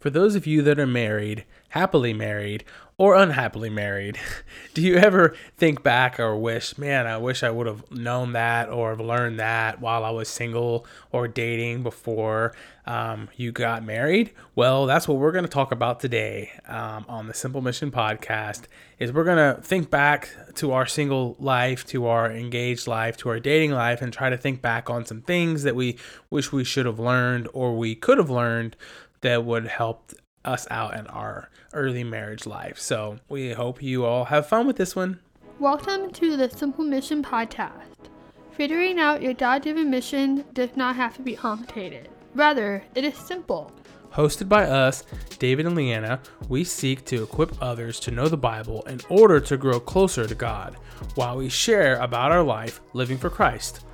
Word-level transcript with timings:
For 0.00 0.08
those 0.08 0.34
of 0.34 0.46
you 0.46 0.62
that 0.62 0.78
are 0.78 0.86
married, 0.86 1.44
happily 1.68 2.14
married, 2.14 2.64
or 2.96 3.14
unhappily 3.14 3.68
married, 3.68 4.18
do 4.74 4.80
you 4.80 4.96
ever 4.96 5.36
think 5.58 5.82
back 5.82 6.18
or 6.18 6.34
wish, 6.38 6.78
man, 6.78 7.06
I 7.06 7.18
wish 7.18 7.42
I 7.42 7.50
would 7.50 7.66
have 7.66 7.90
known 7.90 8.32
that 8.32 8.70
or 8.70 8.96
learned 8.96 9.38
that 9.40 9.78
while 9.78 10.02
I 10.02 10.08
was 10.08 10.30
single 10.30 10.86
or 11.12 11.28
dating 11.28 11.82
before 11.82 12.54
um, 12.86 13.28
you 13.36 13.52
got 13.52 13.84
married? 13.84 14.30
Well, 14.54 14.86
that's 14.86 15.06
what 15.06 15.18
we're 15.18 15.32
going 15.32 15.44
to 15.44 15.50
talk 15.50 15.70
about 15.70 16.00
today 16.00 16.50
um, 16.66 17.04
on 17.06 17.26
the 17.26 17.34
Simple 17.34 17.60
Mission 17.60 17.90
podcast. 17.90 18.62
Is 18.98 19.12
we're 19.12 19.24
going 19.24 19.54
to 19.54 19.60
think 19.60 19.90
back 19.90 20.30
to 20.54 20.72
our 20.72 20.86
single 20.86 21.36
life, 21.38 21.86
to 21.88 22.06
our 22.06 22.30
engaged 22.30 22.86
life, 22.86 23.18
to 23.18 23.28
our 23.28 23.38
dating 23.38 23.72
life, 23.72 24.00
and 24.00 24.14
try 24.14 24.30
to 24.30 24.38
think 24.38 24.62
back 24.62 24.88
on 24.88 25.04
some 25.04 25.20
things 25.20 25.62
that 25.64 25.76
we 25.76 25.98
wish 26.30 26.52
we 26.52 26.64
should 26.64 26.86
have 26.86 26.98
learned 26.98 27.48
or 27.52 27.76
we 27.76 27.94
could 27.94 28.16
have 28.16 28.30
learned 28.30 28.76
that 29.22 29.44
would 29.44 29.66
help 29.66 30.12
us 30.44 30.66
out 30.70 30.98
in 30.98 31.06
our 31.08 31.50
early 31.72 32.04
marriage 32.04 32.46
life. 32.46 32.78
So 32.78 33.18
we 33.28 33.52
hope 33.52 33.82
you 33.82 34.04
all 34.04 34.26
have 34.26 34.46
fun 34.46 34.66
with 34.66 34.76
this 34.76 34.96
one. 34.96 35.20
Welcome 35.58 36.10
to 36.12 36.36
the 36.36 36.48
Simple 36.48 36.84
Mission 36.84 37.22
Podcast. 37.22 38.08
Figuring 38.52 38.98
out 38.98 39.22
your 39.22 39.34
God 39.34 39.62
given 39.62 39.90
mission 39.90 40.44
does 40.54 40.74
not 40.76 40.96
have 40.96 41.14
to 41.16 41.22
be 41.22 41.36
complicated. 41.36 42.08
Rather, 42.34 42.82
it 42.94 43.04
is 43.04 43.16
simple. 43.16 43.72
Hosted 44.12 44.48
by 44.48 44.64
us, 44.64 45.04
David 45.38 45.66
and 45.66 45.76
Leanna, 45.76 46.20
we 46.48 46.64
seek 46.64 47.04
to 47.04 47.22
equip 47.22 47.62
others 47.62 48.00
to 48.00 48.10
know 48.10 48.26
the 48.26 48.36
Bible 48.36 48.82
in 48.82 49.00
order 49.08 49.38
to 49.38 49.56
grow 49.56 49.78
closer 49.78 50.26
to 50.26 50.34
God, 50.34 50.76
while 51.14 51.36
we 51.36 51.48
share 51.48 51.96
about 51.96 52.32
our 52.32 52.42
life 52.42 52.80
living 52.92 53.18
for 53.18 53.30
Christ. 53.30 53.84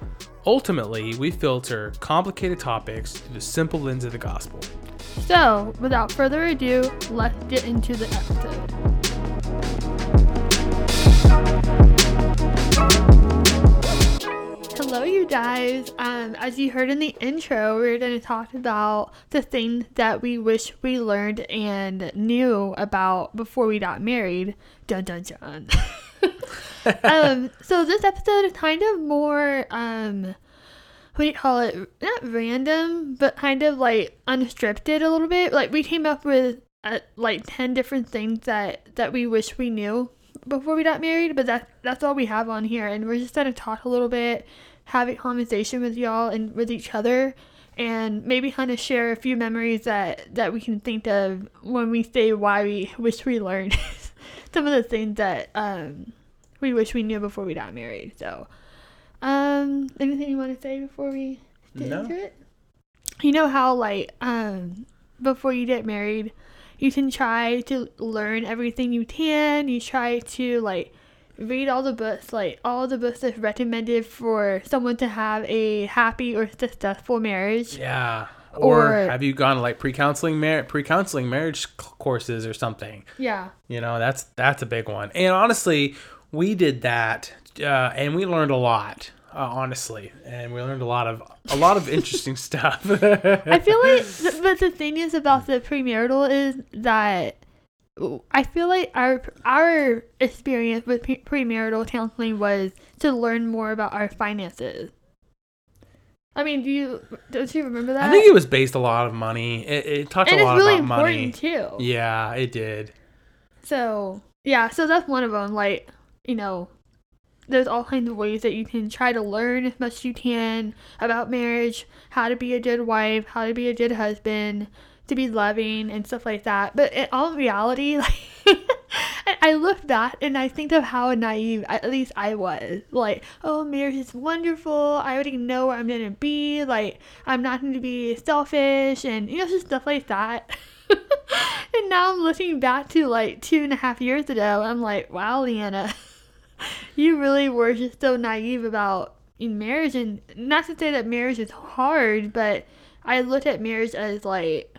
Ultimately, 0.46 1.14
we 1.16 1.30
filter 1.30 1.92
complicated 2.00 2.58
topics 2.58 3.12
through 3.12 3.34
the 3.34 3.40
simple 3.40 3.80
lens 3.80 4.04
of 4.04 4.12
the 4.12 4.18
gospel. 4.18 4.60
So, 5.22 5.72
without 5.80 6.12
further 6.12 6.44
ado, 6.44 6.90
let's 7.10 7.42
get 7.44 7.64
into 7.64 7.94
the 7.94 8.06
episode. 8.06 8.86
Hello, 14.76 15.02
you 15.02 15.26
guys. 15.26 15.92
Um, 15.98 16.36
as 16.36 16.58
you 16.58 16.70
heard 16.70 16.90
in 16.90 17.00
the 17.00 17.16
intro, 17.20 17.76
we're 17.76 17.98
going 17.98 18.18
to 18.18 18.24
talk 18.24 18.54
about 18.54 19.12
the 19.30 19.42
things 19.42 19.86
that 19.96 20.22
we 20.22 20.38
wish 20.38 20.72
we 20.80 21.00
learned 21.00 21.40
and 21.50 22.12
knew 22.14 22.74
about 22.78 23.34
before 23.34 23.66
we 23.66 23.78
got 23.78 24.00
married. 24.00 24.54
Dun 24.86 25.04
dun 25.04 25.22
dun. 25.22 25.68
um, 27.02 27.50
so 27.62 27.84
this 27.84 28.04
episode 28.04 28.44
is 28.44 28.52
kind 28.52 28.82
of 28.82 29.00
more 29.00 29.66
um, 29.70 30.34
what 31.16 31.22
do 31.22 31.28
you 31.28 31.34
call 31.34 31.60
it? 31.60 31.74
Not 32.02 32.30
random, 32.30 33.14
but 33.14 33.36
kind 33.36 33.62
of 33.62 33.78
like 33.78 34.20
unscripted 34.28 35.00
a 35.00 35.08
little 35.08 35.28
bit. 35.28 35.50
Like 35.50 35.72
we 35.72 35.82
came 35.82 36.04
up 36.04 36.26
with 36.26 36.60
uh, 36.84 36.98
like 37.16 37.44
ten 37.46 37.72
different 37.72 38.06
things 38.06 38.40
that 38.40 38.94
that 38.96 39.14
we 39.14 39.26
wish 39.26 39.56
we 39.56 39.70
knew 39.70 40.10
before 40.46 40.76
we 40.76 40.84
got 40.84 41.00
married, 41.00 41.34
but 41.34 41.46
that 41.46 41.70
that's 41.82 42.04
all 42.04 42.14
we 42.14 42.26
have 42.26 42.50
on 42.50 42.64
here, 42.64 42.86
and 42.86 43.06
we're 43.06 43.16
just 43.16 43.34
gonna 43.34 43.54
talk 43.54 43.84
a 43.84 43.88
little 43.88 44.10
bit, 44.10 44.46
have 44.84 45.08
a 45.08 45.14
conversation 45.14 45.80
with 45.80 45.96
y'all 45.96 46.28
and 46.28 46.54
with 46.54 46.70
each 46.70 46.94
other, 46.94 47.34
and 47.78 48.26
maybe 48.26 48.50
kind 48.50 48.70
of 48.70 48.78
share 48.78 49.10
a 49.10 49.16
few 49.16 49.38
memories 49.38 49.84
that 49.84 50.34
that 50.34 50.52
we 50.52 50.60
can 50.60 50.80
think 50.80 51.06
of 51.06 51.48
when 51.62 51.90
we 51.90 52.02
say 52.02 52.34
why 52.34 52.62
we 52.62 52.92
wish 52.98 53.24
we 53.24 53.40
learned 53.40 53.74
some 54.52 54.66
of 54.66 54.72
the 54.74 54.82
things 54.82 55.16
that 55.16 55.48
um 55.54 56.12
we 56.60 56.74
wish 56.74 56.92
we 56.92 57.02
knew 57.02 57.20
before 57.20 57.46
we 57.46 57.54
got 57.54 57.72
married. 57.72 58.12
So. 58.18 58.46
Um, 59.22 59.88
anything 59.98 60.28
you 60.30 60.36
want 60.36 60.54
to 60.54 60.60
say 60.60 60.80
before 60.80 61.10
we 61.10 61.40
get 61.76 61.88
No. 61.88 62.00
into 62.02 62.14
it? 62.24 62.34
You 63.22 63.32
know 63.32 63.48
how 63.48 63.74
like 63.74 64.12
um 64.20 64.86
before 65.22 65.52
you 65.52 65.64
get 65.66 65.86
married, 65.86 66.32
you 66.78 66.92
can 66.92 67.10
try 67.10 67.62
to 67.62 67.88
learn 67.98 68.44
everything 68.44 68.92
you 68.92 69.06
can. 69.06 69.68
You 69.68 69.80
try 69.80 70.18
to 70.20 70.60
like 70.60 70.92
read 71.38 71.68
all 71.68 71.82
the 71.82 71.92
books, 71.94 72.32
like 72.32 72.60
all 72.64 72.86
the 72.86 72.98
books 72.98 73.20
that's 73.20 73.38
recommended 73.38 74.04
for 74.04 74.62
someone 74.66 74.96
to 74.98 75.08
have 75.08 75.44
a 75.48 75.86
happy 75.86 76.36
or 76.36 76.48
successful 76.58 77.18
marriage. 77.20 77.78
Yeah. 77.78 78.26
Or, 78.54 78.88
Or- 79.04 79.10
have 79.10 79.22
you 79.22 79.34
gone 79.34 79.56
to 79.56 79.62
like 79.62 79.78
pre-counseling 79.78 80.40
mar- 80.40 80.62
pre-counseling 80.64 81.28
marriage 81.28 81.66
c- 81.66 81.68
courses 81.98 82.46
or 82.46 82.54
something? 82.54 83.04
Yeah. 83.18 83.48
You 83.68 83.80
know, 83.82 83.98
that's 83.98 84.24
that's 84.36 84.62
a 84.62 84.66
big 84.66 84.88
one. 84.88 85.10
And 85.14 85.32
honestly, 85.34 85.94
we 86.32 86.54
did 86.54 86.80
that, 86.82 87.32
uh, 87.60 87.92
and 87.94 88.14
we 88.14 88.26
learned 88.26 88.50
a 88.50 88.56
lot. 88.56 89.10
Uh, 89.32 89.50
honestly, 89.52 90.12
and 90.24 90.54
we 90.54 90.62
learned 90.62 90.80
a 90.80 90.86
lot 90.86 91.06
of 91.06 91.22
a 91.50 91.56
lot 91.56 91.76
of 91.76 91.90
interesting 91.90 92.36
stuff. 92.48 92.80
I 92.90 93.58
feel 93.58 93.82
like, 93.82 94.06
th- 94.18 94.42
but 94.42 94.58
the 94.60 94.70
thing 94.70 94.96
is 94.96 95.12
about 95.12 95.46
the 95.46 95.60
premarital 95.60 96.30
is 96.30 96.56
that 96.72 97.36
I 98.30 98.44
feel 98.44 98.68
like 98.68 98.90
our 98.94 99.22
our 99.44 100.04
experience 100.20 100.86
with 100.86 101.02
pre- 101.02 101.22
premarital 101.22 101.86
counseling 101.86 102.38
was 102.38 102.72
to 103.00 103.12
learn 103.12 103.46
more 103.46 103.72
about 103.72 103.92
our 103.92 104.08
finances. 104.08 104.90
I 106.34 106.44
mean, 106.44 106.62
do 106.62 106.70
you 106.70 107.00
don't 107.30 107.54
you 107.54 107.64
remember 107.64 107.94
that? 107.94 108.04
I 108.04 108.10
think 108.10 108.26
it 108.26 108.34
was 108.34 108.44
based 108.46 108.74
a 108.74 108.78
lot 108.78 109.06
of 109.06 109.14
money. 109.14 109.66
It, 109.66 109.86
it 109.86 110.10
talked 110.10 110.30
and 110.30 110.40
a 110.40 110.44
lot 110.44 110.56
really 110.56 110.74
about 110.74 110.84
money. 110.84 111.32
too. 111.32 111.70
Yeah, 111.78 112.32
it 112.32 112.52
did. 112.52 112.92
So 113.62 114.20
yeah, 114.44 114.68
so 114.68 114.86
that's 114.86 115.08
one 115.08 115.24
of 115.24 115.30
them. 115.30 115.54
Like 115.54 115.88
you 116.26 116.34
know, 116.34 116.68
there's 117.48 117.66
all 117.68 117.84
kinds 117.84 118.08
of 118.10 118.16
ways 118.16 118.42
that 118.42 118.54
you 118.54 118.64
can 118.64 118.88
try 118.88 119.12
to 119.12 119.20
learn 119.20 119.64
as 119.66 119.78
much 119.78 119.94
as 119.94 120.04
you 120.04 120.14
can 120.14 120.74
about 121.00 121.30
marriage, 121.30 121.86
how 122.10 122.28
to 122.28 122.36
be 122.36 122.54
a 122.54 122.60
good 122.60 122.82
wife, 122.82 123.26
how 123.28 123.46
to 123.46 123.54
be 123.54 123.68
a 123.68 123.74
good 123.74 123.92
husband, 123.92 124.66
to 125.06 125.14
be 125.14 125.28
loving 125.28 125.90
and 125.90 126.06
stuff 126.06 126.26
like 126.26 126.42
that. 126.44 126.74
But 126.74 126.92
in 126.92 127.08
all 127.12 127.34
reality, 127.34 127.96
like 127.98 128.14
I- 129.42 129.54
look 129.54 129.86
back 129.86 130.16
and 130.20 130.36
I 130.36 130.48
think 130.48 130.72
of 130.72 130.84
how 130.84 131.14
naive, 131.14 131.64
at 131.68 131.88
least 131.88 132.12
I 132.16 132.34
was. 132.34 132.82
Like, 132.90 133.22
oh, 133.42 133.64
marriage 133.64 133.94
is 133.94 134.12
wonderful. 134.14 135.00
I 135.02 135.14
already 135.14 135.36
know 135.36 135.68
where 135.68 135.78
I'm 135.78 135.86
gonna 135.86 136.10
be. 136.10 136.64
Like, 136.64 136.98
I'm 137.26 137.42
not 137.42 137.60
to 137.62 137.80
be 137.80 138.16
selfish 138.16 139.04
and 139.04 139.30
you 139.30 139.38
know 139.38 139.46
just 139.46 139.66
stuff 139.66 139.86
like 139.86 140.08
that. 140.08 140.50
and 140.90 141.88
now 141.88 142.12
I'm 142.12 142.20
looking 142.20 142.60
back 142.60 142.88
to 142.90 143.06
like 143.06 143.40
two 143.42 143.62
and 143.62 143.72
a 143.72 143.76
half 143.76 144.00
years 144.00 144.28
ago. 144.30 144.62
I'm 144.62 144.80
like, 144.80 145.12
wow, 145.12 145.42
Leanna, 145.42 145.92
you 146.96 147.18
really 147.18 147.48
were 147.48 147.74
just 147.74 148.00
so 148.00 148.16
naive 148.16 148.64
about 148.64 149.16
in 149.38 149.58
marriage. 149.58 149.94
And 149.94 150.20
not 150.36 150.66
to 150.66 150.78
say 150.78 150.90
that 150.90 151.06
marriage 151.06 151.38
is 151.38 151.50
hard, 151.50 152.32
but 152.32 152.66
I 153.04 153.20
looked 153.20 153.46
at 153.46 153.60
marriage 153.60 153.94
as 153.94 154.24
like, 154.24 154.74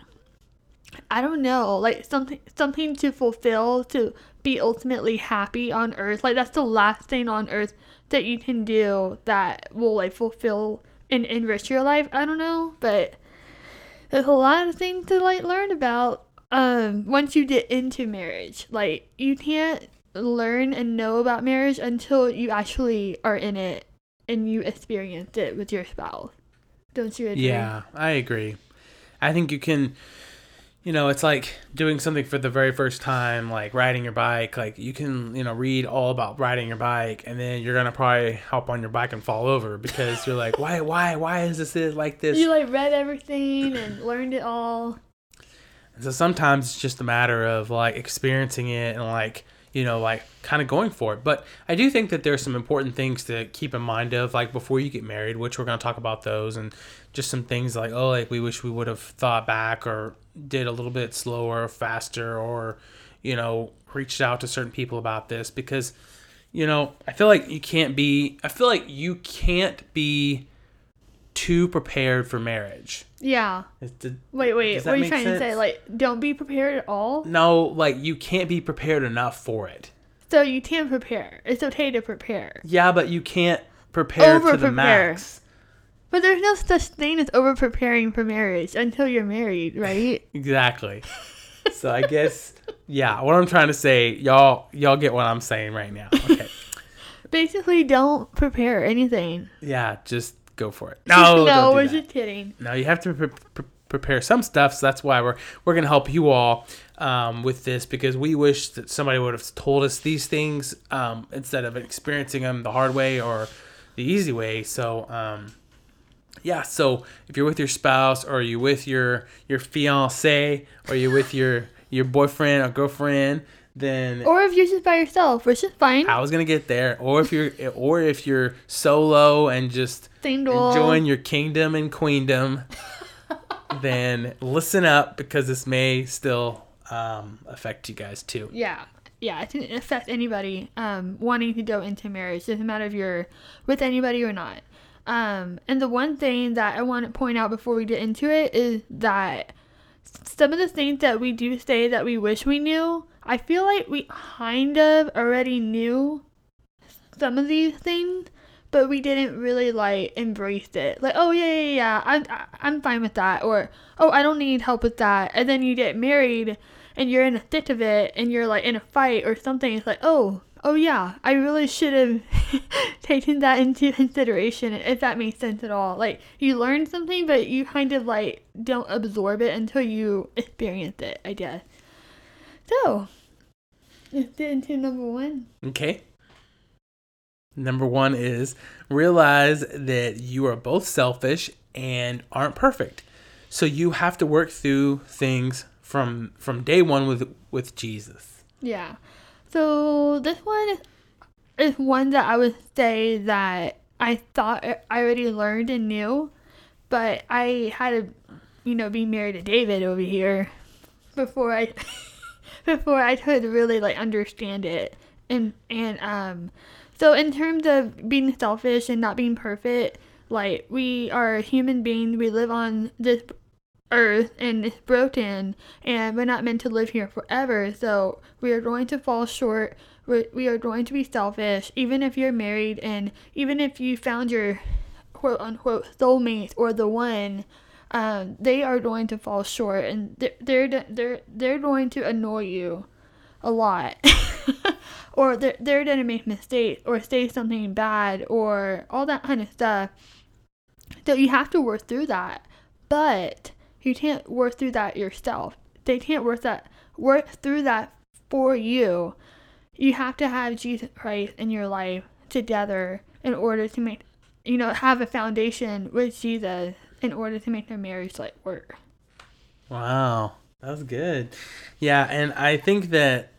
I 1.10 1.20
don't 1.20 1.42
know, 1.42 1.78
like 1.78 2.04
something 2.04 2.40
something 2.56 2.96
to 2.96 3.12
fulfill 3.12 3.84
to 3.84 4.14
be 4.42 4.60
ultimately 4.60 5.18
happy 5.18 5.70
on 5.70 5.94
earth. 5.94 6.24
Like 6.24 6.34
that's 6.34 6.50
the 6.50 6.64
last 6.64 7.08
thing 7.08 7.28
on 7.28 7.48
earth 7.50 7.74
that 8.08 8.24
you 8.24 8.38
can 8.38 8.64
do 8.64 9.18
that 9.24 9.68
will 9.72 9.94
like 9.94 10.12
fulfill 10.12 10.82
and 11.10 11.24
enrich 11.26 11.70
your 11.70 11.82
life. 11.82 12.08
I 12.12 12.24
don't 12.24 12.38
know, 12.38 12.74
but 12.80 13.14
there's 14.10 14.26
a 14.26 14.32
lot 14.32 14.66
of 14.66 14.74
things 14.74 15.06
to 15.06 15.20
like 15.20 15.42
learn 15.42 15.70
about 15.70 16.24
um 16.50 17.04
once 17.06 17.36
you 17.36 17.44
get 17.44 17.70
into 17.70 18.06
marriage. 18.06 18.66
Like 18.70 19.10
you 19.18 19.36
can't 19.36 19.88
learn 20.14 20.72
and 20.72 20.96
know 20.96 21.18
about 21.18 21.44
marriage 21.44 21.78
until 21.78 22.30
you 22.30 22.50
actually 22.50 23.18
are 23.24 23.36
in 23.36 23.56
it 23.56 23.86
and 24.28 24.50
you 24.50 24.60
experience 24.60 25.36
it 25.36 25.56
with 25.56 25.72
your 25.72 25.84
spouse. 25.84 26.32
Don't 26.94 27.18
you 27.18 27.28
agree? 27.28 27.46
Yeah, 27.48 27.82
I 27.94 28.10
agree. 28.10 28.56
I 29.20 29.32
think 29.32 29.50
you 29.50 29.58
can, 29.58 29.94
you 30.82 30.92
know, 30.92 31.08
it's 31.08 31.22
like 31.22 31.54
doing 31.74 32.00
something 32.00 32.24
for 32.24 32.38
the 32.38 32.50
very 32.50 32.72
first 32.72 33.00
time, 33.00 33.50
like 33.50 33.74
riding 33.74 34.04
your 34.04 34.12
bike. 34.12 34.56
Like 34.56 34.78
you 34.78 34.92
can, 34.92 35.34
you 35.34 35.44
know, 35.44 35.52
read 35.52 35.86
all 35.86 36.10
about 36.10 36.38
riding 36.38 36.68
your 36.68 36.76
bike, 36.76 37.24
and 37.26 37.38
then 37.38 37.62
you're 37.62 37.74
gonna 37.74 37.92
probably 37.92 38.34
hop 38.34 38.70
on 38.70 38.80
your 38.80 38.90
bike 38.90 39.12
and 39.12 39.22
fall 39.22 39.46
over 39.46 39.78
because 39.78 40.26
you're 40.26 40.36
like, 40.36 40.58
why, 40.58 40.80
why, 40.80 41.16
why 41.16 41.44
is 41.44 41.58
this 41.58 41.76
is 41.76 41.94
like 41.94 42.20
this? 42.20 42.38
You 42.38 42.48
like 42.50 42.70
read 42.70 42.92
everything 42.92 43.76
and 43.76 44.02
learned 44.02 44.34
it 44.34 44.42
all. 44.42 44.98
And 45.94 46.04
so 46.04 46.10
sometimes 46.10 46.66
it's 46.66 46.80
just 46.80 47.00
a 47.00 47.04
matter 47.04 47.44
of 47.44 47.70
like 47.70 47.96
experiencing 47.96 48.68
it 48.68 48.94
and 48.94 49.04
like 49.04 49.44
you 49.72 49.84
know 49.84 50.00
like 50.00 50.22
kind 50.42 50.62
of 50.62 50.68
going 50.68 50.90
for 50.90 51.14
it. 51.14 51.24
But 51.24 51.46
I 51.68 51.74
do 51.74 51.90
think 51.90 52.10
that 52.10 52.22
there's 52.22 52.42
some 52.42 52.56
important 52.56 52.94
things 52.94 53.24
to 53.24 53.46
keep 53.46 53.74
in 53.74 53.82
mind 53.82 54.14
of 54.14 54.34
like 54.34 54.52
before 54.52 54.80
you 54.80 54.90
get 54.90 55.04
married, 55.04 55.36
which 55.36 55.58
we're 55.58 55.64
gonna 55.64 55.78
talk 55.78 55.96
about 55.96 56.22
those 56.22 56.56
and 56.56 56.74
just 57.12 57.30
some 57.30 57.44
things 57.44 57.76
like 57.76 57.92
oh 57.92 58.10
like 58.10 58.30
we 58.30 58.40
wish 58.40 58.62
we 58.62 58.70
would 58.70 58.86
have 58.86 59.00
thought 59.00 59.46
back 59.46 59.86
or 59.86 60.14
did 60.46 60.66
a 60.66 60.72
little 60.72 60.90
bit 60.90 61.14
slower, 61.14 61.68
faster, 61.68 62.38
or 62.38 62.78
you 63.22 63.36
know 63.36 63.72
reached 63.94 64.20
out 64.20 64.40
to 64.40 64.46
certain 64.46 64.72
people 64.72 64.98
about 64.98 65.28
this 65.28 65.50
because 65.50 65.92
you 66.52 66.66
know 66.66 66.92
I 67.06 67.12
feel 67.12 67.26
like 67.26 67.48
you 67.48 67.60
can't 67.60 67.96
be 67.96 68.38
I 68.42 68.48
feel 68.48 68.66
like 68.66 68.84
you 68.88 69.16
can't 69.16 69.82
be 69.94 70.46
too 71.38 71.68
prepared 71.68 72.28
for 72.28 72.40
marriage. 72.40 73.04
Yeah. 73.20 73.62
Wait, 74.32 74.54
wait. 74.54 74.84
What 74.84 74.94
are 74.94 74.96
you 74.96 75.06
trying 75.08 75.24
to 75.24 75.38
say? 75.38 75.54
Like, 75.54 75.80
don't 75.96 76.18
be 76.18 76.34
prepared 76.34 76.78
at 76.78 76.88
all. 76.88 77.24
No, 77.24 77.62
like 77.62 77.96
you 77.96 78.16
can't 78.16 78.48
be 78.48 78.60
prepared 78.60 79.04
enough 79.04 79.44
for 79.44 79.68
it. 79.68 79.92
So 80.32 80.42
you 80.42 80.60
can 80.60 80.88
prepare. 80.88 81.40
It's 81.44 81.62
okay 81.62 81.92
to 81.92 82.02
prepare. 82.02 82.60
Yeah, 82.64 82.90
but 82.90 83.08
you 83.08 83.20
can't 83.20 83.62
prepare 83.92 84.40
to 84.40 84.56
the 84.56 84.72
max. 84.72 85.40
But 86.10 86.22
there's 86.22 86.42
no 86.42 86.56
such 86.56 86.88
thing 86.88 87.20
as 87.20 87.30
over 87.32 87.54
preparing 87.54 88.10
for 88.10 88.24
marriage 88.24 88.74
until 88.74 89.06
you're 89.06 89.24
married, 89.24 89.76
right? 89.76 90.26
Exactly. 90.34 91.04
so 91.72 91.94
I 91.94 92.02
guess 92.02 92.52
yeah, 92.88 93.20
what 93.20 93.36
I'm 93.36 93.46
trying 93.46 93.68
to 93.68 93.74
say, 93.74 94.10
y'all 94.10 94.68
y'all 94.72 94.96
get 94.96 95.14
what 95.14 95.24
I'm 95.24 95.40
saying 95.40 95.72
right 95.72 95.92
now. 95.92 96.08
Okay. 96.12 96.48
Basically, 97.30 97.84
don't 97.84 98.30
prepare 98.32 98.84
anything. 98.84 99.48
yeah, 99.60 99.98
just 100.04 100.34
go 100.58 100.70
for 100.70 100.90
it. 100.90 101.00
No, 101.06 101.16
no, 101.36 101.46
don't 101.46 101.70
do 101.70 101.74
we're 101.76 101.86
that. 101.86 101.92
just 101.92 102.10
kidding. 102.10 102.52
No, 102.60 102.74
you 102.74 102.84
have 102.84 103.00
to 103.00 103.14
pre- 103.14 103.28
pre- 103.28 103.64
prepare 103.88 104.20
some 104.20 104.42
stuff. 104.42 104.74
So 104.74 104.86
that's 104.86 105.02
why 105.02 105.22
we're 105.22 105.36
we're 105.64 105.74
gonna 105.74 105.86
help 105.88 106.12
you 106.12 106.28
all 106.28 106.66
um, 106.98 107.42
with 107.42 107.64
this 107.64 107.86
because 107.86 108.16
we 108.16 108.34
wish 108.34 108.68
that 108.70 108.90
somebody 108.90 109.18
would 109.18 109.32
have 109.32 109.54
told 109.54 109.84
us 109.84 110.00
these 110.00 110.26
things 110.26 110.74
um, 110.90 111.26
instead 111.32 111.64
of 111.64 111.76
experiencing 111.76 112.42
them 112.42 112.62
the 112.62 112.72
hard 112.72 112.94
way 112.94 113.20
or 113.20 113.48
the 113.96 114.02
easy 114.04 114.32
way. 114.32 114.62
So 114.62 115.06
um, 115.08 115.54
yeah, 116.42 116.62
so 116.62 117.04
if 117.28 117.36
you're 117.36 117.46
with 117.46 117.58
your 117.58 117.68
spouse 117.68 118.24
or 118.24 118.42
you 118.42 118.60
with 118.60 118.86
your 118.86 119.26
your 119.48 119.58
fiance 119.58 120.66
or 120.88 120.94
you're 120.94 121.12
with 121.12 121.32
your 121.32 121.68
your 121.90 122.04
boyfriend 122.04 122.62
or 122.62 122.68
girlfriend, 122.68 123.42
then 123.78 124.24
Or 124.24 124.42
if 124.42 124.54
you're 124.54 124.66
just 124.66 124.84
by 124.84 124.96
yourself, 124.96 125.46
which 125.46 125.62
is 125.64 125.72
fine. 125.78 126.08
I 126.08 126.20
was 126.20 126.30
gonna 126.30 126.44
get 126.44 126.68
there. 126.68 126.96
Or 127.00 127.20
if 127.20 127.32
you're 127.32 127.50
or 127.74 128.00
if 128.00 128.26
you're 128.26 128.54
solo 128.66 129.48
and 129.48 129.70
just 129.70 130.08
Single. 130.22 130.68
enjoying 130.70 131.04
your 131.04 131.16
kingdom 131.16 131.74
and 131.74 131.90
queendom, 131.90 132.62
then 133.82 134.34
listen 134.40 134.84
up 134.84 135.16
because 135.16 135.46
this 135.46 135.66
may 135.66 136.04
still 136.04 136.64
um, 136.90 137.38
affect 137.46 137.88
you 137.88 137.94
guys 137.94 138.22
too. 138.22 138.48
Yeah. 138.52 138.84
Yeah, 139.20 139.42
it 139.42 139.50
can 139.50 139.72
affect 139.72 140.08
anybody 140.08 140.70
um, 140.76 141.16
wanting 141.18 141.54
to 141.54 141.62
go 141.62 141.80
into 141.82 142.08
marriage. 142.08 142.46
Doesn't 142.46 142.64
matter 142.64 142.84
if 142.84 142.92
you're 142.92 143.26
with 143.66 143.82
anybody 143.82 144.22
or 144.22 144.32
not. 144.32 144.60
Um, 145.08 145.58
and 145.66 145.82
the 145.82 145.88
one 145.88 146.16
thing 146.16 146.54
that 146.54 146.78
I 146.78 146.82
want 146.82 147.04
to 147.06 147.10
point 147.10 147.36
out 147.36 147.50
before 147.50 147.74
we 147.74 147.84
get 147.84 148.00
into 148.00 148.30
it 148.30 148.54
is 148.54 148.82
that 148.90 149.52
some 150.24 150.52
of 150.52 150.58
the 150.60 150.68
things 150.68 151.00
that 151.00 151.18
we 151.18 151.32
do 151.32 151.58
say 151.58 151.88
that 151.88 152.04
we 152.04 152.16
wish 152.16 152.46
we 152.46 152.60
knew, 152.60 153.06
I 153.28 153.36
feel 153.36 153.64
like 153.64 153.88
we 153.88 154.08
kind 154.08 154.78
of 154.78 155.10
already 155.14 155.60
knew 155.60 156.24
some 157.18 157.36
of 157.36 157.46
these 157.46 157.74
things, 157.74 158.28
but 158.70 158.88
we 158.88 159.02
didn't 159.02 159.38
really 159.38 159.70
like 159.70 160.14
embrace 160.16 160.74
it. 160.74 161.02
Like, 161.02 161.12
oh 161.14 161.30
yeah, 161.32 161.44
yeah, 161.44 161.74
yeah, 161.74 162.02
I'm 162.06 162.24
I'm 162.60 162.80
fine 162.80 163.02
with 163.02 163.12
that, 163.14 163.44
or 163.44 163.70
oh 163.98 164.10
I 164.10 164.22
don't 164.22 164.38
need 164.38 164.62
help 164.62 164.82
with 164.82 164.96
that. 164.96 165.32
And 165.34 165.46
then 165.46 165.62
you 165.62 165.74
get 165.74 165.94
married, 165.94 166.56
and 166.96 167.10
you're 167.10 167.24
in 167.24 167.34
the 167.34 167.40
thick 167.40 167.68
of 167.68 167.82
it, 167.82 168.14
and 168.16 168.32
you're 168.32 168.46
like 168.46 168.64
in 168.64 168.76
a 168.76 168.80
fight 168.80 169.26
or 169.26 169.36
something. 169.36 169.74
It's 169.74 169.86
like, 169.86 170.00
oh, 170.00 170.40
oh 170.64 170.74
yeah, 170.74 171.16
I 171.22 171.32
really 171.32 171.66
should 171.66 171.92
have 171.92 172.62
taken 173.02 173.40
that 173.40 173.58
into 173.58 173.92
consideration. 173.92 174.72
If 174.72 175.00
that 175.00 175.18
makes 175.18 175.38
sense 175.38 175.62
at 175.62 175.70
all. 175.70 175.98
Like 175.98 176.22
you 176.38 176.56
learn 176.56 176.86
something, 176.86 177.26
but 177.26 177.46
you 177.46 177.66
kind 177.66 177.92
of 177.92 178.06
like 178.06 178.46
don't 178.62 178.86
absorb 178.88 179.42
it 179.42 179.54
until 179.54 179.82
you 179.82 180.30
experience 180.34 181.02
it. 181.02 181.20
I 181.26 181.34
guess. 181.34 181.62
So, 182.66 183.08
into 184.12 184.76
number 184.76 185.04
one. 185.04 185.46
Okay. 185.64 186.02
Number 187.56 187.86
one 187.86 188.14
is 188.14 188.54
realize 188.88 189.64
that 189.74 190.20
you 190.20 190.46
are 190.46 190.56
both 190.56 190.86
selfish 190.86 191.50
and 191.74 192.22
aren't 192.30 192.54
perfect. 192.54 193.02
So 193.50 193.66
you 193.66 193.92
have 193.92 194.18
to 194.18 194.26
work 194.26 194.50
through 194.50 195.00
things 195.06 195.64
from 195.80 196.32
from 196.38 196.62
day 196.62 196.82
one 196.82 197.06
with 197.06 197.34
with 197.50 197.74
Jesus. 197.74 198.44
Yeah. 198.60 198.96
So 199.50 200.18
this 200.20 200.38
one 200.38 200.68
is, 200.68 200.80
is 201.58 201.78
one 201.78 202.10
that 202.10 202.26
I 202.26 202.36
would 202.36 202.54
say 202.76 203.18
that 203.18 203.80
I 203.98 204.16
thought 204.34 204.64
I 204.64 204.78
already 204.90 205.30
learned 205.30 205.70
and 205.70 205.88
knew, 205.88 206.30
but 206.88 207.24
I 207.30 207.72
had 207.74 207.90
to, 207.90 208.34
you 208.64 208.74
know, 208.74 208.90
be 208.90 209.06
married 209.06 209.32
to 209.32 209.42
David 209.42 209.82
over 209.82 210.00
here 210.00 210.50
before 211.16 211.52
I 211.52 211.72
before 212.64 213.00
I 213.00 213.16
could 213.16 213.44
really 213.44 213.80
like 213.80 213.96
understand 213.96 214.64
it. 214.64 214.96
And 215.28 215.52
and 215.70 215.98
um 216.00 216.50
so 216.98 217.12
in 217.12 217.32
terms 217.32 217.66
of 217.66 218.08
being 218.08 218.36
selfish 218.38 218.88
and 218.88 219.00
not 219.00 219.16
being 219.16 219.36
perfect, 219.36 219.98
like 220.28 220.66
we 220.68 221.10
are 221.10 221.38
human 221.38 221.82
beings, 221.82 222.16
we 222.16 222.30
live 222.30 222.50
on 222.50 222.90
this 222.98 223.22
earth 223.90 224.32
and 224.38 224.66
it's 224.66 224.76
broken 224.80 225.54
and 225.82 226.16
we're 226.16 226.24
not 226.24 226.44
meant 226.44 226.60
to 226.62 226.68
live 226.68 226.90
here 226.90 227.08
forever. 227.08 227.72
So 227.72 228.20
we 228.40 228.52
are 228.52 228.60
going 228.60 228.86
to 228.88 228.98
fall 228.98 229.26
short. 229.26 229.76
We 230.06 230.26
we 230.32 230.48
are 230.48 230.58
going 230.58 230.84
to 230.86 230.92
be 230.92 231.04
selfish. 231.04 231.70
Even 231.76 232.02
if 232.02 232.16
you're 232.16 232.32
married 232.32 232.78
and 232.80 233.12
even 233.34 233.60
if 233.60 233.80
you 233.80 233.96
found 233.96 234.30
your 234.30 234.60
quote 235.12 235.40
unquote 235.40 235.86
soulmate 235.98 236.52
or 236.56 236.72
the 236.72 236.88
one 236.88 237.44
um, 237.90 238.36
they 238.38 238.62
are 238.62 238.78
going 238.78 239.06
to 239.06 239.18
fall 239.18 239.42
short 239.42 239.84
and 239.84 240.14
they're 240.18 240.32
they're 240.40 240.84
they're, 240.88 241.20
they're 241.26 241.58
going 241.58 241.90
to 241.90 242.06
annoy 242.06 242.44
you 242.44 242.86
a 243.42 243.50
lot 243.50 243.96
or 245.12 245.36
they're, 245.36 245.56
they're 245.60 245.84
going 245.84 245.98
to 245.98 246.04
make 246.04 246.26
mistakes 246.26 246.82
or 246.84 247.00
say 247.00 247.28
something 247.28 247.72
bad 247.72 248.24
or 248.28 248.86
all 248.90 249.06
that 249.06 249.22
kind 249.22 249.40
of 249.40 249.50
stuff 249.50 249.90
so 251.06 251.14
you 251.14 251.28
have 251.28 251.48
to 251.48 251.60
work 251.60 251.86
through 251.86 252.06
that 252.06 252.44
but 252.88 253.52
you 253.80 253.94
can't 253.94 254.28
work 254.30 254.58
through 254.58 254.72
that 254.72 254.96
yourself. 254.96 255.56
They 255.84 255.98
can't 255.98 256.24
work 256.24 256.42
that 256.42 256.66
work 256.96 257.28
through 257.28 257.62
that 257.62 257.94
for 258.28 258.56
you. 258.56 259.14
You 259.74 259.94
have 259.94 260.16
to 260.18 260.28
have 260.28 260.56
Jesus 260.56 260.90
Christ 260.94 261.34
in 261.38 261.50
your 261.50 261.68
life 261.68 262.04
together 262.28 263.02
in 263.22 263.34
order 263.34 263.68
to 263.68 263.80
make 263.80 264.00
you 264.44 264.58
know 264.58 264.72
have 264.72 265.00
a 265.00 265.06
foundation 265.06 265.90
with 265.92 266.20
Jesus 266.20 266.74
in 267.02 267.12
order 267.12 267.38
to 267.38 267.50
make 267.50 267.68
their 267.68 267.78
marriage 267.78 268.18
like 268.18 268.34
work. 268.44 268.76
Wow, 269.68 270.32
that 270.60 270.70
was 270.70 270.82
good. 270.82 271.28
Yeah, 271.78 272.06
and 272.10 272.32
I 272.32 272.56
think 272.56 272.90
that 272.90 273.32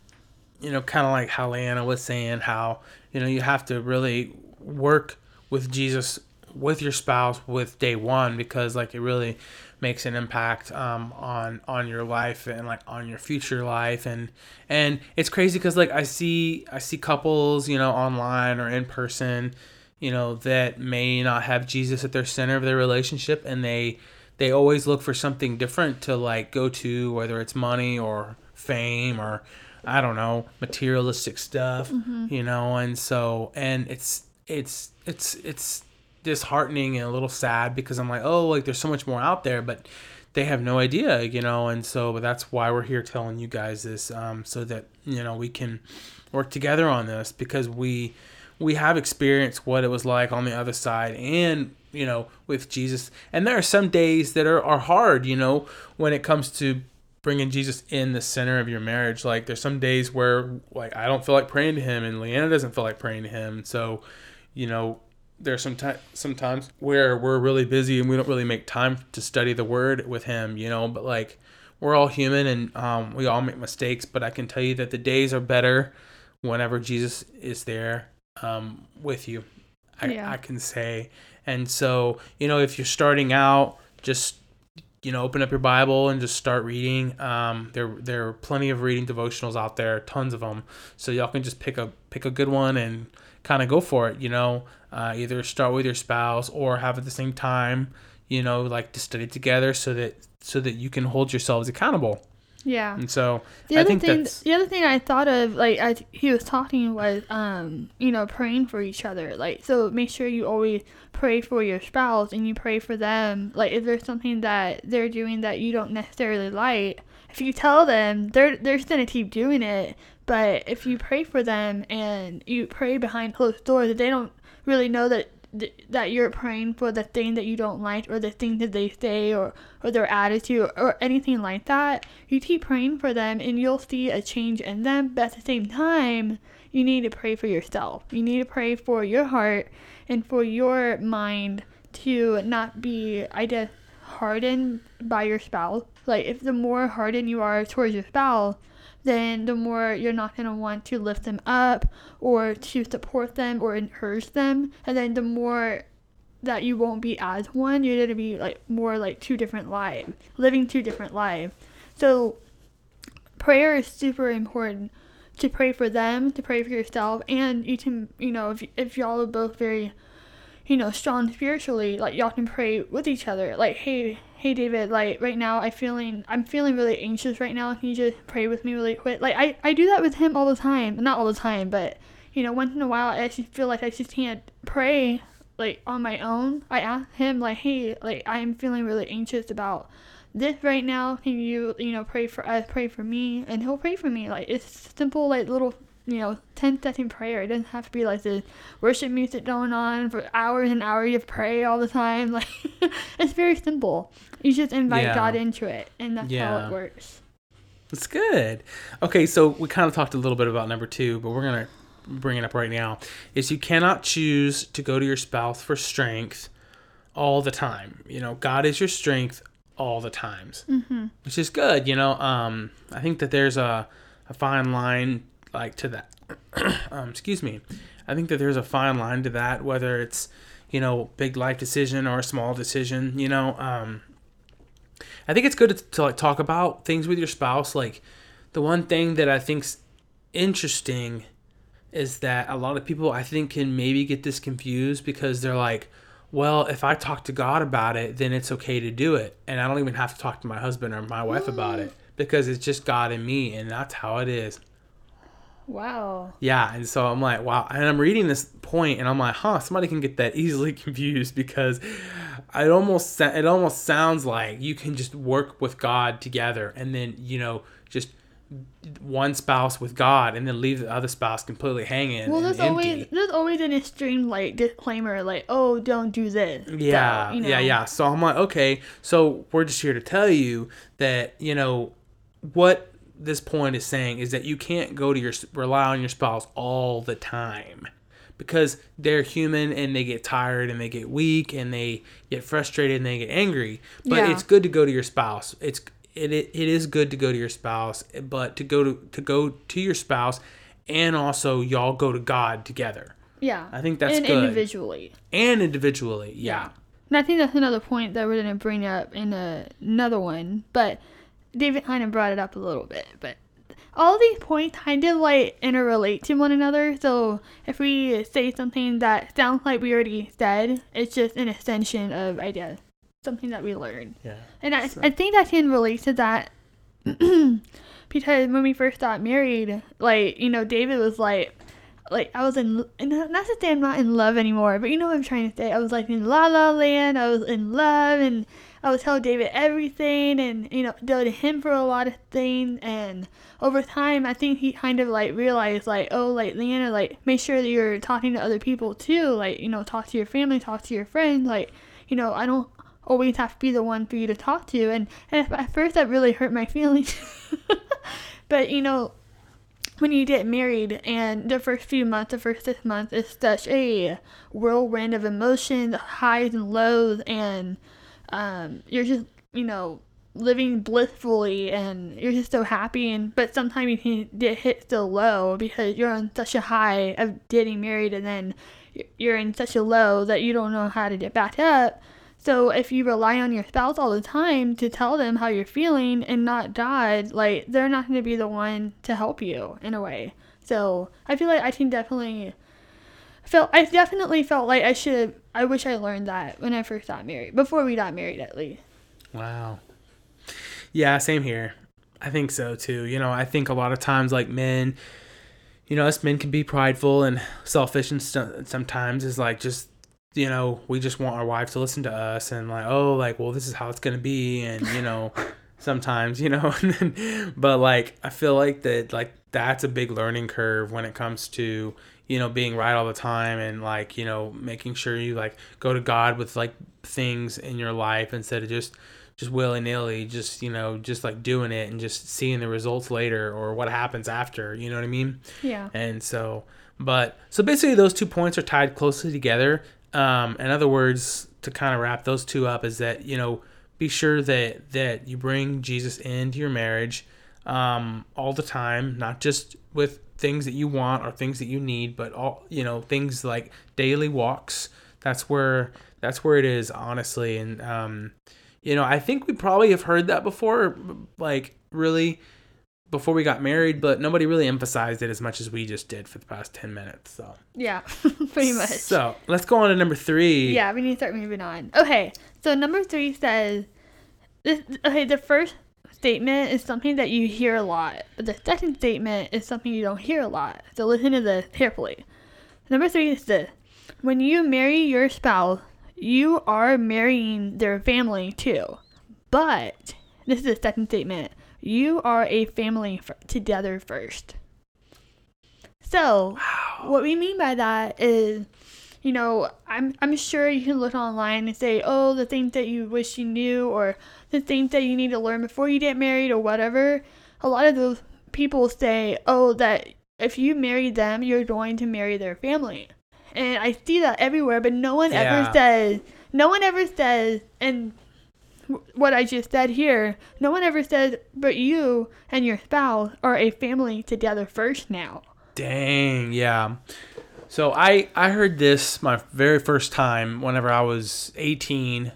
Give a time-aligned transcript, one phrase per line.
[0.62, 2.80] you know, kind of like how Leanna was saying, how
[3.12, 5.20] you know you have to really work
[5.50, 6.20] with Jesus
[6.56, 9.38] with your spouse with day one because like it really
[9.82, 14.30] makes an impact um, on on your life and like on your future life and
[14.68, 18.86] and it's crazy because like I see I see couples you know online or in
[18.86, 19.54] person
[20.00, 24.00] you know that may not have Jesus at their center of their relationship and they
[24.38, 29.20] they always look for something different to like go to whether it's money or fame
[29.20, 29.44] or
[29.84, 31.92] I don't know materialistic stuff
[32.32, 32.78] you know?
[32.78, 35.84] And so and it's it's it's it's
[36.24, 39.44] disheartening and a little sad because I'm like, oh, like there's so much more out
[39.44, 39.88] there, but
[40.34, 43.48] they have no idea, you know, and so but that's why we're here telling you
[43.48, 45.80] guys this, um, so that you know we can
[46.32, 48.14] work together on this because we
[48.60, 52.70] we have experienced what it was like on the other side and you know with
[52.70, 53.10] Jesus.
[53.34, 55.66] And there are some days that are, are hard you know
[55.98, 56.82] when it comes to
[57.22, 59.26] bringing Jesus in the center of your marriage.
[59.26, 62.50] Like there's some days where like I don't feel like praying to him and Leanna
[62.50, 63.64] doesn't feel like praying to him.
[63.64, 64.02] So
[64.54, 65.00] you know
[65.40, 69.22] there's some time sometimes where we're really busy and we don't really make time to
[69.22, 70.88] study the word with him you know.
[70.88, 71.40] But like
[71.80, 74.04] we're all human and um, we all make mistakes.
[74.04, 75.94] But i can tell you that the days are better
[76.42, 78.08] whenever jesus is there
[78.42, 79.44] um, with you
[80.02, 80.32] I, Yeah.
[80.32, 81.10] I can say.
[81.46, 84.36] And so you know if you're starting out just
[85.02, 87.20] you know open up your bible and just start reading.
[87.20, 90.64] Um, there there are plenty of reading devotionals out there tons of them
[90.98, 93.08] so y'all can just pick a pick a good one and
[93.44, 94.64] kind of go for it you know?
[94.92, 97.94] Uh, either start with your spouse or have at the same time
[98.28, 102.26] you know like to study together so that so that you can hold yourselves accountable
[102.66, 102.96] Yeah.
[102.96, 106.32] And so The I other thing, the other thing I thought of, like as he
[106.32, 109.36] was talking, was um, you know, praying for each other.
[109.36, 113.52] Like, so make sure you always pray for your spouse and you pray for them.
[113.56, 117.86] Like, if there's something that they're doing that you don't necessarily like, if you tell
[117.86, 119.96] them, they're they're just gonna keep doing it.
[120.26, 124.32] But if you pray for them and you pray behind closed doors, that they don't
[124.66, 128.20] really know that th- that you're praying for the thing that you don't like or
[128.20, 129.54] the thing that they say or
[129.84, 134.10] or their attitude or, anything like that you keep praying for them and you'll see
[134.10, 135.10] a change in them.
[135.14, 136.40] But at the same time
[136.72, 138.04] you need to pray for yourself.
[138.12, 139.70] You need to pray for your heart
[140.08, 143.70] and for your mind to not be i guess
[144.02, 145.86] hardened by your spouse.
[146.06, 148.56] Like if the more hardened you are towards your spouse
[149.04, 151.86] then the more you're not going to want to lift them up
[152.20, 154.72] or to support them or encourage them.
[154.86, 155.84] And then the more
[156.42, 159.70] that you won't be as one you're going to be like more like two different
[159.70, 161.54] lives living two different lives
[161.96, 162.38] so
[163.38, 164.90] prayer is super important
[165.38, 168.98] to pray for them to pray for yourself and you can you know if, if
[168.98, 169.92] y'all are both very
[170.70, 173.58] you know strong spiritually like y'all can pray with each other.
[173.58, 177.74] Like hey hey david like right now i feeling i'm feeling really anxious right now.
[177.74, 179.20] Can you just pray with me really quick?
[179.20, 180.96] Like i, I do that with him all the time.
[180.96, 181.98] Not all the time but
[182.32, 185.22] you know once in a while i just feel like i just can't pray
[185.58, 186.64] like on my own.
[186.70, 189.90] I ask him like hey like i'm feeling really anxious about
[190.34, 191.18] this right now.
[191.18, 193.44] Can you you know pray for us pray for me?
[193.46, 194.30] And he'll pray for me.
[194.30, 195.74] Like it's simple like little
[196.12, 198.44] you know 10 second prayer it doesn't have to be like the
[198.82, 202.48] worship music going on for hours and hours you pray all the time like
[203.20, 204.12] it's very simple
[204.42, 205.16] you just invite Yeah.
[205.16, 207.22] god into it and that's how it works
[207.92, 208.64] It's good.
[209.02, 211.68] Okay, so we kind of talked a little bit about number two, but we're gonna
[212.08, 213.00] bring it up right now.
[213.34, 216.50] Is you cannot choose to go to your spouse for strength
[217.16, 218.04] all the time.
[218.08, 219.42] You know, God is your strength
[219.76, 221.08] all the times, mm-hmm.
[221.26, 221.88] which is good.
[221.88, 223.88] You know, um, I think that there's a
[224.30, 226.10] a fine line like to that.
[226.92, 227.62] um, excuse me.
[228.08, 230.30] I think that there's a fine line to that, whether it's
[230.70, 233.18] you know big life decision or a small decision.
[233.18, 234.02] You know, um,
[235.28, 237.76] I think it's good to, to like talk about things with your spouse.
[237.76, 238.02] Like
[238.54, 239.78] the one thing that I think's
[240.34, 241.24] interesting
[241.92, 245.56] is that a lot of people I think can maybe get this confused because they're
[245.56, 245.88] like,
[246.32, 249.60] well, if I talk to God about it, then it's okay to do it, and
[249.60, 252.48] I don't even have to talk to my husband or my wife about it because
[252.48, 254.60] it's just God and me, and that's how it is.
[255.70, 259.36] Wow Yeah, and so I'm like, wow, and I'm reading this point, and I'm like,
[259.36, 261.80] huh, somebody can get that easily confused because
[262.56, 267.16] it almost it almost sounds like you can just work with God together, and then
[267.18, 268.10] you know just
[269.00, 273.06] one spouse with God, and then leave the other spouse completely hanging well there's always
[273.12, 277.48] there's always an extreme like disclaimer like oh don't do this So, Yeah, you know.
[277.48, 277.86] yeah, yeah.
[277.86, 281.92] So I'm like, okay, so we're just here to tell you that you know
[282.54, 282.89] what
[283.20, 286.48] this point is saying is that you can't go to your rely on your spouse
[286.56, 287.88] all the time
[288.38, 292.98] because they're human and they get tired and they get weak and they get frustrated
[292.98, 293.82] and they get angry.
[294.06, 294.32] But Yeah.
[294.32, 295.56] it's good to go to your spouse.
[295.60, 295.82] It's
[296.16, 299.22] it, it, it is good to go to your spouse, but to go to to
[299.22, 300.40] go to your spouse
[300.88, 304.44] and also y'all go to God together yeah I think that's and good.
[304.46, 306.34] individually and individually.
[306.36, 306.70] Yeah.
[307.10, 310.20] And I think that's another point that we're going to bring up in a, another
[310.20, 310.64] one.
[310.74, 311.00] But
[311.56, 313.08] David kind of brought it up a little bit.
[313.20, 313.38] But
[313.96, 316.96] all these points kind of like interrelate to one another.
[317.02, 322.14] So if we say something that sounds like we already said, it's just an extension
[322.14, 322.80] of ideas,
[323.26, 324.16] something that we learned.
[324.24, 324.38] Yeah.
[324.62, 326.52] And I, So- I think that can relate to that
[328.10, 331.56] because when we first got married, like, you know, David was like,
[332.12, 334.98] like I was in, and not to say I'm not in love anymore, but you
[334.98, 335.72] know what I'm trying to say.
[335.72, 337.20] I was like in La La Land.
[337.20, 338.48] I was in love, and
[338.82, 342.16] I was telling David everything, and you know, go to him for a lot of
[342.32, 342.80] things.
[342.82, 343.28] And
[343.62, 347.40] over time, I think he kind of like realized, like, oh, like Leanna, like make
[347.40, 349.30] sure that you're talking to other people too.
[349.30, 351.48] Like, you know, talk to your family, talk to your friends.
[351.48, 351.72] Like,
[352.08, 352.70] you know, I don't
[353.04, 354.90] always have to be the one for you to talk to.
[354.92, 357.16] And, and at first, that really hurt my feelings.
[358.48, 359.14] but you know,
[360.00, 363.68] when you get married and the first few months, the first six months is such
[363.68, 364.18] a
[364.52, 367.78] whirlwind of emotions, highs and lows, and
[368.32, 370.02] um, you're just, you know,
[370.36, 373.12] living blissfully and you're just so happy.
[373.12, 377.16] And but sometimes you can get hit so low because you're on such a high
[377.18, 378.54] of getting married, and then
[379.18, 382.02] you're in such a low that you don't know how to get back up.
[382.42, 385.66] So if you rely on your spouse all the time to tell them how you're
[385.66, 389.78] feeling and not God, like they're not going to be the one to help you
[389.82, 390.34] in a way.
[390.64, 392.54] So I feel like I can definitely
[393.44, 397.08] felt I definitely felt like I should I wish I learned that when I first
[397.08, 398.82] got married before we got married at least.
[399.34, 399.80] Wow.
[400.92, 401.74] Yeah, same here.
[402.22, 403.06] I think so too.
[403.06, 404.96] You know, I think a lot of times, like men,
[405.88, 409.90] you know, us men can be prideful and selfish, and st- sometimes is like just,
[410.34, 413.40] you know, we just want our wife to listen to us, and like, oh, like,
[413.40, 415.32] well, this is how it's gonna be, and you know,
[415.80, 416.74] sometimes, you know,
[417.58, 421.48] but like, I feel like that, like, that's a big learning curve when it comes
[421.50, 421.94] to,
[422.30, 425.58] you know, being right all the time and like, you know, making sure you like
[425.80, 428.96] go to God with like things in your life instead of just
[429.36, 433.10] just willy nilly, just you know, just like doing it and just seeing the results
[433.10, 434.76] later or what happens after.
[434.76, 435.40] You know what I mean?
[435.64, 435.90] Yeah.
[435.94, 436.66] And so,
[437.00, 439.82] but so basically, those two points are tied closely together.
[440.14, 443.64] Um, in other words, to kind of wrap those two up, is that you know,
[443.98, 447.26] be sure that that you bring Jesus into your marriage
[447.66, 451.80] um, all the time, not just with things that you want or things that you
[451.80, 454.90] need, but all you know, things like daily walks.
[455.22, 455.92] That's where
[456.22, 458.32] that's where it is, honestly, and um,
[458.82, 460.98] you know, I think we probably have heard that before,
[461.38, 462.40] like really
[463.12, 466.28] before we got married, but nobody really emphasized it as much as we just did
[466.28, 467.32] for the past 10 minutes.
[467.32, 468.02] So, Yeah,
[468.54, 468.90] pretty much.
[468.90, 470.72] so let's go on to number three.
[470.74, 471.90] Yeah, we need to start moving on.
[471.96, 472.32] Okay,
[472.64, 473.86] so number three says,
[474.62, 475.74] this, okay, the first
[476.20, 480.04] statement is something that you hear a lot, but the second statement is something you
[480.04, 480.84] don't hear a lot.
[480.96, 482.26] So listen to this carefully.
[482.90, 483.70] Number three is this
[484.22, 485.80] when you marry your spouse,
[486.16, 488.98] you are marrying their family too.
[489.50, 490.14] But,
[490.46, 494.56] this is the second statement, you are a family f- together first.
[496.02, 496.58] So,
[497.04, 498.66] what we mean by that is,
[499.22, 502.88] you know, I'm I'm sure you can look online and say, oh, the things that
[502.88, 504.16] you wish you knew, or
[504.52, 507.24] the things that you need to learn before you get married, or whatever.
[507.62, 508.22] A lot of those
[508.52, 510.08] people say, oh, that
[510.40, 513.10] if you marry them, you're going to marry their family,
[513.54, 515.42] and I see that everywhere, but no one Yeah.
[515.42, 516.22] ever says,
[516.54, 518.14] no one ever says, and
[519.14, 523.58] what I just said here, no one ever says, but you and your spouse are
[523.58, 525.42] a family together first now.
[525.76, 526.96] Dang, yeah.
[527.70, 532.32] So I I heard this my very first time whenever I was 18.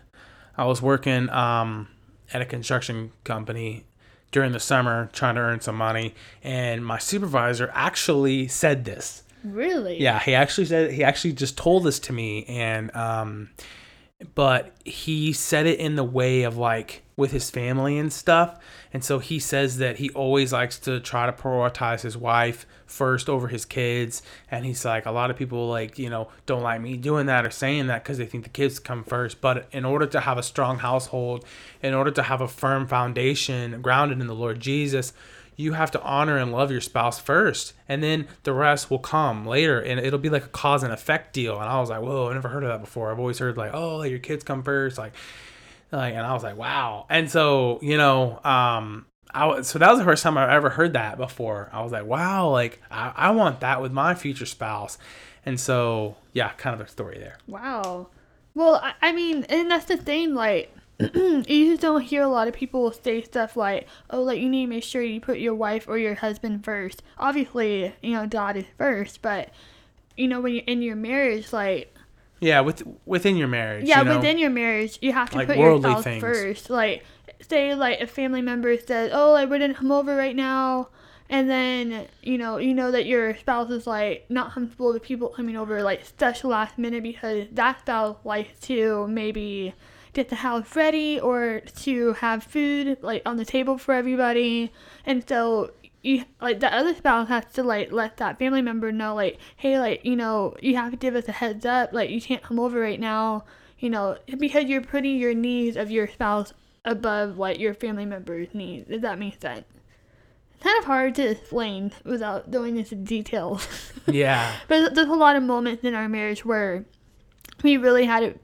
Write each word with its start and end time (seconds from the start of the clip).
I 0.56 0.66
was 0.66 0.82
working 0.82 1.30
um 1.30 1.90
at 2.32 2.42
a 2.42 2.46
construction 2.46 3.12
company 3.24 3.86
during 4.32 4.52
the 4.52 4.60
summer 4.60 5.10
trying 5.12 5.36
to 5.36 5.42
earn 5.42 5.60
some 5.60 5.76
money 5.76 6.16
and 6.42 6.86
my 6.86 6.98
supervisor 6.98 7.70
actually 7.74 8.48
said 8.48 8.86
this. 8.86 9.24
Really? 9.44 10.00
Yeah, 10.00 10.20
he 10.20 10.34
actually 10.36 10.66
said 10.66 10.92
he 10.92 11.04
actually 11.04 11.34
just 11.34 11.58
told 11.58 11.84
this 11.84 12.00
to 12.00 12.14
me, 12.14 12.46
and 12.46 12.96
um, 12.96 13.50
but 14.36 14.74
he 14.86 15.34
said 15.34 15.66
it 15.66 15.80
in 15.80 15.96
the 15.96 16.04
way 16.04 16.44
of 16.44 16.56
like 16.58 17.04
with 17.18 17.32
his 17.32 17.50
family 17.50 17.98
and 17.98 18.12
stuff, 18.12 18.58
and 18.94 19.04
so 19.04 19.20
he 19.20 19.40
says 19.40 19.80
that 19.80 19.98
he 19.98 20.10
always 20.12 20.54
likes 20.54 20.80
to 20.80 21.02
try 21.02 21.26
to 21.26 21.34
prioritize 21.34 22.02
his 22.02 22.16
wife 22.16 22.66
first 22.94 23.30
over 23.30 23.48
his 23.48 23.66
kids, 23.66 24.22
and 24.50 24.66
he's 24.66 24.86
like 24.86 25.06
a 25.06 25.12
lot 25.12 25.32
of 25.32 25.38
people 25.38 25.68
like 25.68 26.00
you 26.00 26.10
know 26.10 26.30
don't 26.46 26.64
like 26.64 26.82
me 26.82 26.96
doing 26.98 27.26
that 27.26 27.46
or 27.46 27.52
saying 27.52 27.88
that 27.88 28.04
because 28.04 28.18
they 28.18 28.26
think 28.26 28.44
the 28.44 28.50
kids 28.50 28.80
come 28.80 29.04
first, 29.04 29.42
but 29.42 29.68
in 29.72 29.86
order 29.86 30.06
to 30.06 30.20
have 30.22 30.38
a 30.38 30.44
strong 30.44 30.80
household, 30.80 31.46
in 31.82 31.94
order 31.94 32.12
to 32.12 32.24
have 32.24 32.42
a 32.42 32.48
firm 32.48 32.88
foundation 32.88 33.82
grounded 33.82 34.22
in 34.22 34.28
the 34.28 34.36
Lord 34.36 34.60
Jesus 34.60 35.14
you 35.56 35.74
have 35.74 35.92
to 35.92 36.02
honor 36.02 36.38
and 36.38 36.52
love 36.52 36.72
your 36.72 36.82
spouse 36.82 37.20
first 37.20 37.74
and 37.88 38.02
then 38.02 38.28
the 38.44 38.54
rest 38.54 38.90
will 38.90 39.00
come 39.00 39.46
later 39.46 39.80
and 39.80 40.00
it'll 40.00 40.20
be 40.20 40.30
like 40.30 40.46
a 40.46 40.50
cause 40.50 40.84
and 40.84 40.94
effect 40.94 41.34
deal. 41.34 41.60
And 41.60 41.70
i 41.70 41.80
was 41.80 41.90
like 41.90 42.02
whoa 42.02 42.30
i 42.30 42.34
never 42.34 42.50
heard 42.50 42.64
of 42.64 42.70
that 42.70 42.82
before. 42.82 43.12
I've 43.12 43.20
always 43.20 43.40
heard 43.40 43.58
like 43.58 43.72
oh 43.74 44.04
your 44.04 44.20
kids 44.20 44.44
come 44.44 44.64
first 44.64 44.98
like 44.98 45.14
like 45.92 46.14
and 46.14 46.26
i 46.26 46.34
was 46.34 46.44
like 46.44 46.58
wow. 46.58 47.06
And 47.10 47.30
so 47.30 47.80
you 47.82 47.98
know 47.98 48.40
um 48.44 49.06
I, 49.32 49.62
so 49.62 49.80
that 49.80 49.90
was 49.90 50.00
the 50.00 50.06
first 50.06 50.24
time 50.24 50.38
i 50.38 50.54
ever 50.54 50.70
heard 50.70 50.94
that 50.94 51.18
before 51.18 51.70
i 51.74 51.82
was 51.82 51.92
like 51.92 52.06
wow 52.06 52.50
like 52.50 52.82
I, 52.92 53.14
I 53.16 53.32
want 53.32 53.60
that 53.62 53.82
with 53.82 53.92
my 53.92 54.14
future 54.16 54.46
spouse 54.46 54.98
and 55.46 55.60
so 55.60 56.16
yeah 56.34 56.50
kind 56.58 56.80
of 56.80 56.86
a 56.86 56.90
story 56.90 57.18
there 57.20 57.38
Wow. 57.48 58.08
Well, 58.56 58.76
I, 58.76 58.94
I 59.02 59.12
mean, 59.14 59.46
and 59.50 59.72
that's 59.72 59.86
the 59.86 59.98
thing, 59.98 60.36
like, 60.36 60.72
you 61.00 61.44
just 61.72 61.82
don't 61.82 62.02
hear 62.02 62.22
a 62.22 62.28
lot 62.28 62.48
of 62.48 62.54
people 62.54 62.92
say 62.92 63.24
stuff 63.24 63.58
like, 63.58 63.88
oh, 64.12 64.22
like, 64.22 64.40
you 64.40 64.48
need 64.48 64.66
to 64.66 64.70
make 64.70 64.84
sure 64.84 65.02
you 65.02 65.20
put 65.20 65.40
your 65.40 65.56
wife 65.56 65.88
or 65.88 65.98
your 65.98 66.14
husband 66.14 66.64
first. 66.64 67.02
Obviously, 67.18 67.96
you 68.04 68.14
know, 68.14 68.28
God 68.28 68.56
is 68.56 68.66
first, 68.78 69.24
but, 69.24 69.50
you 70.16 70.28
know, 70.28 70.40
when 70.40 70.54
you're 70.54 70.64
in 70.68 70.84
your 70.84 70.96
marriage, 70.96 71.52
like, 71.52 71.96
yeah 72.42 72.60
with 72.60 72.84
within 73.06 73.38
your 73.38 73.48
marriage 73.48 73.88
yeah, 73.88 74.00
you 74.00 74.06
know? 74.06 74.18
within 74.18 74.38
your 74.38 74.50
marriage, 74.52 75.00
you 75.02 75.14
have 75.14 75.32
to 75.32 75.38
Like 75.38 75.48
put 75.48 75.58
your 75.58 75.72
worldly 75.72 75.90
spouse 75.92 76.04
things. 76.04 76.22
first. 76.22 76.70
Like, 76.70 77.04
say, 77.44 77.76
like, 77.76 78.02
a 78.02 78.08
family 78.08 78.42
member 78.42 78.78
says, 78.78 79.12
oh, 79.14 79.34
I 79.34 79.46
wouldn't 79.46 79.78
come 79.78 79.92
over 79.92 80.16
right 80.16 80.36
now. 80.36 80.90
And 81.30 81.50
then, 81.50 82.08
you 82.22 82.38
know, 82.38 82.58
you 82.58 82.74
know 82.74 82.92
that 82.92 83.06
your 83.06 83.36
spouse 83.38 83.72
is 83.72 83.88
like 83.88 84.26
not 84.30 84.52
comfortable 84.52 84.94
with 84.94 85.02
people 85.02 85.30
coming 85.30 85.56
over 85.58 85.82
like 85.82 86.04
such 86.20 86.44
last 86.44 86.78
minute 86.78 87.02
because 87.02 87.48
that 87.54 87.80
spouse 87.80 88.18
likes 88.24 88.60
to 88.68 89.08
maybe 89.08 89.74
get 90.14 90.30
the 90.30 90.36
house 90.36 90.76
ready 90.76 91.20
or 91.20 91.62
to 91.78 92.14
have 92.14 92.44
food 92.44 92.98
like 93.02 93.24
on 93.26 93.38
the 93.38 93.46
table 93.46 93.78
for 93.78 93.96
everybody. 93.96 94.72
And 95.06 95.28
so 95.28 95.72
you 96.04 96.26
like 96.42 96.60
the 96.60 96.72
other 96.72 96.94
spouse 96.94 97.30
has 97.30 97.46
to 97.54 97.64
like 97.64 97.92
let 97.92 98.18
that 98.18 98.38
family 98.38 98.62
member 98.62 98.92
know 98.92 99.16
like, 99.16 99.40
hey, 99.56 99.80
like, 99.80 100.06
you 100.06 100.16
know, 100.16 100.56
you 100.62 100.76
have 100.76 100.92
to 100.92 100.98
give 100.98 101.16
us 101.16 101.28
a 101.28 101.32
heads 101.32 101.66
up, 101.66 101.94
like 101.94 102.10
you 102.10 102.22
can't 102.22 102.44
come 102.44 102.60
over 102.60 102.80
right 102.80 103.00
now, 103.00 103.46
you 103.80 103.90
know, 103.90 104.18
because 104.38 104.66
you're 104.66 104.82
putting 104.82 105.18
your 105.18 105.34
needs 105.34 105.78
of 105.78 105.90
your 105.90 106.08
spouse 106.08 106.54
above 106.86 107.38
what 107.38 107.60
your 107.60 107.74
family 107.74 108.06
member's 108.06 108.54
need. 108.54 108.90
Does 108.90 109.02
that 109.02 109.20
make 109.20 109.42
sense? 109.42 109.66
It's 110.54 110.64
kind 110.64 110.78
of 110.80 110.86
hard 110.86 111.16
to 111.16 111.30
explain 111.30 111.92
without 112.04 112.52
going 112.52 112.78
into 112.78 112.96
detail. 112.96 113.62
yeah 114.08 114.56
but 114.68 114.94
there's 114.96 115.08
a 115.08 115.14
lot 115.14 115.36
of 115.36 115.44
moments 115.44 115.84
in 115.84 115.94
our 115.94 116.10
marriage 116.10 116.44
where 116.44 116.86
we 117.64 117.78
really 117.78 118.06
had 118.06 118.20
to 118.20 118.40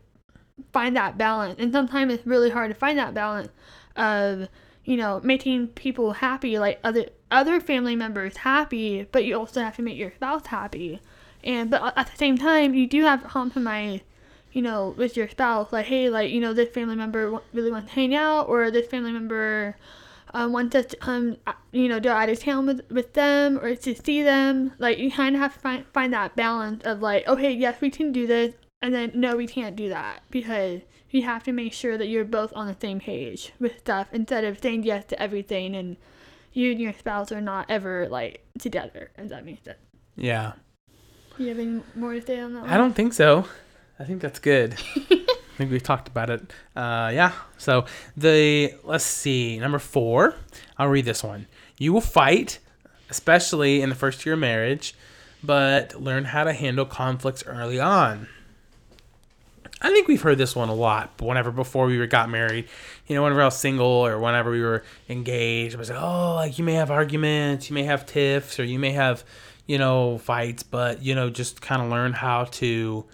find 0.71 0.95
that 0.95 1.17
balance. 1.17 1.55
And 1.59 1.71
sometimes 1.71 2.13
it's 2.13 2.25
really 2.25 2.49
hard 2.49 2.71
to 2.71 2.75
find 2.75 2.97
that 2.97 3.13
balance 3.13 3.49
of, 3.95 4.47
you 4.85 4.97
know, 4.97 5.19
making 5.23 5.67
people 5.67 6.13
happy, 6.13 6.59
like 6.59 6.79
other 6.83 7.07
other 7.31 7.59
family 7.61 7.95
members 7.95 8.37
happy, 8.37 9.07
but 9.11 9.23
you 9.23 9.37
also 9.37 9.61
have 9.61 9.75
to 9.75 9.81
make 9.81 9.97
your 9.97 10.11
spouse 10.11 10.47
happy. 10.47 10.99
And 11.43 11.69
but 11.69 11.93
at 11.95 12.11
the 12.11 12.17
same 12.17 12.37
time, 12.37 12.73
you 12.73 12.87
do 12.87 13.03
have 13.03 13.21
to 13.21 13.29
compromise, 13.29 14.01
you 14.51 14.61
know, 14.61 14.93
with 14.97 15.15
your 15.15 15.29
spouse. 15.29 15.71
Like, 15.71 15.85
hey, 15.87 16.09
like 16.09 16.31
you 16.31 16.39
know, 16.39 16.53
this 16.53 16.69
family 16.69 16.95
member 16.95 17.39
really 17.53 17.71
wants 17.71 17.89
to 17.89 17.95
hang 17.95 18.15
out, 18.15 18.47
or 18.47 18.71
this 18.71 18.87
family 18.87 19.11
member 19.11 19.75
um, 20.33 20.53
wants 20.53 20.75
us 20.75 20.85
to 20.87 20.97
come, 20.97 21.37
uh, 21.47 21.53
you 21.71 21.87
know, 21.87 21.99
go 21.99 22.11
out 22.11 22.29
of 22.29 22.39
town 22.39 22.67
with, 22.67 22.81
with 22.91 23.13
them 23.13 23.57
or 23.59 23.75
to 23.75 23.95
see 23.95 24.21
them. 24.21 24.73
Like, 24.77 24.97
you 24.97 25.11
kind 25.11 25.35
of 25.35 25.41
have 25.41 25.55
to 25.55 25.59
find, 25.59 25.85
find 25.93 26.13
that 26.13 26.35
balance 26.35 26.83
of 26.85 27.01
like, 27.01 27.27
okay, 27.27 27.51
yes, 27.51 27.81
we 27.81 27.89
can 27.89 28.11
do 28.11 28.27
this, 28.27 28.53
and 28.81 28.93
then 28.93 29.11
no, 29.13 29.35
we 29.35 29.47
can't 29.47 29.75
do 29.75 29.89
that 29.89 30.21
because 30.29 30.81
you 31.09 31.23
have 31.23 31.43
to 31.43 31.51
make 31.51 31.73
sure 31.73 31.97
that 31.97 32.07
you're 32.07 32.25
both 32.25 32.53
on 32.55 32.67
the 32.67 32.75
same 32.79 32.99
page 32.99 33.53
with 33.59 33.79
stuff 33.79 34.07
instead 34.11 34.43
of 34.43 34.59
saying 34.59 34.83
yes 34.83 35.05
to 35.05 35.19
everything 35.21 35.75
and 35.75 35.97
you 36.53 36.71
and 36.71 36.79
your 36.79 36.93
spouse 36.93 37.31
are 37.31 37.41
not 37.41 37.65
ever 37.69 38.07
like 38.09 38.45
together. 38.59 39.09
If 39.17 39.29
that 39.29 39.45
makes 39.45 39.63
sense. 39.63 39.77
yeah 40.15 40.53
You 41.37 41.47
have 41.47 41.59
any 41.59 41.81
more 41.95 42.13
to 42.13 42.21
say 42.21 42.39
on 42.39 42.53
that? 42.53 42.61
One? 42.61 42.69
I 42.69 42.77
don't 42.77 42.93
think 42.93 43.13
so. 43.13 43.45
I 43.99 44.05
think 44.05 44.21
that's 44.21 44.39
good. 44.39 44.75
I 44.95 45.57
think 45.57 45.71
we've 45.71 45.83
talked 45.83 46.07
about 46.07 46.29
it. 46.29 46.41
Uh, 46.75 47.11
yeah. 47.13 47.33
So 47.57 47.85
the 48.15 48.73
let's 48.83 49.03
see, 49.03 49.59
number 49.59 49.79
four. 49.79 50.35
I'll 50.77 50.87
read 50.87 51.05
this 51.05 51.21
one. 51.21 51.47
You 51.77 51.91
will 51.91 52.01
fight, 52.01 52.59
especially 53.09 53.81
in 53.81 53.89
the 53.89 53.95
first 53.95 54.25
year 54.25 54.33
of 54.33 54.39
marriage, 54.39 54.95
but 55.43 56.01
learn 56.01 56.23
how 56.25 56.45
to 56.45 56.53
handle 56.53 56.85
conflicts 56.85 57.43
early 57.45 57.79
on. 57.79 58.27
I 59.81 59.91
think 59.91 60.07
we've 60.07 60.21
heard 60.21 60.37
this 60.37 60.55
one 60.55 60.69
a 60.69 60.73
lot. 60.73 61.21
Whenever 61.21 61.51
before 61.51 61.85
we 61.85 61.97
were 61.97 62.07
got 62.07 62.29
married, 62.29 62.67
you 63.07 63.15
know, 63.15 63.23
whenever 63.23 63.41
I 63.41 63.45
was 63.45 63.57
single 63.57 63.85
or 63.85 64.19
whenever 64.19 64.51
we 64.51 64.61
were 64.61 64.83
engaged, 65.07 65.75
I 65.75 65.77
was 65.77 65.89
like, 65.89 66.01
oh, 66.01 66.35
like 66.35 66.57
you 66.57 66.65
may 66.65 66.73
have 66.73 66.91
arguments, 66.91 67.69
you 67.69 67.73
may 67.73 67.83
have 67.83 68.05
tiffs, 68.05 68.59
or 68.59 68.65
you 68.65 68.79
may 68.79 68.91
have, 68.91 69.23
you 69.67 69.77
know, 69.77 70.17
fights, 70.17 70.63
but 70.63 71.01
you 71.01 71.15
know, 71.15 71.29
just 71.29 71.61
kind 71.61 71.81
of 71.81 71.89
learn 71.89 72.13
how 72.13 72.45
to. 72.45 73.05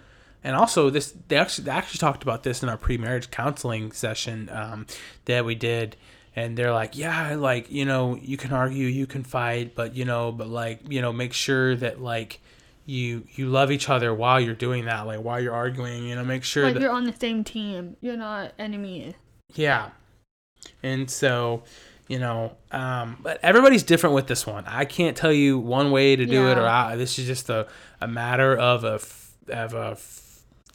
And 0.45 0.55
also, 0.55 0.89
this 0.91 1.13
they 1.27 1.37
actually 1.37 1.65
they 1.65 1.71
actually 1.71 1.97
talked 1.97 2.21
about 2.23 2.43
this 2.43 2.61
in 2.61 2.69
our 2.69 2.77
pre-marriage 2.77 3.31
counseling 3.31 3.91
session 3.91 4.47
um, 4.53 4.85
that 5.25 5.43
we 5.43 5.55
did, 5.55 5.97
and 6.35 6.55
they're 6.55 6.71
like, 6.71 6.95
yeah, 6.95 7.33
like 7.35 7.71
you 7.71 7.83
know, 7.83 8.15
you 8.15 8.37
can 8.37 8.53
argue, 8.53 8.85
you 8.87 9.07
can 9.07 9.23
fight, 9.23 9.73
but 9.73 9.95
you 9.95 10.05
know, 10.05 10.31
but 10.31 10.47
like 10.47 10.81
you 10.87 11.01
know, 11.01 11.11
make 11.11 11.33
sure 11.33 11.75
that 11.77 11.99
like 11.99 12.39
you 12.85 13.25
you 13.33 13.47
love 13.49 13.71
each 13.71 13.89
other 13.89 14.13
while 14.13 14.39
you're 14.39 14.53
doing 14.53 14.85
that 14.85 15.07
like 15.07 15.19
while 15.19 15.39
you're 15.41 15.55
arguing 15.55 16.05
you 16.05 16.13
know 16.13 16.23
make 16.23 16.43
sure 16.43 16.65
Like 16.65 16.75
that 16.75 16.81
you're 16.83 16.91
on 16.91 17.05
the 17.05 17.13
same 17.19 17.43
team. 17.43 17.97
You're 17.99 18.15
not 18.17 18.53
enemies. 18.59 19.15
yeah 19.55 19.89
and 20.83 21.09
so 21.09 21.63
you 22.07 22.19
know 22.19 22.55
um 22.71 23.17
but 23.23 23.39
everybody's 23.41 23.81
different 23.81 24.13
with 24.13 24.27
this 24.27 24.45
one 24.45 24.63
i 24.67 24.85
can't 24.85 25.17
tell 25.17 25.33
you 25.33 25.57
one 25.57 25.89
way 25.89 26.15
to 26.15 26.27
do 26.27 26.47
it 26.51 26.59
or 26.59 26.67
I, 26.67 26.95
this 26.95 27.17
is 27.17 27.25
just 27.25 27.49
a, 27.49 27.67
a 27.99 28.07
matter 28.07 28.55
of 28.55 28.83
a 28.83 28.99
of 29.51 29.73
a 29.73 29.95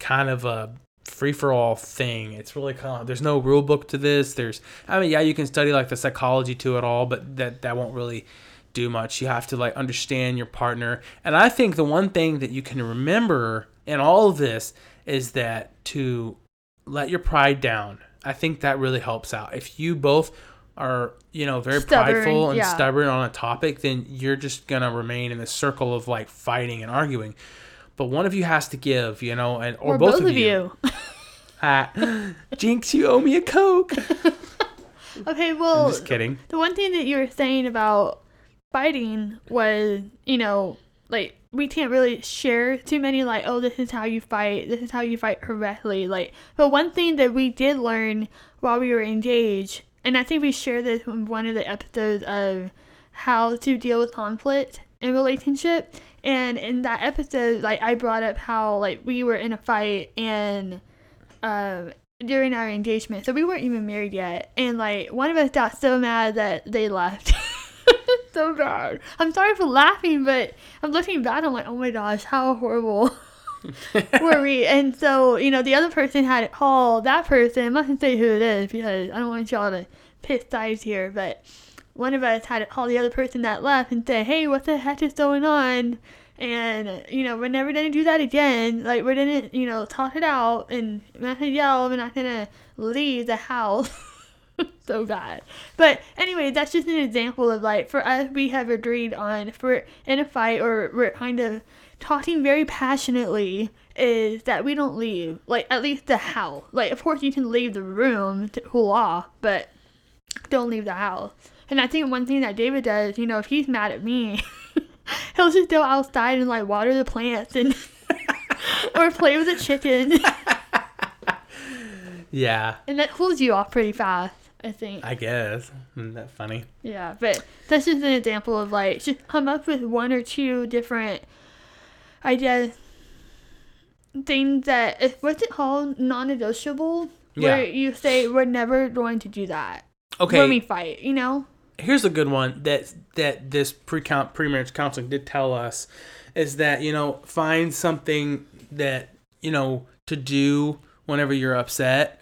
kind 0.00 0.28
of 0.28 0.44
a 0.44 0.74
free 1.04 1.32
for 1.32 1.52
all 1.52 1.76
thing. 1.76 2.32
It's 2.32 2.56
really 2.56 2.74
kind 2.74 3.02
of 3.02 3.06
there's 3.06 3.22
no 3.22 3.38
rule 3.38 3.62
book 3.62 3.88
to 3.88 3.98
this. 3.98 4.34
There's 4.34 4.60
i 4.88 4.98
mean 4.98 5.10
yeah 5.10 5.20
you 5.20 5.34
can 5.34 5.46
study 5.46 5.72
like 5.72 5.88
the 5.88 5.96
psychology 5.96 6.54
to 6.56 6.78
it 6.78 6.84
all 6.84 7.06
but 7.06 7.36
that 7.36 7.62
that 7.62 7.76
won't 7.76 7.94
really 7.94 8.26
do 8.72 8.88
much. 8.88 9.20
You 9.20 9.28
have 9.28 9.46
to 9.48 9.56
like 9.56 9.74
understand 9.74 10.36
your 10.36 10.46
partner. 10.46 11.02
And 11.24 11.36
i 11.36 11.48
think 11.48 11.76
the 11.76 11.84
one 11.84 12.10
thing 12.10 12.40
that 12.40 12.50
you 12.50 12.62
can 12.62 12.82
remember 12.82 13.68
in 13.86 14.00
all 14.00 14.28
of 14.28 14.38
this 14.38 14.72
is 15.06 15.32
that 15.32 15.72
to 15.84 16.36
let 16.86 17.10
your 17.10 17.18
pride 17.18 17.60
down 17.60 17.98
i 18.24 18.32
think 18.32 18.60
that 18.60 18.78
really 18.78 19.00
helps 19.00 19.34
out. 19.34 19.54
If 19.54 19.78
you 19.78 19.94
both 19.94 20.30
are 20.76 21.12
you 21.32 21.44
know 21.46 21.60
very 21.60 21.80
Stubborn, 21.80 22.14
prideful 22.14 22.50
and 22.50 22.56
yeah. 22.56 22.74
stubborn 22.74 23.08
on 23.08 23.28
a 23.28 23.32
topic 23.32 23.80
then 23.80 24.06
you're 24.08 24.36
just 24.36 24.66
gonna 24.66 24.90
remain 24.90 25.30
in 25.30 25.38
the 25.38 25.46
circle 25.46 25.94
of 25.94 26.08
like 26.08 26.28
fighting 26.28 26.82
and 26.82 26.90
arguing 26.90 27.34
but 27.96 28.06
one 28.06 28.26
of 28.26 28.34
you 28.34 28.44
has 28.44 28.68
to 28.68 28.76
give 28.76 29.22
you 29.22 29.34
know 29.34 29.58
and 29.60 29.76
or, 29.78 29.94
Or, 29.94 29.98
both, 29.98 30.20
of 30.22 30.36
you, 30.36 30.72
Ah, 31.62 31.90
jinx 32.56 32.94
you 32.94 33.06
owe 33.06 33.20
me 33.20 33.36
a 33.36 33.40
coke. 33.42 33.92
Okay, 35.26 35.50
i'm 35.50 35.58
well, 35.58 35.88
just 35.90 36.06
kidding. 36.06 36.38
the 36.48 36.56
one 36.56 36.74
thing 36.74 36.92
that 36.92 37.04
you 37.04 37.18
were 37.18 37.28
saying 37.28 37.66
about 37.66 38.22
fighting 38.72 39.38
was, 39.50 40.00
you 40.24 40.38
know, 40.38 40.78
like 41.08 41.36
we 41.52 41.66
can't 41.66 41.90
really 41.90 42.22
share 42.22 42.78
too 42.78 43.00
many 43.00 43.24
like, 43.24 43.42
oh, 43.46 43.60
this 43.60 43.78
is 43.78 43.90
how 43.90 44.04
you 44.04 44.20
fight, 44.20 44.68
this 44.68 44.80
is 44.80 44.90
how 44.92 45.00
you 45.00 45.18
fight 45.18 45.40
correctly. 45.42 46.06
Like, 46.06 46.32
but 46.56 46.70
one 46.70 46.90
thing 46.92 47.16
that 47.16 47.34
we 47.34 47.50
did 47.50 47.78
learn 47.78 48.28
while 48.60 48.78
we 48.80 48.92
were 48.92 49.02
engaged, 49.02 49.82
and 50.04 50.16
I 50.16 50.22
think 50.22 50.42
we 50.42 50.52
shared 50.52 50.84
this 50.84 51.02
in 51.06 51.26
one 51.26 51.46
of 51.46 51.54
the 51.54 51.68
episodes 51.68 52.22
of 52.24 52.70
how 53.12 53.56
to 53.56 53.76
deal 53.76 53.98
with 53.98 54.12
conflict 54.12 54.80
in 55.00 55.12
relationship. 55.12 55.94
And 56.22 56.58
in 56.58 56.82
that 56.82 57.02
episode, 57.02 57.62
like 57.62 57.82
I 57.82 57.94
brought 57.94 58.22
up 58.22 58.36
how 58.36 58.78
like 58.78 59.00
we 59.04 59.24
were 59.24 59.36
in 59.36 59.52
a 59.52 59.56
fight 59.56 60.12
and 60.16 60.80
um 61.42 61.92
during 62.18 62.52
our 62.52 62.68
engagement. 62.68 63.24
So 63.24 63.32
we 63.32 63.44
weren't 63.44 63.62
even 63.62 63.86
married 63.86 64.12
yet. 64.12 64.52
And 64.56 64.78
like 64.78 65.10
one 65.12 65.30
of 65.30 65.36
us 65.36 65.50
got 65.50 65.78
so 65.78 65.98
mad 65.98 66.34
that 66.34 66.70
they 66.70 66.88
left. 66.88 67.32
so 68.32 68.54
bad. 68.54 69.00
I'm 69.18 69.32
sorry 69.32 69.54
for 69.54 69.64
laughing, 69.64 70.24
but 70.24 70.54
I'm 70.82 70.92
looking 70.92 71.22
back, 71.22 71.44
I'm 71.44 71.52
like, 71.52 71.66
oh 71.66 71.76
my 71.76 71.90
gosh, 71.90 72.24
how 72.24 72.54
horrible 72.54 73.10
were 74.20 74.42
we? 74.42 74.66
And 74.66 74.94
so, 74.94 75.36
you 75.36 75.50
know, 75.50 75.62
the 75.62 75.74
other 75.74 75.90
person 75.90 76.24
had 76.24 76.42
to 76.42 76.48
call 76.48 77.00
that 77.02 77.26
person. 77.26 77.66
I'm 77.66 77.72
not 77.72 77.86
gonna 77.86 77.98
say 77.98 78.16
who 78.16 78.26
it 78.26 78.42
is 78.42 78.70
because 78.70 79.10
I 79.10 79.18
don't 79.18 79.28
want 79.28 79.50
y'all 79.50 79.70
to 79.70 79.86
piss 80.22 80.44
sides 80.50 80.82
here, 80.82 81.10
but 81.10 81.44
one 82.00 82.14
of 82.14 82.22
us 82.22 82.46
had 82.46 82.60
to 82.60 82.66
call 82.66 82.86
the 82.86 82.96
other 82.96 83.10
person 83.10 83.42
that 83.42 83.62
left 83.62 83.92
and 83.92 84.06
say, 84.06 84.24
hey, 84.24 84.46
what 84.48 84.64
the 84.64 84.78
heck 84.78 85.02
is 85.02 85.12
going 85.12 85.44
on? 85.44 85.98
And, 86.38 87.04
you 87.10 87.22
know, 87.22 87.36
we're 87.36 87.48
never 87.48 87.74
going 87.74 87.92
to 87.92 87.92
do 87.92 88.04
that 88.04 88.22
again. 88.22 88.82
Like, 88.82 89.04
we're 89.04 89.14
going 89.14 89.42
to, 89.42 89.56
you 89.56 89.66
know, 89.66 89.84
talk 89.84 90.16
it 90.16 90.22
out 90.22 90.70
and 90.70 91.02
we're 91.14 91.28
not 91.28 91.38
going 91.38 91.52
to 91.52 91.56
yell. 91.56 91.90
We're 91.90 91.96
not 91.96 92.14
going 92.14 92.26
to 92.26 92.48
leave 92.78 93.26
the 93.26 93.36
house. 93.36 93.90
so 94.86 95.04
bad. 95.04 95.42
But 95.76 96.00
anyway, 96.16 96.50
that's 96.50 96.72
just 96.72 96.88
an 96.88 96.96
example 96.96 97.50
of 97.50 97.60
like, 97.60 97.90
for 97.90 98.04
us, 98.06 98.30
we 98.32 98.48
have 98.48 98.70
agreed 98.70 99.12
on 99.12 99.48
if 99.48 99.62
we're 99.62 99.84
in 100.06 100.18
a 100.18 100.24
fight 100.24 100.62
or 100.62 100.90
we're 100.94 101.10
kind 101.10 101.38
of 101.38 101.60
talking 101.98 102.42
very 102.42 102.64
passionately, 102.64 103.68
is 103.94 104.44
that 104.44 104.64
we 104.64 104.74
don't 104.74 104.96
leave. 104.96 105.38
Like, 105.46 105.66
at 105.68 105.82
least 105.82 106.06
the 106.06 106.16
house. 106.16 106.64
Like, 106.72 106.92
of 106.92 107.02
course, 107.02 107.22
you 107.22 107.30
can 107.30 107.50
leave 107.50 107.74
the 107.74 107.82
room 107.82 108.48
to 108.48 108.62
cool 108.62 108.90
off, 108.90 109.28
but 109.42 109.68
don't 110.48 110.70
leave 110.70 110.86
the 110.86 110.94
house. 110.94 111.32
And 111.70 111.80
I 111.80 111.86
think 111.86 112.10
one 112.10 112.26
thing 112.26 112.40
that 112.40 112.56
David 112.56 112.84
does, 112.84 113.16
you 113.16 113.26
know, 113.26 113.38
if 113.38 113.46
he's 113.46 113.68
mad 113.68 113.92
at 113.92 114.02
me, 114.02 114.42
he'll 115.36 115.50
just 115.50 115.68
go 115.70 115.82
outside 115.82 116.38
and 116.38 116.48
like 116.48 116.66
water 116.68 116.92
the 116.94 117.04
plants 117.04 117.54
and 117.56 117.74
or 118.96 119.10
play 119.12 119.36
with 119.36 119.46
the 119.46 119.56
chicken. 119.62 120.18
yeah 122.32 122.76
and 122.86 122.98
that 122.98 123.10
cools 123.10 123.40
you 123.40 123.52
off 123.52 123.70
pretty 123.72 123.90
fast, 123.92 124.34
I 124.62 124.70
think. 124.70 125.04
i 125.04 125.14
guess 125.14 125.70
isn't 125.96 126.14
that 126.14 126.30
funny 126.30 126.64
Yeah, 126.82 127.16
but 127.18 127.44
that's 127.68 127.86
just 127.86 127.98
an 127.98 128.12
example 128.12 128.58
of 128.58 128.70
like 128.70 129.02
just 129.02 129.26
come 129.26 129.48
up 129.48 129.66
with 129.66 129.82
one 129.82 130.12
or 130.12 130.22
two 130.22 130.66
different 130.68 131.22
ideas 132.24 132.76
things 134.26 134.66
that 134.66 135.16
what's 135.20 135.42
it 135.42 135.50
called? 135.50 135.98
Non-negotiable. 135.98 137.08
Where 137.36 137.64
Yeah. 137.64 137.70
you 137.72 137.94
say 137.94 138.26
we're 138.28 138.44
never 138.44 138.88
going 138.88 139.18
to 139.20 139.28
do 139.28 139.46
that 139.48 139.84
okay 140.20 140.38
when 140.38 140.50
we 140.50 140.60
fight, 140.60 141.00
you 141.00 141.12
know? 141.12 141.46
Here's 141.80 142.04
a 142.04 142.10
good 142.10 142.28
one 142.28 142.62
that 142.62 142.92
that 143.16 143.50
this 143.50 143.72
pre 143.72 144.00
pre-marriage 144.00 144.72
counseling 144.74 145.08
did 145.08 145.26
tell 145.26 145.52
us 145.52 145.86
is 146.34 146.56
that 146.56 146.82
you 146.82 146.92
know 146.92 147.20
find 147.24 147.72
something 147.74 148.46
that 148.70 149.14
you 149.40 149.50
know 149.50 149.86
to 150.06 150.16
do 150.16 150.78
whenever 151.06 151.32
you're 151.32 151.54
upset 151.56 152.16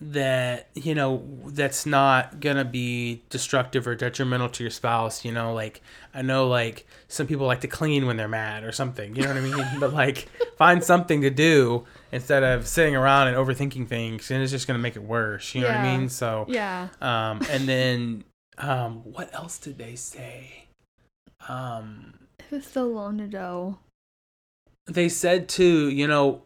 that 0.00 0.68
you 0.74 0.94
know 0.94 1.24
that's 1.46 1.86
not 1.86 2.38
gonna 2.40 2.64
be 2.64 3.22
destructive 3.30 3.86
or 3.86 3.94
detrimental 3.94 4.48
to 4.48 4.62
your 4.62 4.70
spouse 4.70 5.24
you 5.24 5.32
know 5.32 5.54
like 5.54 5.80
i 6.12 6.20
know 6.20 6.46
like 6.48 6.86
some 7.08 7.26
people 7.26 7.46
like 7.46 7.62
to 7.62 7.68
clean 7.68 8.04
when 8.06 8.16
they're 8.18 8.28
mad 8.28 8.62
or 8.62 8.72
something 8.72 9.16
you 9.16 9.22
know 9.22 9.28
what 9.28 9.38
i 9.38 9.40
mean? 9.40 9.66
But 9.80 9.94
like 9.94 10.28
find 10.58 10.84
something 10.84 11.22
to 11.22 11.30
do 11.30 11.86
instead 12.12 12.42
of 12.42 12.66
sitting 12.66 12.94
around 12.94 13.28
and 13.28 13.36
overthinking 13.38 13.88
things 13.88 14.30
and 14.30 14.42
it's 14.42 14.52
just 14.52 14.66
gonna 14.66 14.78
make 14.78 14.96
it 14.96 15.02
worse 15.02 15.54
you 15.54 15.62
know 15.62 15.68
what 15.68 15.76
i 15.76 15.96
mean? 15.96 16.08
So 16.10 16.44
Yeah. 16.48 16.88
um, 17.00 17.40
and 17.48 17.66
then 17.66 18.24
um, 18.58 19.02
what 19.04 19.32
else 19.34 19.58
did 19.58 19.78
they 19.78 19.94
say? 19.96 20.64
Um, 21.48 22.14
It 22.38 22.50
was 22.50 22.66
so 22.66 22.86
long 22.86 23.20
ago. 23.20 23.78
they 24.86 25.08
said 25.08 25.48
too, 25.48 25.88
you 25.90 26.06
know, 26.06 26.42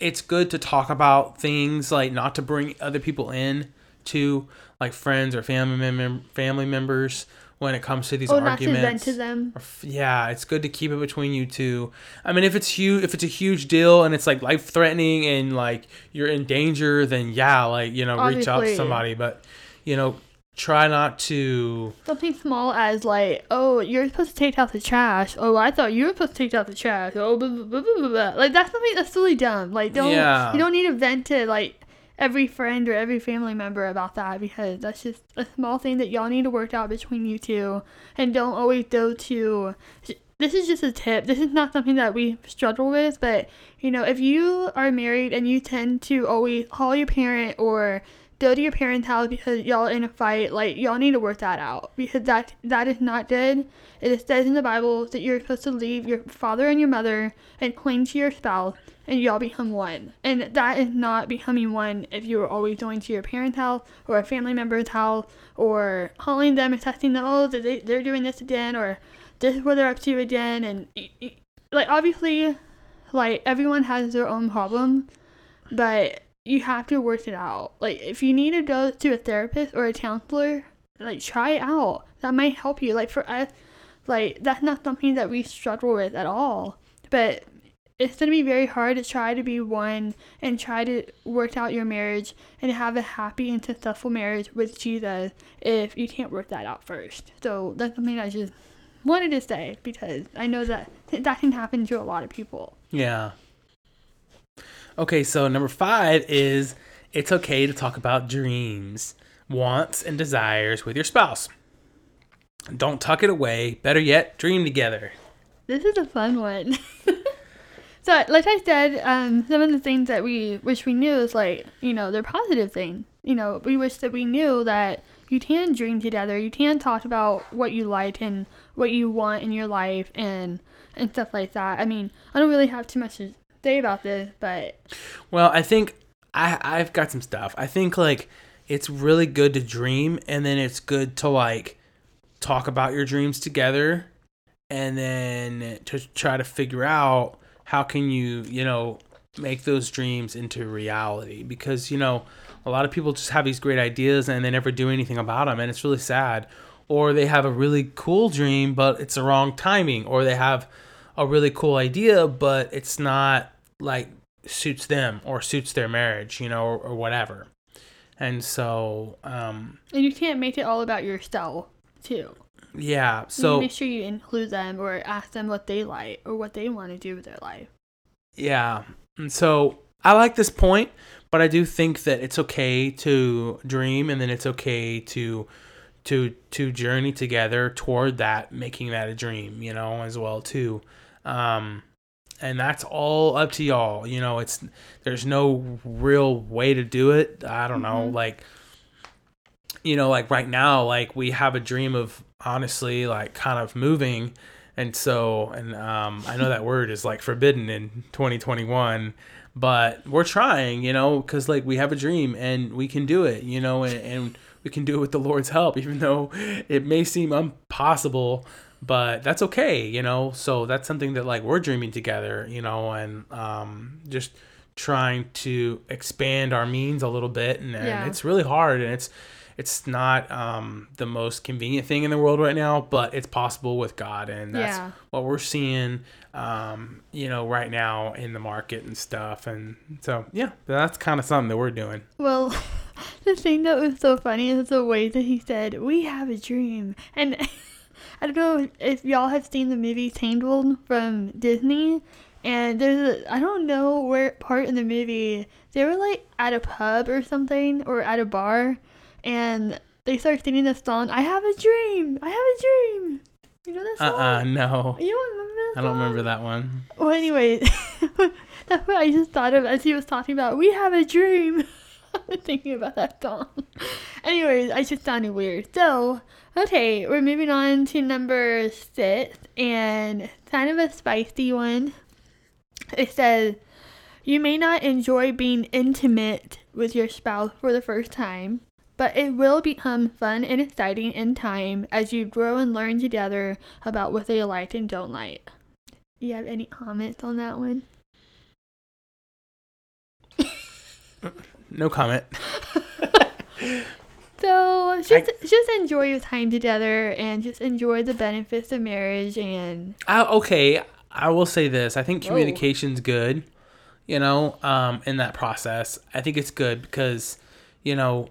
it's 0.00 0.20
good 0.20 0.50
to 0.50 0.58
talk 0.58 0.90
about 0.90 1.38
things 1.40 1.92
like 1.92 2.12
not 2.12 2.34
to 2.34 2.42
bring 2.42 2.74
other 2.80 2.98
people 2.98 3.30
in 3.30 3.72
to 4.06 4.48
like 4.80 4.92
friends 4.92 5.34
or 5.34 5.42
family 5.42 5.76
mem- 5.92 6.24
family 6.32 6.66
members 6.66 7.26
when 7.58 7.76
it 7.76 7.82
comes 7.82 8.08
to 8.08 8.16
these 8.16 8.30
to 8.30 8.34
vent 8.34 8.46
arguments. 8.66 9.04
to 9.04 9.12
f- 9.54 9.84
Yeah, 9.86 10.28
it's 10.30 10.44
good 10.44 10.62
to 10.62 10.68
keep 10.68 10.90
it 10.90 10.96
between 10.98 11.32
you 11.32 11.46
two. 11.46 11.92
I 12.24 12.32
mean, 12.32 12.42
if 12.42 12.56
it's 12.56 12.66
huge, 12.66 13.04
if 13.04 13.14
it's 13.14 13.22
a 13.22 13.28
huge 13.28 13.68
deal 13.68 14.02
and 14.02 14.12
it's 14.14 14.26
like 14.26 14.42
life 14.42 14.64
threatening 14.68 15.24
and 15.26 15.54
like 15.54 15.86
you're 16.10 16.26
in 16.26 16.44
danger, 16.46 17.06
then 17.06 17.28
yeah, 17.28 17.62
like 17.66 17.92
you 17.92 18.04
know, 18.04 18.16
reach 18.34 18.48
out 18.48 18.60
to 18.62 18.66
somebody. 18.76 19.14
But 19.14 19.44
you 19.84 19.94
know, 19.94 20.16
try 20.56 20.86
not 20.88 21.18
to. 21.18 21.92
Something 22.04 22.34
small 22.34 22.72
as 22.72 23.04
like, 23.04 23.44
oh, 23.50 23.80
you're 23.80 24.06
supposed 24.08 24.30
to 24.30 24.36
take 24.36 24.58
out 24.58 24.72
the 24.72 24.80
trash. 24.80 25.34
Oh, 25.38 25.56
I 25.56 25.70
thought 25.70 25.92
you 25.92 26.04
were 26.04 26.10
supposed 26.10 26.32
to 26.32 26.38
take 26.38 26.54
out 26.54 26.66
the 26.66 26.74
trash. 26.74 27.12
Oh, 27.16 27.36
blah, 27.36 27.48
blah, 27.48 27.64
blah, 27.64 27.80
blah, 27.80 27.94
blah, 27.98 28.08
blah. 28.08 28.32
like 28.36 28.52
that's 28.52 28.70
something 28.70 28.94
that's 28.94 29.14
really 29.16 29.34
dumb. 29.34 29.72
Like, 29.72 29.92
don't 29.92 30.10
Yeah. 30.12 30.52
you 30.52 30.58
don't 30.58 30.72
need 30.72 30.86
to 30.86 30.92
vent 30.92 31.26
to 31.26 31.46
like 31.46 31.76
every 32.18 32.46
friend 32.46 32.88
or 32.88 32.92
every 32.92 33.18
family 33.18 33.54
member 33.54 33.86
about 33.86 34.14
that 34.14 34.38
because 34.40 34.80
that's 34.80 35.02
just 35.02 35.22
a 35.36 35.44
small 35.56 35.78
thing 35.78 35.98
that 35.98 36.08
y'all 36.10 36.28
need 36.28 36.42
to 36.44 36.50
work 36.50 36.72
out 36.74 36.88
between 36.88 37.26
you 37.26 37.38
two, 37.38 37.82
and 38.16 38.32
don't 38.34 38.54
always 38.54 38.84
go 38.86 39.14
to. 39.14 39.74
This 40.38 40.54
is 40.54 40.66
just 40.66 40.82
a 40.82 40.90
tip. 40.92 41.26
This 41.26 41.38
is 41.38 41.52
not 41.52 41.72
something 41.72 41.94
that 41.96 42.14
we 42.14 42.36
struggle 42.46 42.90
with, 42.90 43.20
but 43.20 43.48
you 43.80 43.90
know, 43.92 44.02
if 44.02 44.18
you 44.18 44.70
are 44.74 44.90
married 44.90 45.32
and 45.32 45.48
you 45.48 45.60
tend 45.60 46.02
to 46.02 46.26
always 46.26 46.66
call 46.68 46.94
your 46.96 47.06
parent 47.06 47.56
or 47.58 48.02
go 48.42 48.54
to 48.56 48.60
your 48.60 48.72
parents' 48.72 49.06
house 49.06 49.28
because 49.28 49.60
y'all 49.60 49.86
in 49.86 50.02
a 50.02 50.08
fight, 50.08 50.52
like 50.52 50.76
y'all 50.76 50.98
need 50.98 51.12
to 51.12 51.20
work 51.20 51.38
that 51.38 51.60
out 51.60 51.92
because 51.96 52.24
that 52.24 52.52
that 52.64 52.88
is 52.88 53.00
not 53.00 53.28
good. 53.28 53.66
It 54.00 54.26
says 54.26 54.46
in 54.46 54.54
the 54.54 54.62
Bible 54.62 55.06
that 55.06 55.22
you're 55.22 55.40
supposed 55.40 55.62
to 55.62 55.70
leave 55.70 56.08
your 56.08 56.18
father 56.24 56.66
and 56.66 56.80
your 56.80 56.88
mother 56.88 57.34
and 57.60 57.76
cling 57.76 58.04
to 58.06 58.18
your 58.18 58.32
spouse, 58.32 58.76
and 59.06 59.20
y'all 59.20 59.38
become 59.38 59.70
one. 59.70 60.12
And 60.24 60.42
that 60.42 60.78
is 60.78 60.92
not 60.92 61.28
becoming 61.28 61.72
one 61.72 62.06
if 62.10 62.24
you 62.24 62.40
are 62.42 62.48
always 62.48 62.78
going 62.78 62.98
to 63.00 63.12
your 63.12 63.22
parents' 63.22 63.56
house 63.56 63.82
or 64.08 64.18
a 64.18 64.24
family 64.24 64.54
member's 64.54 64.88
house 64.88 65.26
or 65.56 66.12
calling 66.18 66.56
them 66.56 66.72
and 66.72 66.82
texting 66.82 67.14
them, 67.14 67.24
oh, 67.24 67.46
they 67.46 67.78
they're 67.78 68.02
doing 68.02 68.24
this 68.24 68.40
again 68.40 68.74
or 68.74 68.98
this 69.38 69.54
is 69.54 69.62
what 69.62 69.76
they're 69.76 69.88
up 69.88 70.00
to 70.00 70.18
again, 70.18 70.64
and 70.64 70.88
like 71.70 71.88
obviously, 71.88 72.56
like 73.12 73.42
everyone 73.46 73.84
has 73.84 74.12
their 74.12 74.28
own 74.28 74.50
problem, 74.50 75.08
but 75.70 76.22
you 76.44 76.60
have 76.60 76.86
to 76.88 77.00
work 77.00 77.28
it 77.28 77.34
out. 77.34 77.72
Like 77.80 78.00
if 78.00 78.22
you 78.22 78.32
need 78.32 78.52
to 78.52 78.62
go 78.62 78.90
to 78.90 79.12
a 79.12 79.16
therapist 79.16 79.74
or 79.74 79.86
a 79.86 79.92
counselor, 79.92 80.64
like 80.98 81.20
try 81.20 81.50
it 81.50 81.62
out. 81.62 82.06
That 82.20 82.34
might 82.34 82.56
help 82.56 82.82
you. 82.82 82.94
Like 82.94 83.10
for 83.10 83.28
us, 83.28 83.50
like 84.06 84.38
that's 84.40 84.62
not 84.62 84.84
something 84.84 85.14
that 85.14 85.30
we 85.30 85.42
struggle 85.42 85.94
with 85.94 86.14
at 86.14 86.26
all. 86.26 86.78
But 87.10 87.44
it's 87.98 88.16
gonna 88.16 88.30
be 88.30 88.42
very 88.42 88.66
hard 88.66 88.96
to 88.96 89.04
try 89.04 89.34
to 89.34 89.42
be 89.42 89.60
one 89.60 90.14
and 90.40 90.58
try 90.58 90.84
to 90.84 91.04
work 91.24 91.56
out 91.56 91.72
your 91.72 91.84
marriage 91.84 92.34
and 92.60 92.72
have 92.72 92.96
a 92.96 93.02
happy 93.02 93.50
and 93.50 93.64
successful 93.64 94.10
marriage 94.10 94.52
with 94.54 94.78
Jesus 94.78 95.32
if 95.60 95.96
you 95.96 96.08
can't 96.08 96.32
work 96.32 96.48
that 96.48 96.66
out 96.66 96.82
first. 96.82 97.30
So 97.42 97.74
that's 97.76 97.94
something 97.94 98.18
I 98.18 98.28
just 98.28 98.52
wanted 99.04 99.30
to 99.32 99.40
say 99.40 99.76
because 99.82 100.26
I 100.36 100.48
know 100.48 100.64
that 100.64 100.90
that 101.12 101.38
can 101.38 101.52
happen 101.52 101.86
to 101.86 102.00
a 102.00 102.02
lot 102.02 102.24
of 102.24 102.30
people. 102.30 102.76
Yeah. 102.90 103.32
Okay, 104.98 105.24
so 105.24 105.48
number 105.48 105.68
five 105.68 106.24
is 106.28 106.74
it's 107.12 107.32
okay 107.32 107.66
to 107.66 107.72
talk 107.72 107.96
about 107.96 108.28
dreams, 108.28 109.14
wants, 109.48 110.02
and 110.02 110.18
desires 110.18 110.84
with 110.84 110.96
your 110.96 111.04
spouse. 111.04 111.48
Don't 112.76 113.00
tuck 113.00 113.22
it 113.22 113.30
away. 113.30 113.74
Better 113.82 114.00
yet, 114.00 114.38
dream 114.38 114.64
together. 114.64 115.12
This 115.66 115.84
is 115.84 115.96
a 115.96 116.04
fun 116.04 116.40
one. 116.40 116.76
so, 118.02 118.24
like 118.28 118.46
I 118.46 118.58
said, 118.64 119.00
um, 119.02 119.46
some 119.48 119.62
of 119.62 119.72
the 119.72 119.78
things 119.78 120.08
that 120.08 120.22
we 120.22 120.58
wish 120.58 120.84
we 120.84 120.94
knew 120.94 121.14
is 121.14 121.34
like, 121.34 121.66
you 121.80 121.94
know, 121.94 122.10
they're 122.10 122.22
positive 122.22 122.72
things. 122.72 123.06
You 123.22 123.34
know, 123.34 123.60
we 123.64 123.76
wish 123.76 123.96
that 123.98 124.12
we 124.12 124.24
knew 124.24 124.62
that 124.64 125.02
you 125.28 125.40
can 125.40 125.72
dream 125.72 126.00
together. 126.00 126.38
You 126.38 126.50
can 126.50 126.78
talk 126.78 127.04
about 127.04 127.50
what 127.52 127.72
you 127.72 127.84
like 127.84 128.20
and 128.20 128.46
what 128.74 128.90
you 128.90 129.10
want 129.10 129.42
in 129.42 129.52
your 129.52 129.66
life 129.66 130.10
and 130.14 130.60
and 130.94 131.10
stuff 131.10 131.32
like 131.32 131.52
that. 131.52 131.80
I 131.80 131.86
mean, 131.86 132.10
I 132.34 132.40
don't 132.40 132.50
really 132.50 132.66
have 132.66 132.86
too 132.86 132.98
much 132.98 133.16
to 133.16 133.32
say 133.62 133.78
about 133.78 134.02
this, 134.02 134.30
but 134.40 134.80
well, 135.30 135.50
I 135.52 135.62
think 135.62 135.94
I 136.34 136.58
I've 136.62 136.92
got 136.92 137.10
some 137.10 137.20
stuff. 137.20 137.54
I 137.56 137.66
think 137.66 137.96
like 137.96 138.28
it's 138.68 138.88
really 138.88 139.26
good 139.26 139.54
to 139.54 139.60
dream, 139.60 140.18
and 140.28 140.44
then 140.44 140.58
it's 140.58 140.80
good 140.80 141.16
to 141.18 141.28
like 141.28 141.78
talk 142.40 142.66
about 142.68 142.92
your 142.92 143.04
dreams 143.04 143.40
together, 143.40 144.06
and 144.70 144.96
then 144.96 145.78
to 145.86 145.98
try 146.14 146.36
to 146.36 146.44
figure 146.44 146.84
out 146.84 147.38
how 147.64 147.82
can 147.82 148.10
you 148.10 148.42
you 148.42 148.64
know 148.64 148.98
make 149.38 149.64
those 149.64 149.90
dreams 149.90 150.36
into 150.36 150.66
reality. 150.66 151.42
Because 151.42 151.90
you 151.90 151.98
know 151.98 152.24
a 152.64 152.70
lot 152.70 152.84
of 152.84 152.90
people 152.90 153.12
just 153.12 153.30
have 153.30 153.44
these 153.44 153.60
great 153.60 153.78
ideas 153.78 154.28
and 154.28 154.44
they 154.44 154.50
never 154.50 154.70
do 154.70 154.88
anything 154.88 155.18
about 155.18 155.46
them 155.46 155.60
and 155.60 155.70
it's 155.70 155.84
really 155.84 155.98
sad. 155.98 156.46
Or 156.88 157.12
they 157.12 157.26
have 157.26 157.44
a 157.44 157.50
really 157.50 157.90
cool 157.94 158.28
dream 158.28 158.74
but 158.74 159.00
it's 159.00 159.14
the 159.14 159.22
wrong 159.22 159.56
timing. 159.56 160.06
Or 160.06 160.24
they 160.24 160.36
have 160.36 160.68
a 161.16 161.26
really 161.26 161.50
cool 161.50 161.76
idea 161.76 162.26
but 162.26 162.68
it's 162.72 162.98
not 162.98 163.52
like 163.80 164.08
suits 164.46 164.86
them 164.86 165.20
or 165.24 165.40
suits 165.40 165.72
their 165.72 165.88
marriage, 165.88 166.40
you 166.40 166.48
know, 166.48 166.64
or, 166.64 166.78
or 166.78 166.94
whatever. 166.94 167.46
And 168.18 168.42
so, 168.44 169.18
um, 169.24 169.78
and 169.92 170.04
you 170.04 170.12
can't 170.14 170.38
make 170.38 170.58
it 170.58 170.62
all 170.62 170.80
about 170.80 171.04
yourself 171.04 171.66
too. 172.02 172.34
Yeah. 172.74 173.24
So 173.28 173.60
make 173.60 173.70
sure 173.70 173.88
you 173.88 174.04
include 174.04 174.50
them 174.50 174.80
or 174.80 175.02
ask 175.04 175.32
them 175.32 175.48
what 175.48 175.66
they 175.66 175.84
like 175.84 176.22
or 176.24 176.36
what 176.36 176.54
they 176.54 176.68
want 176.68 176.90
to 176.90 176.98
do 176.98 177.14
with 177.16 177.24
their 177.24 177.38
life. 177.42 177.68
Yeah. 178.34 178.84
And 179.18 179.32
so 179.32 179.78
I 180.04 180.12
like 180.12 180.36
this 180.36 180.50
point, 180.50 180.90
but 181.30 181.42
I 181.42 181.48
do 181.48 181.64
think 181.64 182.04
that 182.04 182.20
it's 182.20 182.38
okay 182.38 182.90
to 182.90 183.60
dream 183.66 184.08
and 184.08 184.20
then 184.20 184.30
it's 184.30 184.46
okay 184.46 185.00
to 185.00 185.46
to 186.04 186.30
to 186.50 186.72
journey 186.72 187.12
together 187.12 187.70
toward 187.70 188.18
that 188.18 188.50
making 188.50 188.90
that 188.90 189.08
a 189.08 189.14
dream, 189.14 189.62
you 189.62 189.72
know, 189.72 190.02
as 190.02 190.18
well 190.18 190.40
too. 190.40 190.80
Um 191.24 191.82
and 192.40 192.58
that's 192.58 192.82
all 192.84 193.36
up 193.36 193.52
to 193.52 193.64
y'all. 193.64 194.06
You 194.06 194.20
know, 194.20 194.40
it's 194.40 194.62
there's 195.04 195.24
no 195.24 195.78
real 195.84 196.40
way 196.40 196.74
to 196.74 196.82
do 196.82 197.12
it. 197.12 197.44
I 197.44 197.68
don't 197.68 197.82
know, 197.82 198.06
mm-hmm. 198.06 198.14
like 198.14 198.42
you 199.82 199.96
know, 199.96 200.08
like 200.08 200.30
right 200.30 200.48
now, 200.48 200.84
like 200.84 201.16
we 201.16 201.30
have 201.32 201.54
a 201.54 201.60
dream 201.60 201.94
of 201.94 202.22
honestly, 202.44 203.06
like 203.06 203.34
kind 203.34 203.58
of 203.58 203.74
moving, 203.74 204.32
and 204.76 204.94
so, 204.94 205.48
and 205.48 205.74
um, 205.74 206.22
I 206.26 206.36
know 206.36 206.48
that 206.48 206.64
word 206.64 206.90
is 206.90 207.04
like 207.04 207.22
forbidden 207.22 207.68
in 207.68 208.04
2021, 208.12 209.14
but 209.54 210.06
we're 210.06 210.24
trying, 210.24 210.82
you 210.82 210.92
know, 210.92 211.20
because 211.20 211.48
like 211.48 211.64
we 211.66 211.76
have 211.76 211.92
a 211.92 211.96
dream 211.96 212.34
and 212.36 212.72
we 212.72 212.88
can 212.88 213.06
do 213.06 213.24
it, 213.24 213.42
you 213.42 213.60
know, 213.60 213.84
and, 213.84 213.96
and 213.96 214.38
we 214.62 214.70
can 214.70 214.84
do 214.84 214.94
it 214.94 215.00
with 215.00 215.12
the 215.12 215.18
Lord's 215.18 215.50
help, 215.50 215.76
even 215.76 215.98
though 215.98 216.30
it 216.68 216.86
may 216.86 217.04
seem 217.04 217.32
impossible 217.32 218.46
but 218.82 219.22
that's 219.22 219.42
okay, 219.42 219.86
you 219.86 220.02
know. 220.02 220.32
So 220.32 220.66
that's 220.66 220.88
something 220.88 221.14
that 221.14 221.24
like 221.24 221.42
we're 221.42 221.60
dreaming 221.60 221.92
together, 221.92 222.46
you 222.50 222.60
know, 222.60 222.90
and 222.90 223.24
um, 223.30 224.00
just 224.08 224.32
trying 224.74 225.30
to 225.34 225.80
expand 225.88 226.52
our 226.52 226.66
means 226.66 227.02
a 227.02 227.08
little 227.08 227.28
bit, 227.28 227.60
and, 227.60 227.76
and 227.76 227.86
yeah. 227.86 228.06
it's 228.06 228.24
really 228.24 228.42
hard, 228.42 228.80
and 228.80 228.92
it's 228.92 229.08
it's 229.56 229.86
not 229.86 230.30
um, 230.30 230.88
the 230.96 231.06
most 231.06 231.44
convenient 231.44 231.86
thing 231.86 232.02
in 232.02 232.10
the 232.10 232.18
world 232.18 232.40
right 232.40 232.56
now, 232.56 232.80
but 232.80 233.14
it's 233.14 233.26
possible 233.26 233.78
with 233.78 233.94
God, 233.94 234.28
and 234.28 234.54
that's 234.54 234.78
yeah. 234.78 234.90
what 235.10 235.24
we're 235.24 235.38
seeing, 235.38 236.00
um, 236.34 237.02
you 237.12 237.28
know, 237.28 237.46
right 237.46 237.70
now 237.70 238.14
in 238.14 238.32
the 238.32 238.40
market 238.40 238.82
and 238.84 238.96
stuff. 238.96 239.46
And 239.46 239.76
so, 240.00 240.24
yeah, 240.32 240.50
that's 240.66 240.98
kind 240.98 241.20
of 241.20 241.26
something 241.26 241.48
that 241.48 241.56
we're 241.56 241.70
doing. 241.70 242.02
Well, 242.18 242.48
the 243.24 243.36
thing 243.36 243.62
that 243.64 243.78
was 243.78 244.00
so 244.00 244.16
funny 244.16 244.50
is 244.50 244.70
the 244.70 244.84
way 244.84 245.08
that 245.08 245.22
he 245.22 245.38
said, 245.38 245.80
"We 245.80 246.02
have 246.04 246.28
a 246.28 246.36
dream," 246.36 246.96
and. 247.14 247.36
I 248.22 248.26
don't 248.26 248.36
know 248.36 248.68
if 248.78 249.04
y'all 249.04 249.30
have 249.30 249.46
seen 249.46 249.68
the 249.68 249.76
movie 249.76 250.08
Tangled 250.08 250.78
from 250.86 251.32
Disney. 251.32 252.02
And 252.44 252.80
there's 252.80 253.24
a, 253.24 253.32
I 253.32 253.40
don't 253.40 253.66
know 253.66 254.00
where 254.00 254.30
part 254.30 254.66
in 254.66 254.76
the 254.76 254.84
movie 254.84 255.48
they 255.72 255.84
were 255.84 255.96
like 255.96 256.24
at 256.38 256.52
a 256.52 256.60
pub 256.60 257.08
or 257.08 257.22
something 257.22 257.82
or 257.84 258.00
at 258.00 258.20
a 258.20 258.24
bar, 258.24 258.78
and 259.24 259.80
they 260.04 260.18
start 260.18 260.44
singing 260.44 260.62
this 260.64 260.82
song. 260.84 261.10
I 261.10 261.22
have 261.22 261.42
a 261.44 261.54
dream. 261.54 262.18
I 262.22 262.28
have 262.28 262.36
a 262.36 262.62
dream. 262.62 263.20
You 263.66 263.74
know 263.74 263.82
that 263.82 263.98
song? 263.98 264.20
Uh 264.20 264.24
uh 264.24 264.44
no. 264.44 264.96
You 265.00 265.10
don't 265.10 265.32
remember 265.32 265.54
that? 265.54 265.72
I 265.76 265.82
don't 265.82 265.98
remember 265.98 266.22
that 266.22 266.42
one. 266.42 266.82
Well, 266.98 267.10
anyway, 267.10 267.58
that's 268.66 268.86
what 268.86 268.96
I 268.96 269.10
just 269.10 269.32
thought 269.32 269.54
of 269.54 269.64
as 269.64 269.82
he 269.82 269.94
was 269.94 270.04
talking 270.04 270.32
about. 270.32 270.58
We 270.58 270.72
have 270.72 270.92
a 270.92 271.04
dream. 271.04 271.64
thinking 272.42 272.74
about 272.74 272.96
that 272.96 273.22
song. 273.22 273.48
Anyways, 274.24 274.70
I 274.70 274.82
just 274.82 275.04
sounded 275.04 275.32
weird. 275.32 275.74
So, 275.74 276.20
okay, 276.56 277.06
we're 277.06 277.22
moving 277.22 277.50
on 277.50 277.86
to 277.86 278.02
number 278.02 278.68
six, 278.70 279.38
and 279.56 280.28
kind 280.46 280.70
of 280.70 280.78
a 280.78 280.92
spicy 280.92 281.52
one. 281.52 281.92
It 282.96 283.10
says, 283.10 283.56
You 284.24 284.40
may 284.40 284.58
not 284.58 284.82
enjoy 284.82 285.32
being 285.32 285.64
intimate 285.64 286.58
with 286.74 286.94
your 286.94 287.08
spouse 287.08 287.52
for 287.60 287.72
the 287.72 287.82
first 287.82 288.12
time, 288.12 288.60
but 288.96 289.16
it 289.16 289.30
will 289.34 289.60
become 289.60 290.08
fun 290.10 290.44
and 290.44 290.60
exciting 290.60 291.12
in 291.12 291.34
time 291.34 291.86
as 291.90 292.12
you 292.12 292.24
grow 292.24 292.58
and 292.58 292.72
learn 292.74 293.00
together 293.00 293.56
about 293.84 294.12
what 294.12 294.26
they 294.26 294.42
like 294.44 294.74
and 294.74 294.88
don't 294.88 295.12
like. 295.12 295.50
You 296.20 296.34
have 296.34 296.46
any 296.46 296.66
comments 296.66 297.24
on 297.24 297.36
that 297.38 297.58
one? 297.58 297.82
no 301.72 301.88
comment. 301.88 302.24
so 304.38 305.02
just 305.02 305.30
I, 305.30 305.46
just 305.46 305.70
enjoy 305.70 306.06
your 306.06 306.20
time 306.20 306.50
together 306.50 307.12
and 307.12 307.42
just 307.42 307.60
enjoy 307.60 308.02
the 308.02 308.14
benefits 308.14 308.72
of 308.72 308.80
marriage 308.80 309.38
and. 309.38 309.94
I, 310.06 310.24
okay, 310.24 310.82
I 311.10 311.28
will 311.30 311.46
say 311.46 311.68
this. 311.68 311.96
I 311.96 312.02
think 312.02 312.22
communication's 312.22 313.00
Whoa. 313.00 313.04
good. 313.04 313.44
You 314.06 314.18
know, 314.18 314.58
um, 314.62 315.00
in 315.06 315.18
that 315.18 315.32
process, 315.32 315.98
I 316.12 316.20
think 316.20 316.36
it's 316.36 316.50
good 316.50 316.82
because, 316.82 317.38
you 317.82 317.94
know, 317.94 318.28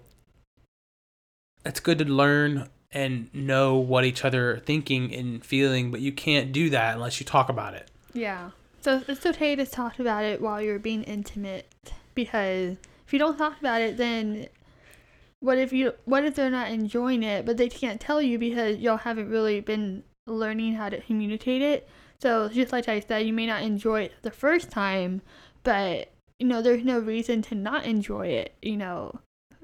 it's 1.65 1.79
good 1.79 1.97
to 1.99 2.05
learn 2.05 2.67
and 2.91 3.33
know 3.33 3.77
what 3.77 4.03
each 4.03 4.25
other 4.25 4.51
are 4.51 4.59
thinking 4.59 5.13
and 5.13 5.45
feeling, 5.45 5.91
but 5.91 6.01
you 6.01 6.11
can't 6.11 6.51
do 6.51 6.69
that 6.71 6.95
unless 6.95 7.19
you 7.19 7.25
talk 7.25 7.49
about 7.49 7.73
it. 7.73 7.89
Yeah. 8.13 8.51
So 8.81 9.01
it's 9.07 9.25
okay 9.25 9.55
to 9.55 9.65
talk 9.65 9.99
about 9.99 10.25
it 10.25 10.41
while 10.41 10.61
you're 10.61 10.79
being 10.79 11.03
intimate 11.03 11.71
because 12.15 12.77
if 13.11 13.13
you 13.13 13.19
don't 13.19 13.37
talk 13.37 13.59
about 13.59 13.81
it, 13.81 13.97
then 13.97 14.47
what 15.41 15.57
if 15.57 15.73
you 15.73 15.91
what 16.05 16.23
if 16.23 16.33
they're 16.33 16.49
not 16.49 16.71
enjoying 16.71 17.23
it, 17.23 17.45
but 17.45 17.57
they 17.57 17.67
can't 17.67 17.99
tell 17.99 18.21
you 18.21 18.39
because 18.39 18.77
y'all 18.77 18.95
haven't 18.95 19.29
really 19.29 19.59
been 19.59 20.03
learning 20.27 20.75
how 20.75 20.87
to 20.87 21.01
communicate 21.01 21.61
it. 21.61 21.89
So 22.21 22.47
just 22.47 22.71
like 22.71 22.87
I 22.87 23.01
said, 23.01 23.27
you 23.27 23.33
may 23.33 23.47
not 23.47 23.63
enjoy 23.63 24.03
it 24.03 24.13
the 24.21 24.31
first 24.31 24.71
time, 24.71 25.21
but 25.63 26.13
you 26.39 26.47
know 26.47 26.61
there's 26.61 26.85
no 26.85 26.99
reason 26.99 27.41
to 27.41 27.55
not 27.55 27.83
enjoy 27.83 28.27
it. 28.27 28.55
You 28.61 28.77
know, 28.77 29.19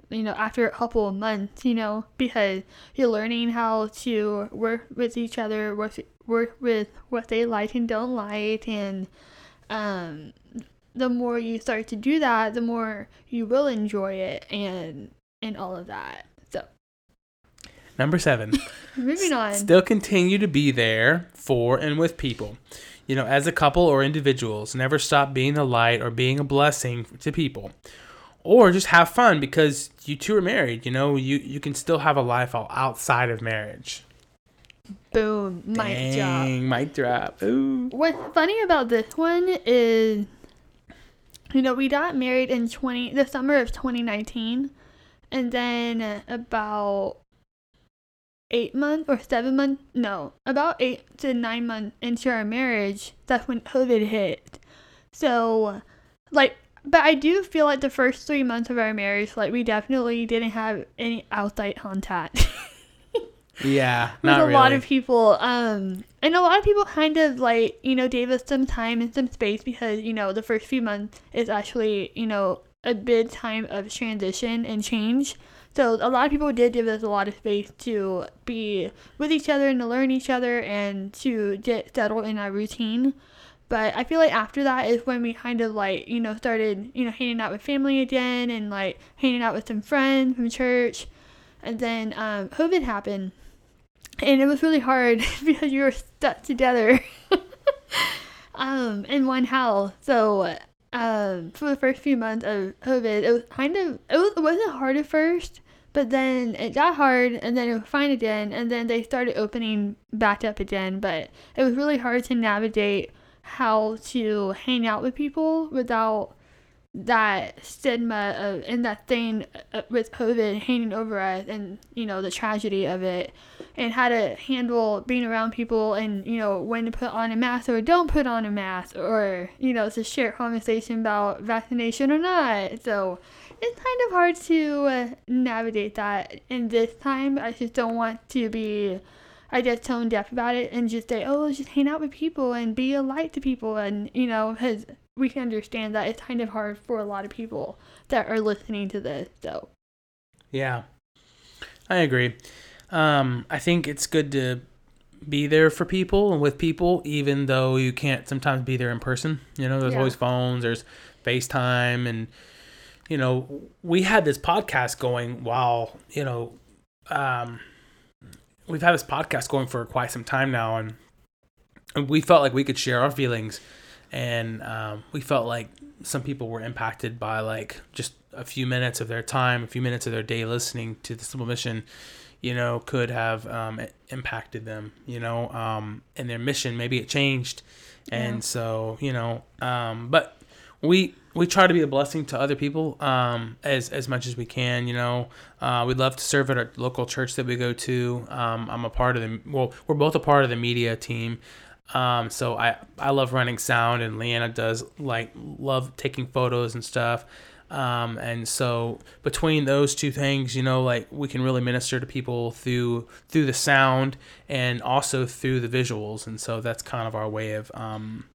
you 0.09 0.23
know, 0.23 0.33
after 0.33 0.67
a 0.67 0.71
couple 0.71 1.07
of 1.07 1.15
months, 1.15 1.63
you 1.63 1.73
know, 1.73 2.03
because 2.17 2.63
you're 2.95 3.07
learning 3.07 3.51
how 3.51 3.87
to 3.87 4.49
work 4.51 4.87
with 4.93 5.15
each 5.15 5.37
other, 5.37 5.73
work, 5.73 5.97
work 6.25 6.57
with 6.59 6.89
what 7.07 7.29
they 7.29 7.45
like 7.45 7.75
and 7.75 7.87
don't 7.87 8.13
like. 8.13 8.67
And 8.67 9.07
um, 9.69 10.33
the 10.97 11.09
more 11.09 11.39
you 11.39 11.59
start 11.59 11.87
to 11.87 11.95
do 11.95 12.19
that, 12.19 12.53
the 12.53 12.61
more 12.61 13.07
you 13.29 13.45
will 13.45 13.67
enjoy 13.67 14.13
it 14.13 14.45
and, 14.51 15.11
and 15.41 15.57
all 15.57 15.75
of 15.75 15.87
that. 15.87 16.25
So, 16.51 16.65
Number 17.97 18.19
seven. 18.19 18.53
moving 18.97 19.33
on. 19.33 19.53
Still 19.53 19.81
continue 19.81 20.37
to 20.37 20.47
be 20.47 20.71
there 20.71 21.27
for 21.33 21.77
and 21.77 21.97
with 21.97 22.17
people. 22.17 22.57
You 23.05 23.15
know, 23.15 23.25
as 23.25 23.47
a 23.47 23.51
couple 23.51 23.83
or 23.83 24.03
individuals, 24.03 24.75
never 24.75 24.99
stop 24.99 25.33
being 25.33 25.57
a 25.57 25.63
light 25.63 26.01
or 26.01 26.09
being 26.09 26.39
a 26.39 26.43
blessing 26.43 27.05
to 27.19 27.31
people. 27.31 27.71
Or 28.43 28.71
just 28.71 28.87
have 28.87 29.09
fun 29.09 29.39
because 29.39 29.89
you 30.05 30.15
two 30.15 30.35
are 30.35 30.41
married. 30.41 30.85
You 30.85 30.91
know, 30.91 31.15
you, 31.15 31.37
you 31.37 31.59
can 31.59 31.73
still 31.73 31.99
have 31.99 32.17
a 32.17 32.21
life 32.21 32.53
all 32.53 32.67
outside 32.69 33.29
of 33.29 33.41
marriage. 33.41 34.03
Boom. 35.11 35.63
Mic 35.65 36.15
drop. 36.15 36.45
Dang, 36.45 36.69
mic 36.69 36.93
drop. 36.93 37.41
Ooh. 37.43 37.89
What's 37.89 38.33
funny 38.33 38.61
about 38.61 38.89
this 38.89 39.17
one 39.17 39.57
is, 39.65 40.25
you 41.53 41.61
know, 41.61 41.73
we 41.73 41.87
got 41.87 42.15
married 42.15 42.49
in 42.49 42.69
20, 42.69 43.13
the 43.13 43.25
summer 43.25 43.57
of 43.57 43.71
2019. 43.71 44.71
And 45.31 45.51
then 45.51 46.23
about 46.27 47.17
eight 48.51 48.73
months 48.73 49.09
or 49.09 49.19
seven 49.19 49.55
months, 49.55 49.83
no, 49.93 50.33
about 50.45 50.77
eight 50.79 51.03
to 51.17 51.33
nine 51.33 51.67
months 51.67 51.95
into 52.01 52.29
our 52.29 52.45
marriage, 52.45 53.13
that's 53.25 53.47
when 53.47 53.61
COVID 53.61 54.07
hit. 54.07 54.59
So, 55.11 55.81
like, 56.31 56.55
but 56.85 57.01
I 57.01 57.15
do 57.15 57.43
feel 57.43 57.65
like 57.65 57.81
the 57.81 57.89
first 57.89 58.25
three 58.25 58.43
months 58.43 58.69
of 58.69 58.77
our 58.77 58.93
marriage, 58.93 59.35
like, 59.35 59.51
we 59.51 59.63
definitely 59.63 60.25
didn't 60.25 60.51
have 60.51 60.85
any 60.97 61.25
outside 61.31 61.75
contact. 61.75 62.47
Yeah, 63.63 64.11
a 64.23 64.27
really. 64.27 64.53
lot 64.53 64.71
of 64.71 64.83
people 64.83 65.37
um 65.39 66.03
and 66.21 66.35
a 66.35 66.41
lot 66.41 66.59
of 66.59 66.63
people 66.63 66.85
kind 66.85 67.17
of 67.17 67.39
like 67.39 67.79
you 67.83 67.95
know 67.95 68.07
gave 68.07 68.29
us 68.29 68.43
some 68.45 68.65
time 68.65 69.01
and 69.01 69.13
some 69.13 69.29
space 69.29 69.63
because 69.63 70.01
you 70.01 70.13
know 70.13 70.31
the 70.33 70.43
first 70.43 70.65
few 70.65 70.81
months 70.81 71.19
is 71.33 71.49
actually 71.49 72.11
you 72.15 72.27
know 72.27 72.61
a 72.83 72.93
big 72.93 73.31
time 73.31 73.65
of 73.69 73.91
transition 73.91 74.65
and 74.65 74.83
change 74.83 75.35
so 75.75 75.93
a 75.95 76.09
lot 76.09 76.25
of 76.25 76.31
people 76.31 76.51
did 76.53 76.73
give 76.73 76.87
us 76.87 77.03
a 77.03 77.09
lot 77.09 77.27
of 77.27 77.35
space 77.35 77.71
to 77.79 78.25
be 78.45 78.91
with 79.17 79.31
each 79.31 79.49
other 79.49 79.69
and 79.69 79.79
to 79.79 79.85
learn 79.85 80.11
each 80.11 80.29
other 80.29 80.61
and 80.61 81.13
to 81.13 81.57
get 81.57 81.93
settled 81.95 82.25
in 82.25 82.37
our 82.37 82.51
routine 82.51 83.13
but 83.69 83.95
I 83.97 84.03
feel 84.03 84.19
like 84.19 84.33
after 84.33 84.63
that 84.63 84.87
is 84.87 85.05
when 85.05 85.21
we 85.21 85.33
kind 85.33 85.59
of 85.59 85.73
like, 85.73 86.07
you 86.07 86.19
know, 86.19 86.35
started, 86.35 86.89
you 86.93 87.03
know, 87.03 87.11
hanging 87.11 87.41
out 87.41 87.51
with 87.51 87.61
family 87.61 87.99
again 87.99 88.49
and 88.49 88.69
like 88.69 88.97
hanging 89.17 89.41
out 89.41 89.53
with 89.53 89.67
some 89.67 89.81
friends 89.81 90.35
from 90.35 90.49
church. 90.49 91.07
And 91.61 91.79
then 91.79 92.13
um, 92.15 92.47
COVID 92.49 92.83
happened. 92.83 93.33
And 94.19 94.41
it 94.41 94.45
was 94.45 94.63
really 94.63 94.79
hard 94.79 95.23
because 95.45 95.71
you 95.71 95.83
were 95.83 95.91
stuck 95.91 96.43
together 96.43 96.99
um, 98.55 99.05
in 99.05 99.25
one 99.27 99.45
house. 99.45 99.93
So 100.01 100.57
um, 100.93 101.51
for 101.51 101.69
the 101.69 101.75
first 101.75 102.01
few 102.01 102.17
months 102.17 102.45
of 102.45 102.79
COVID, 102.81 103.23
it 103.23 103.31
was 103.31 103.43
kind 103.49 103.75
of, 103.77 103.99
it, 104.09 104.17
was, 104.17 104.33
it 104.35 104.41
wasn't 104.41 104.71
hard 104.71 104.97
at 104.97 105.05
first. 105.05 105.61
But 105.93 106.11
then 106.11 106.53
it 106.55 106.75
got 106.75 106.95
hard, 106.95 107.33
and 107.33 107.57
then 107.57 107.69
it 107.69 107.73
was 107.73 107.83
fine 107.87 108.11
again, 108.11 108.53
and 108.53 108.71
then 108.71 108.85
they 108.85 109.01
started 109.01 109.35
opening 109.35 109.95
back 110.13 110.43
up 110.43 110.59
again. 110.59 110.99
But 110.99 111.31
it 111.55 111.63
was 111.63 111.73
really 111.73 111.97
hard 111.97 112.23
to 112.25 112.35
navigate 112.35 113.11
how 113.41 113.97
to 114.03 114.51
hang 114.51 114.85
out 114.85 115.01
with 115.01 115.15
people 115.15 115.69
without 115.69 116.35
that 116.93 117.63
stigma 117.63 118.35
of 118.37 118.63
and 118.67 118.83
that 118.83 119.07
thing 119.07 119.45
uh, 119.73 119.81
with 119.89 120.11
COVID 120.11 120.59
hanging 120.59 120.93
over 120.93 121.19
us 121.19 121.45
and 121.47 121.77
you 121.93 122.05
know 122.05 122.21
the 122.21 122.31
tragedy 122.31 122.85
of 122.85 123.03
it 123.03 123.31
and 123.77 123.93
how 123.93 124.09
to 124.09 124.35
handle 124.35 125.01
being 125.01 125.23
around 125.23 125.51
people 125.51 125.93
and 125.93 126.25
you 126.25 126.37
know 126.37 126.59
when 126.59 126.85
to 126.85 126.91
put 126.91 127.11
on 127.13 127.31
a 127.31 127.35
mask 127.35 127.69
or 127.69 127.79
don't 127.79 128.09
put 128.09 128.25
on 128.25 128.45
a 128.45 128.51
mask 128.51 128.95
or 128.95 129.49
you 129.59 129.73
know 129.73 129.89
to 129.89 130.03
share 130.03 130.31
conversation 130.31 130.99
about 130.99 131.41
vaccination 131.41 132.11
or 132.11 132.17
not 132.17 132.83
so 132.83 133.19
it's 133.61 133.79
kind 133.79 134.01
of 134.07 134.11
hard 134.11 134.35
to 134.35 134.85
uh, 134.85 135.07
navigate 135.27 135.95
that 135.95 136.41
in 136.49 136.67
this 136.67 136.93
time 136.95 137.37
I 137.37 137.51
just 137.51 137.73
don't 137.73 137.95
want 137.95 138.27
to 138.29 138.49
be 138.49 138.99
I 139.51 139.61
get 139.61 139.83
tone 139.83 140.09
deaf 140.09 140.31
about 140.31 140.55
it 140.55 140.71
and 140.71 140.89
just 140.89 141.09
say, 141.09 141.23
oh, 141.25 141.51
just 141.51 141.69
hang 141.69 141.87
out 141.87 142.01
with 142.01 142.11
people 142.11 142.53
and 142.53 142.75
be 142.75 142.93
a 142.93 143.01
light 143.01 143.33
to 143.33 143.39
people. 143.39 143.77
And, 143.77 144.11
you 144.13 144.27
know, 144.27 144.53
because 144.53 144.85
we 145.15 145.29
can 145.29 145.41
understand 145.41 145.95
that 145.95 146.07
it's 146.07 146.21
kind 146.21 146.41
of 146.41 146.49
hard 146.49 146.77
for 146.77 146.99
a 146.99 147.05
lot 147.05 147.23
of 147.25 147.31
people 147.31 147.79
that 148.09 148.27
are 148.29 148.41
listening 148.41 148.89
to 148.89 148.99
this. 148.99 149.29
So, 149.41 149.69
Yeah, 150.51 150.83
I 151.89 151.97
agree. 151.97 152.35
Um, 152.91 153.45
I 153.49 153.59
think 153.59 153.87
it's 153.87 154.07
good 154.07 154.31
to 154.33 154.61
be 155.27 155.47
there 155.47 155.69
for 155.69 155.83
people 155.85 156.31
and 156.31 156.41
with 156.41 156.57
people, 156.57 157.01
even 157.03 157.47
though 157.47 157.75
you 157.75 157.91
can't 157.91 158.27
sometimes 158.27 158.61
be 158.63 158.77
there 158.77 158.91
in 158.91 158.99
person. 158.99 159.41
You 159.57 159.67
know, 159.67 159.79
there's 159.79 159.93
Yeah. 159.93 159.99
always 159.99 160.15
phones, 160.15 160.63
there's 160.63 160.83
FaceTime, 161.25 162.07
and 162.07 162.27
you 163.09 163.17
know, 163.17 163.61
we 163.83 164.03
had 164.03 164.25
this 164.25 164.37
podcast 164.37 164.99
going 164.99 165.43
while 165.43 165.97
you 166.09 166.23
know, 166.23 166.53
um, 167.09 167.59
we've 168.67 168.81
had 168.81 168.93
this 168.93 169.03
podcast 169.03 169.49
going 169.49 169.67
for 169.67 169.83
quite 169.85 170.11
some 170.11 170.23
time 170.23 170.51
now, 170.51 170.77
and, 170.77 170.93
and 171.95 172.09
we 172.09 172.21
felt 172.21 172.41
like 172.41 172.53
we 172.53 172.63
could 172.63 172.77
share 172.77 173.01
our 173.01 173.11
feelings, 173.11 173.59
and 174.11 174.61
um, 174.63 175.03
we 175.11 175.21
felt 175.21 175.45
like 175.47 175.69
some 176.03 176.21
people 176.21 176.47
were 176.49 176.61
impacted 176.61 177.19
by 177.19 177.39
like 177.39 177.81
just 177.91 178.13
a 178.33 178.45
few 178.45 178.67
minutes 178.67 179.01
of 179.01 179.07
their 179.07 179.23
time, 179.23 179.63
a 179.63 179.67
few 179.67 179.81
minutes 179.81 180.05
of 180.05 180.13
their 180.13 180.23
day 180.23 180.45
listening 180.45 180.95
to 181.03 181.15
the 181.15 181.25
Simple 181.25 181.47
Mission, 181.47 181.83
you 182.41 182.53
know, 182.53 182.79
could 182.79 183.09
have 183.09 183.47
um, 183.47 183.81
impacted 184.09 184.65
them, 184.65 184.93
you 185.05 185.19
know, 185.19 185.49
um, 185.49 186.01
and 186.15 186.29
their 186.29 186.39
mission. 186.39 186.77
Maybe 186.77 186.97
it 186.99 187.09
changed, 187.09 187.61
and 188.11 188.35
Yeah. 188.37 188.41
so 188.41 188.97
you 188.99 189.13
know, 189.13 189.43
um, 189.61 190.09
but 190.09 190.37
we 190.81 191.15
we 191.33 191.45
try 191.47 191.67
to 191.67 191.73
be 191.73 191.81
a 191.81 191.87
blessing 191.87 192.25
to 192.25 192.39
other 192.39 192.55
people 192.55 192.97
um, 192.99 193.57
as 193.63 193.89
as 193.89 194.07
much 194.07 194.27
as 194.27 194.37
we 194.37 194.45
can. 194.45 194.87
You 194.87 194.93
know, 194.93 195.29
uh, 195.61 195.83
we'd 195.87 195.97
love 195.97 196.15
to 196.15 196.23
serve 196.23 196.49
at 196.49 196.57
our 196.57 196.71
local 196.77 197.05
church 197.05 197.35
that 197.35 197.45
we 197.45 197.55
go 197.55 197.73
to. 197.73 198.25
Um, 198.29 198.69
I'm 198.69 198.85
a 198.85 198.89
part 198.89 199.17
of 199.17 199.23
the 199.23 199.39
well, 199.45 199.73
we're 199.87 199.95
both 199.95 200.15
a 200.15 200.19
part 200.19 200.43
of 200.43 200.49
the 200.49 200.55
media 200.55 200.95
team. 200.95 201.39
Um, 201.93 202.29
so 202.29 202.57
I 202.57 202.75
I 202.99 203.11
love 203.11 203.33
running 203.33 203.57
sound, 203.57 204.01
and 204.03 204.19
Leanna 204.19 204.49
does 204.49 204.83
like 204.99 205.31
love 205.35 205.95
taking 205.97 206.27
photos 206.27 206.75
and 206.75 206.83
stuff. 206.83 207.25
Um, 207.69 208.17
and 208.17 208.47
so 208.47 208.99
between 209.23 209.65
those 209.65 209.93
two 209.93 210.11
things, 210.11 210.55
you 210.55 210.63
know, 210.63 210.83
like 210.83 211.07
we 211.11 211.27
can 211.27 211.41
really 211.41 211.61
minister 211.61 211.99
to 211.99 212.05
people 212.05 212.51
through 212.51 213.07
through 213.27 213.45
the 213.45 213.53
sound 213.53 214.17
and 214.47 214.81
also 214.81 215.25
through 215.25 215.59
the 215.59 215.67
visuals. 215.67 216.27
And 216.27 216.39
so 216.39 216.61
that's 216.61 216.81
kind 216.81 217.07
of 217.07 217.15
our 217.15 217.27
way 217.27 217.53
of 217.53 217.69
um, 217.73 218.25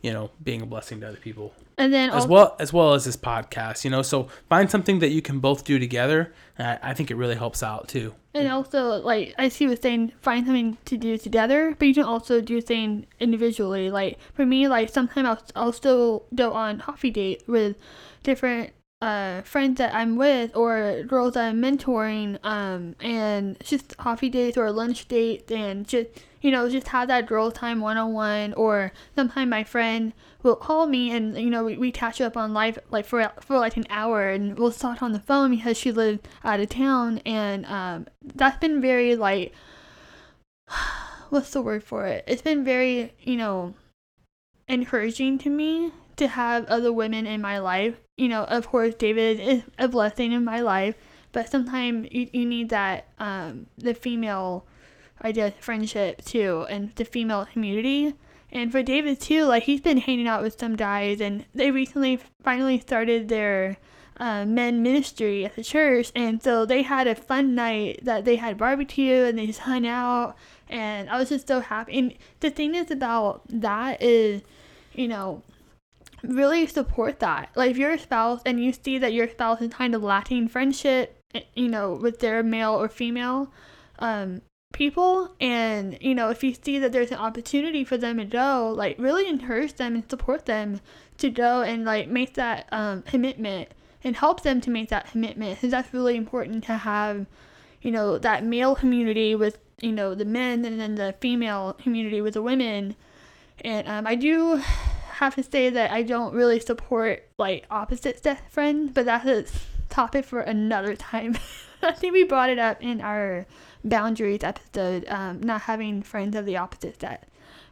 you 0.00 0.12
know, 0.12 0.30
being 0.42 0.62
a 0.62 0.66
blessing 0.66 1.00
to 1.00 1.08
other 1.08 1.16
people 1.16 1.54
and 1.78 1.92
then 1.92 2.10
as 2.10 2.26
well 2.26 2.56
as 2.58 2.72
well 2.72 2.94
as 2.94 3.04
this 3.04 3.16
podcast. 3.16 3.84
You 3.84 3.90
know, 3.90 4.02
so 4.02 4.28
find 4.48 4.70
something 4.70 4.98
that 5.00 5.10
you 5.10 5.22
can 5.22 5.40
both 5.40 5.64
do 5.64 5.78
together. 5.78 6.32
I, 6.58 6.78
I 6.82 6.94
think 6.94 7.10
it 7.10 7.16
really 7.16 7.34
helps 7.34 7.62
out 7.62 7.88
too. 7.88 8.14
and 8.34 8.48
also, 8.48 9.02
like, 9.02 9.34
I 9.38 9.48
see 9.48 9.64
you 9.64 9.76
saying 9.76 10.12
find 10.20 10.46
something 10.46 10.78
to 10.86 10.96
do 10.96 11.18
together, 11.18 11.74
but 11.78 11.86
you 11.88 11.94
can 11.94 12.04
also 12.04 12.40
do 12.40 12.60
things 12.60 13.06
individually. 13.20 13.90
Like, 13.90 14.18
for 14.34 14.44
me, 14.46 14.68
like, 14.68 14.88
sometimes 14.88 15.26
I'll, 15.28 15.42
I'll 15.56 15.72
still 15.72 16.24
go 16.34 16.52
on 16.52 16.80
coffee 16.80 17.10
date 17.10 17.42
with 17.46 17.76
different 18.22 18.72
uh, 19.02 19.42
friends 19.42 19.78
that 19.78 19.92
I'm 19.92 20.14
with 20.14 20.54
or 20.54 21.02
girls 21.02 21.34
that 21.34 21.48
I'm 21.48 21.60
mentoring, 21.60 22.38
um, 22.44 22.94
and 23.00 23.58
just 23.64 23.96
coffee 23.96 24.30
dates 24.30 24.56
or 24.56 24.70
lunch 24.70 25.08
dates, 25.08 25.50
and 25.50 25.86
just 25.86 26.08
you 26.40 26.52
know 26.52 26.70
just 26.70 26.88
have 26.88 27.08
that 27.08 27.26
girl 27.26 27.50
time 27.50 27.80
one 27.80 27.96
on 27.96 28.12
one. 28.12 28.54
Or 28.54 28.92
sometimes 29.16 29.50
my 29.50 29.64
friend 29.64 30.12
will 30.44 30.54
call 30.54 30.86
me 30.86 31.10
and 31.10 31.36
you 31.36 31.50
know 31.50 31.64
we, 31.64 31.76
we 31.76 31.90
catch 31.90 32.20
up 32.20 32.36
on 32.36 32.54
life 32.54 32.78
like 32.90 33.04
for 33.04 33.28
for 33.40 33.58
like 33.58 33.76
an 33.76 33.86
hour, 33.90 34.30
and 34.30 34.56
we'll 34.56 34.70
talk 34.70 35.02
on 35.02 35.10
the 35.10 35.18
phone 35.18 35.50
because 35.50 35.76
she 35.76 35.90
lives 35.90 36.20
out 36.44 36.60
of 36.60 36.68
town, 36.68 37.18
and 37.26 37.66
um, 37.66 38.06
that's 38.22 38.58
been 38.58 38.80
very 38.80 39.16
like 39.16 39.52
what's 41.28 41.50
the 41.50 41.60
word 41.60 41.82
for 41.82 42.06
it? 42.06 42.22
It's 42.28 42.42
been 42.42 42.62
very 42.62 43.14
you 43.20 43.36
know 43.36 43.74
encouraging 44.68 45.38
to 45.38 45.50
me 45.50 45.90
to 46.14 46.28
have 46.28 46.66
other 46.66 46.92
women 46.92 47.26
in 47.26 47.40
my 47.40 47.58
life. 47.58 47.96
You 48.16 48.28
know, 48.28 48.44
of 48.44 48.68
course, 48.68 48.94
David 48.94 49.40
is 49.40 49.62
a 49.78 49.88
blessing 49.88 50.32
in 50.32 50.44
my 50.44 50.60
life, 50.60 50.94
but 51.32 51.48
sometimes 51.48 52.08
you, 52.10 52.28
you 52.32 52.44
need 52.44 52.68
that, 52.68 53.06
um, 53.18 53.66
the 53.78 53.94
female, 53.94 54.66
I 55.20 55.32
guess, 55.32 55.54
friendship 55.60 56.22
too, 56.24 56.66
and 56.68 56.94
the 56.96 57.04
female 57.04 57.46
community. 57.46 58.14
And 58.50 58.70
for 58.70 58.82
David 58.82 59.18
too, 59.18 59.44
like 59.44 59.62
he's 59.62 59.80
been 59.80 59.96
hanging 59.96 60.28
out 60.28 60.42
with 60.42 60.60
some 60.60 60.76
guys, 60.76 61.22
and 61.22 61.46
they 61.54 61.70
recently 61.70 62.20
finally 62.44 62.78
started 62.78 63.28
their 63.28 63.78
uh, 64.18 64.44
men 64.44 64.82
ministry 64.82 65.46
at 65.46 65.56
the 65.56 65.64
church, 65.64 66.12
and 66.14 66.42
so 66.42 66.66
they 66.66 66.82
had 66.82 67.06
a 67.06 67.14
fun 67.14 67.54
night 67.54 68.00
that 68.02 68.26
they 68.26 68.36
had 68.36 68.58
barbecue 68.58 69.24
and 69.24 69.38
they 69.38 69.46
just 69.46 69.60
hung 69.60 69.86
out, 69.86 70.36
and 70.68 71.08
I 71.08 71.18
was 71.18 71.30
just 71.30 71.48
so 71.48 71.60
happy. 71.60 71.98
And 71.98 72.14
the 72.40 72.50
thing 72.50 72.74
is 72.74 72.90
about 72.90 73.40
that 73.48 74.02
is, 74.02 74.42
you 74.92 75.08
know, 75.08 75.42
really 76.22 76.66
support 76.66 77.20
that. 77.20 77.50
Like 77.54 77.70
if 77.70 77.76
you're 77.76 77.92
a 77.92 77.98
spouse 77.98 78.40
and 78.46 78.62
you 78.62 78.72
see 78.72 78.98
that 78.98 79.12
your 79.12 79.28
spouse 79.28 79.60
is 79.60 79.72
kind 79.72 79.94
of 79.94 80.02
lacking 80.02 80.48
friendship, 80.48 81.18
eh, 81.34 81.42
you 81.54 81.68
know, 81.68 81.94
with 81.94 82.20
their 82.20 82.42
male 82.42 82.72
or 82.72 82.88
female 82.88 83.52
um, 83.98 84.42
people, 84.72 85.34
and 85.40 85.98
you 86.00 86.14
know, 86.14 86.30
if 86.30 86.42
you 86.42 86.54
see 86.54 86.78
that 86.78 86.92
there's 86.92 87.10
an 87.10 87.18
opportunity 87.18 87.84
for 87.84 87.96
them 87.96 88.18
to 88.18 88.24
go, 88.24 88.72
like 88.74 88.96
really 88.98 89.28
encourage 89.28 89.74
them 89.74 89.94
and 89.94 90.08
support 90.08 90.46
them 90.46 90.80
to 91.18 91.30
go 91.30 91.62
and 91.62 91.84
like 91.84 92.08
make 92.08 92.34
that 92.34 92.66
um, 92.72 93.02
commitment 93.02 93.68
and 94.04 94.16
help 94.16 94.42
them 94.42 94.60
to 94.60 94.70
make 94.70 94.88
that 94.88 95.10
commitment. 95.10 95.56
Because 95.56 95.70
that's 95.70 95.92
really 95.92 96.16
important 96.16 96.64
to 96.64 96.76
have, 96.78 97.26
you 97.80 97.90
know, 97.90 98.18
that 98.18 98.44
male 98.44 98.74
community 98.74 99.34
with 99.34 99.58
you 99.80 99.92
know 99.92 100.14
the 100.14 100.24
men 100.24 100.64
and 100.64 100.80
then 100.80 100.94
the 100.94 101.14
female 101.20 101.74
community 101.74 102.20
with 102.20 102.34
the 102.34 102.42
women. 102.42 102.94
And 103.64 103.86
um, 103.86 104.06
I 104.06 104.14
do 104.14 104.62
have 105.22 105.34
to 105.36 105.42
say 105.42 105.70
that 105.70 105.90
I 105.92 106.02
don't 106.02 106.34
really 106.34 106.58
support 106.60 107.22
like 107.38 107.64
opposite 107.70 108.22
sex 108.22 108.42
friends, 108.50 108.90
but 108.92 109.04
that's 109.04 109.26
a 109.26 109.44
topic 109.88 110.24
for 110.24 110.40
another 110.40 110.96
time. 110.96 111.36
I 111.82 111.92
think 111.92 112.12
we 112.12 112.24
brought 112.24 112.50
it 112.50 112.58
up 112.58 112.82
in 112.82 113.00
our 113.00 113.46
boundaries 113.84 114.44
episode, 114.44 115.04
um, 115.08 115.40
not 115.40 115.62
having 115.62 116.02
friends 116.02 116.36
of 116.36 116.44
the 116.46 116.56
opposite 116.56 117.00
sex. 117.00 117.26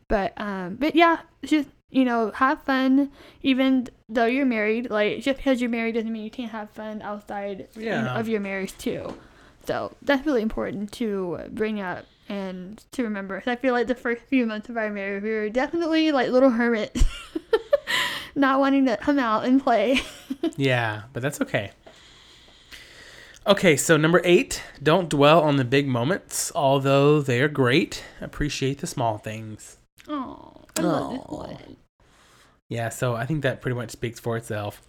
But 0.08 0.32
um, 0.40 0.76
but 0.76 0.94
yeah, 0.94 1.20
just 1.44 1.68
you 1.90 2.04
know, 2.04 2.30
have 2.34 2.62
fun 2.62 3.10
even 3.42 3.88
though 4.08 4.26
you're 4.26 4.46
married. 4.46 4.90
Like 4.90 5.20
just 5.22 5.38
because 5.38 5.60
you're 5.60 5.70
married 5.70 5.94
doesn't 5.96 6.12
mean 6.12 6.24
you 6.24 6.30
can't 6.30 6.52
have 6.52 6.70
fun 6.70 7.02
outside 7.02 7.68
Yeah. 7.76 8.18
of 8.18 8.28
your 8.28 8.40
marriage 8.40 8.76
too. 8.78 9.14
So 9.66 9.94
that's 10.02 10.24
really 10.26 10.42
important 10.42 10.90
to 10.92 11.38
bring 11.50 11.80
up 11.80 12.06
and 12.30 12.82
to 12.92 13.02
remember. 13.02 13.42
I 13.44 13.56
feel 13.56 13.74
like 13.74 13.88
the 13.88 13.94
first 13.94 14.22
few 14.22 14.46
months 14.46 14.68
of 14.68 14.76
our 14.76 14.88
marriage, 14.88 15.24
we 15.24 15.30
were 15.30 15.50
definitely 15.50 16.12
like 16.12 16.30
little 16.30 16.50
hermits, 16.50 17.04
not 18.36 18.60
wanting 18.60 18.86
to 18.86 18.96
come 18.96 19.18
out 19.18 19.44
and 19.44 19.62
play. 19.62 20.00
Yeah, 20.56 21.02
but 21.12 21.22
that's 21.22 21.40
okay. 21.42 21.72
Okay, 23.46 23.76
so 23.76 23.96
number 23.96 24.20
eight, 24.24 24.62
don't 24.82 25.08
dwell 25.08 25.42
on 25.42 25.56
the 25.56 25.64
big 25.64 25.86
moments, 25.86 26.50
although 26.54 27.20
they 27.20 27.40
are 27.40 27.48
great. 27.48 28.04
Appreciate 28.20 28.78
the 28.78 28.86
small 28.86 29.18
things. 29.18 29.76
Oh, 30.08 30.52
I 30.78 30.80
love 30.80 31.12
this 31.12 31.22
one. 31.28 31.76
Yeah, 32.68 32.88
so 32.88 33.14
I 33.14 33.26
think 33.26 33.42
that 33.42 33.60
pretty 33.60 33.74
much 33.74 33.90
speaks 33.90 34.20
for 34.20 34.36
itself. 34.36 34.82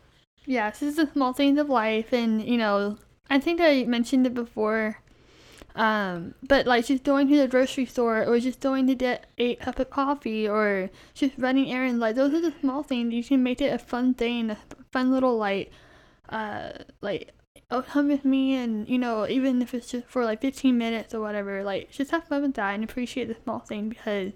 Yes, 0.46 0.80
this 0.80 0.92
is 0.92 0.96
the 0.96 1.12
small 1.12 1.34
things 1.34 1.60
of 1.60 1.70
life, 1.70 2.14
and 2.14 2.46
you 2.46 2.58
know, 2.58 2.98
I 3.30 3.39
think 3.39 3.60
I 3.60 3.84
mentioned 3.84 4.26
it 4.26 4.34
before. 4.34 5.01
Um, 5.76 6.36
but 6.44 6.66
like 6.68 6.86
just 6.86 7.04
going 7.04 7.28
to 7.30 7.38
the 7.38 7.48
grocery 7.48 7.86
store, 7.86 8.24
or 8.26 8.40
just 8.40 8.60
going 8.60 8.88
to 8.88 8.96
get 8.96 9.28
a 9.38 9.56
cup 9.56 9.80
of 9.80 9.90
coffee, 9.90 10.48
or 10.48 10.90
just 11.14 11.34
running 11.38 11.72
errands, 11.72 12.00
like 12.00 12.16
those 12.16 12.34
are 12.34 12.42
the 12.42 12.54
small 12.60 12.84
things. 12.84 13.14
You 13.14 13.24
can 13.24 13.44
make 13.44 13.62
it 13.62 13.74
a 13.74 13.80
fun 13.80 14.14
thing, 14.14 14.52
a 14.52 14.58
fun 14.92 15.12
little 15.12 15.38
like, 15.38 15.72
uh, 16.30 16.72
like 17.02 17.32
oh 17.70 17.82
come 17.82 18.10
with 18.10 18.26
me, 18.26 18.56
and 18.56 18.88
you 18.90 19.00
know, 19.00 19.28
even 19.28 19.62
if 19.62 19.74
it's 19.74 19.92
just 19.92 20.08
for 20.08 20.26
like 20.26 20.42
15 20.42 20.78
minutes 20.78 21.14
or 21.14 21.22
whatever, 21.22 21.64
like 21.64 21.92
just 21.92 22.12
have 22.12 22.26
fun 22.26 22.42
with 22.42 22.56
that 22.56 22.74
and 22.74 22.84
appreciate 22.84 23.28
the 23.28 23.38
small 23.44 23.60
thing 23.60 23.90
because 23.90 24.34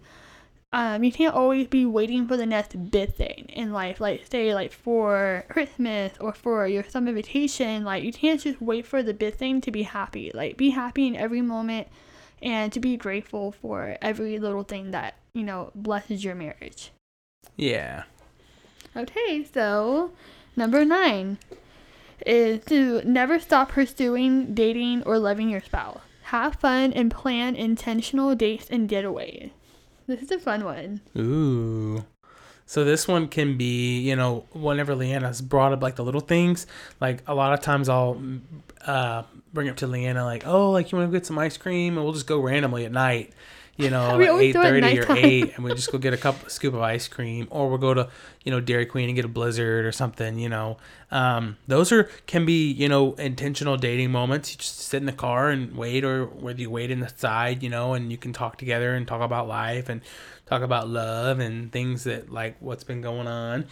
um, 0.74 1.04
you 1.04 1.12
can't 1.12 1.34
always 1.34 1.68
be 1.68 1.86
waiting 1.86 2.28
for 2.28 2.36
the 2.36 2.46
next 2.46 2.92
big 2.92 3.14
thing 3.14 3.46
in 3.50 3.72
life. 3.72 4.02
Like, 4.02 4.26
say, 4.30 4.54
like 4.54 4.72
for 4.72 5.46
Christmas 5.50 6.14
or 6.20 6.34
for 6.34 6.68
your 6.68 6.84
summer 6.84 7.14
vacation, 7.14 7.84
like, 7.84 8.04
you 8.04 8.12
can't 8.12 8.42
just 8.42 8.62
wait 8.62 8.86
for 8.86 9.02
the 9.02 9.14
big 9.14 9.36
thing 9.36 9.62
to 9.62 9.72
be 9.72 9.84
happy. 9.84 10.32
Like, 10.34 10.58
be 10.58 10.72
happy 10.72 11.08
in 11.08 11.16
every 11.16 11.42
moment 11.42 11.88
and 12.42 12.74
to 12.74 12.80
be 12.80 12.98
grateful 12.98 13.54
for 13.54 13.98
every 14.02 14.38
little 14.38 14.64
thing 14.64 14.92
that, 14.92 15.16
you 15.34 15.44
know, 15.44 15.72
blesses 15.74 16.24
your 16.24 16.36
marriage. 16.36 16.92
Yeah. 17.56 18.04
Okay, 18.96 19.46
so 19.54 20.12
number 20.56 20.84
nine 20.84 21.38
is 22.26 22.64
to 22.66 23.02
never 23.04 23.40
stop 23.40 23.70
pursuing, 23.70 24.54
dating, 24.54 25.04
or 25.04 25.20
loving 25.20 25.50
your 25.50 25.62
spouse. 25.62 26.02
Have 26.24 26.56
fun 26.56 26.92
and 26.94 27.12
plan 27.12 27.56
intentional 27.56 28.36
dates 28.36 28.70
and 28.70 28.90
getaways. 28.90 29.52
This 30.08 30.22
is 30.22 30.32
a 30.32 30.40
fun 30.40 30.64
one. 30.64 31.02
Ooh. 31.18 32.06
So 32.68 32.84
this 32.84 33.08
one 33.08 33.28
can 33.28 33.58
be, 33.58 34.00
you 34.00 34.16
know, 34.16 34.46
whenever 34.54 34.96
Leanna's 34.96 35.42
brought 35.42 35.72
up 35.74 35.82
like 35.82 35.96
the 35.96 36.04
little 36.04 36.22
things, 36.22 36.68
like 37.02 37.24
a 37.28 37.34
lot 37.34 37.54
of 37.54 37.62
times 37.62 37.90
I'll 37.90 38.22
uh, 38.86 39.24
bring 39.54 39.70
up 39.70 39.78
to 39.78 39.88
Leanna 39.88 40.24
like, 40.24 40.46
oh, 40.48 40.72
like 40.72 40.92
you 40.92 40.98
want 40.98 41.12
to 41.12 41.18
get 41.18 41.26
some 41.26 41.38
ice 41.38 41.58
cream, 41.58 41.96
and 41.96 42.04
we'll 42.04 42.14
just 42.14 42.28
go 42.28 42.40
randomly 42.40 42.86
at 42.86 42.92
night, 42.92 43.34
you 43.78 43.90
know, 43.90 44.18
like 44.18 44.30
eight 44.30 44.54
do 44.54 44.62
it 44.62 44.84
at 44.84 44.96
thirty 44.96 45.00
or 45.00 45.18
eight, 45.18 45.56
and 45.56 45.64
we 45.64 45.74
just 45.74 45.92
go 45.92 45.98
get 45.98 46.14
a 46.14 46.18
cup 46.18 46.50
scoop 46.50 46.74
of 46.74 46.82
ice 46.82 47.08
cream, 47.08 47.48
or 47.50 47.70
we'll 47.70 47.78
go 47.78 47.94
to, 47.94 48.10
you 48.44 48.52
know, 48.52 48.60
Dairy 48.62 48.86
Queen 48.86 49.10
and 49.10 49.16
get 49.16 49.26
a 49.26 49.30
Blizzard 49.30 49.86
or 49.86 49.92
something, 49.92 50.40
you 50.40 50.50
know. 50.50 50.78
Um, 51.12 51.58
those 51.68 51.92
are 51.92 52.06
can 52.26 52.46
be, 52.46 52.72
you 52.72 52.88
know, 52.88 53.14
intentional 53.14 53.78
dating 53.78 54.12
moments. 54.12 54.52
You 54.52 54.58
just 54.58 54.80
sit 54.80 54.98
in 54.98 55.06
the 55.06 55.12
car 55.12 55.50
and 55.50 55.76
wait, 55.76 56.04
or 56.04 56.26
whether 56.26 56.62
you 56.62 56.70
wait 56.70 56.90
in 56.92 57.00
the 57.02 57.10
side, 57.10 57.64
you 57.64 57.70
know, 57.70 57.94
and 57.94 58.12
you 58.12 58.18
can 58.18 58.34
talk 58.34 58.58
together 58.58 58.94
and 58.94 59.08
talk 59.08 59.22
about 59.22 59.48
life 59.48 59.90
and 59.90 60.02
talk 60.46 60.62
about 60.62 60.88
love 60.88 61.40
and 61.40 61.72
things 61.72 62.06
that 62.06 62.32
like 62.32 62.56
what's 62.60 62.84
been 62.84 63.02
going 63.02 63.28
on. 63.28 63.66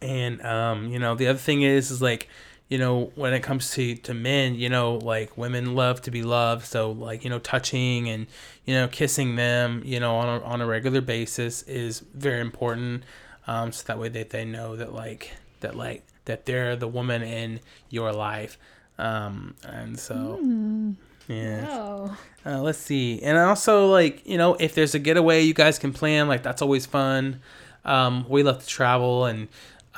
And 0.00 0.40
um, 0.42 0.88
you 0.88 0.98
know, 0.98 1.14
the 1.14 1.26
other 1.28 1.38
thing 1.38 1.62
is 1.62 1.90
is 1.90 2.00
like, 2.00 2.28
you 2.68 2.78
know, 2.78 3.12
when 3.14 3.32
it 3.32 3.40
comes 3.42 3.70
to 3.72 3.94
to 3.96 4.14
men, 4.14 4.54
you 4.54 4.68
know, 4.68 4.94
like 4.96 5.36
women 5.38 5.74
love 5.74 6.02
to 6.02 6.10
be 6.10 6.22
loved, 6.22 6.64
so 6.66 6.90
like, 6.92 7.24
you 7.24 7.30
know, 7.30 7.38
touching 7.38 8.08
and 8.08 8.26
you 8.66 8.74
know, 8.74 8.88
kissing 8.88 9.36
them, 9.36 9.82
you 9.84 9.98
know, 10.00 10.16
on 10.16 10.28
a, 10.28 10.44
on 10.44 10.60
a 10.60 10.66
regular 10.66 11.00
basis 11.00 11.62
is 11.62 12.00
very 12.14 12.40
important. 12.40 13.04
Um, 13.46 13.72
so 13.72 13.84
that 13.86 13.98
way 13.98 14.10
that 14.10 14.30
they 14.30 14.44
know 14.44 14.76
that 14.76 14.92
like 14.92 15.32
that 15.60 15.74
like 15.74 16.04
that 16.26 16.44
they're 16.44 16.76
the 16.76 16.88
woman 16.88 17.22
in 17.22 17.60
your 17.88 18.12
life. 18.12 18.58
Um, 18.98 19.54
and 19.64 19.98
so 19.98 20.38
Hmm. 20.42 20.92
yeah. 21.28 21.66
Wow. 21.66 22.16
Uh, 22.44 22.60
let's 22.62 22.78
see. 22.78 23.20
And 23.22 23.36
also, 23.38 23.86
like, 23.90 24.26
you 24.26 24.38
know, 24.38 24.54
if 24.54 24.74
there's 24.74 24.94
a 24.94 24.98
getaway 24.98 25.42
you 25.42 25.54
guys 25.54 25.78
can 25.78 25.92
plan, 25.92 26.28
like, 26.28 26.42
that's 26.42 26.62
always 26.62 26.86
fun. 26.86 27.40
Um, 27.84 28.24
we 28.28 28.42
love 28.42 28.60
to 28.60 28.66
travel, 28.66 29.24
and 29.26 29.48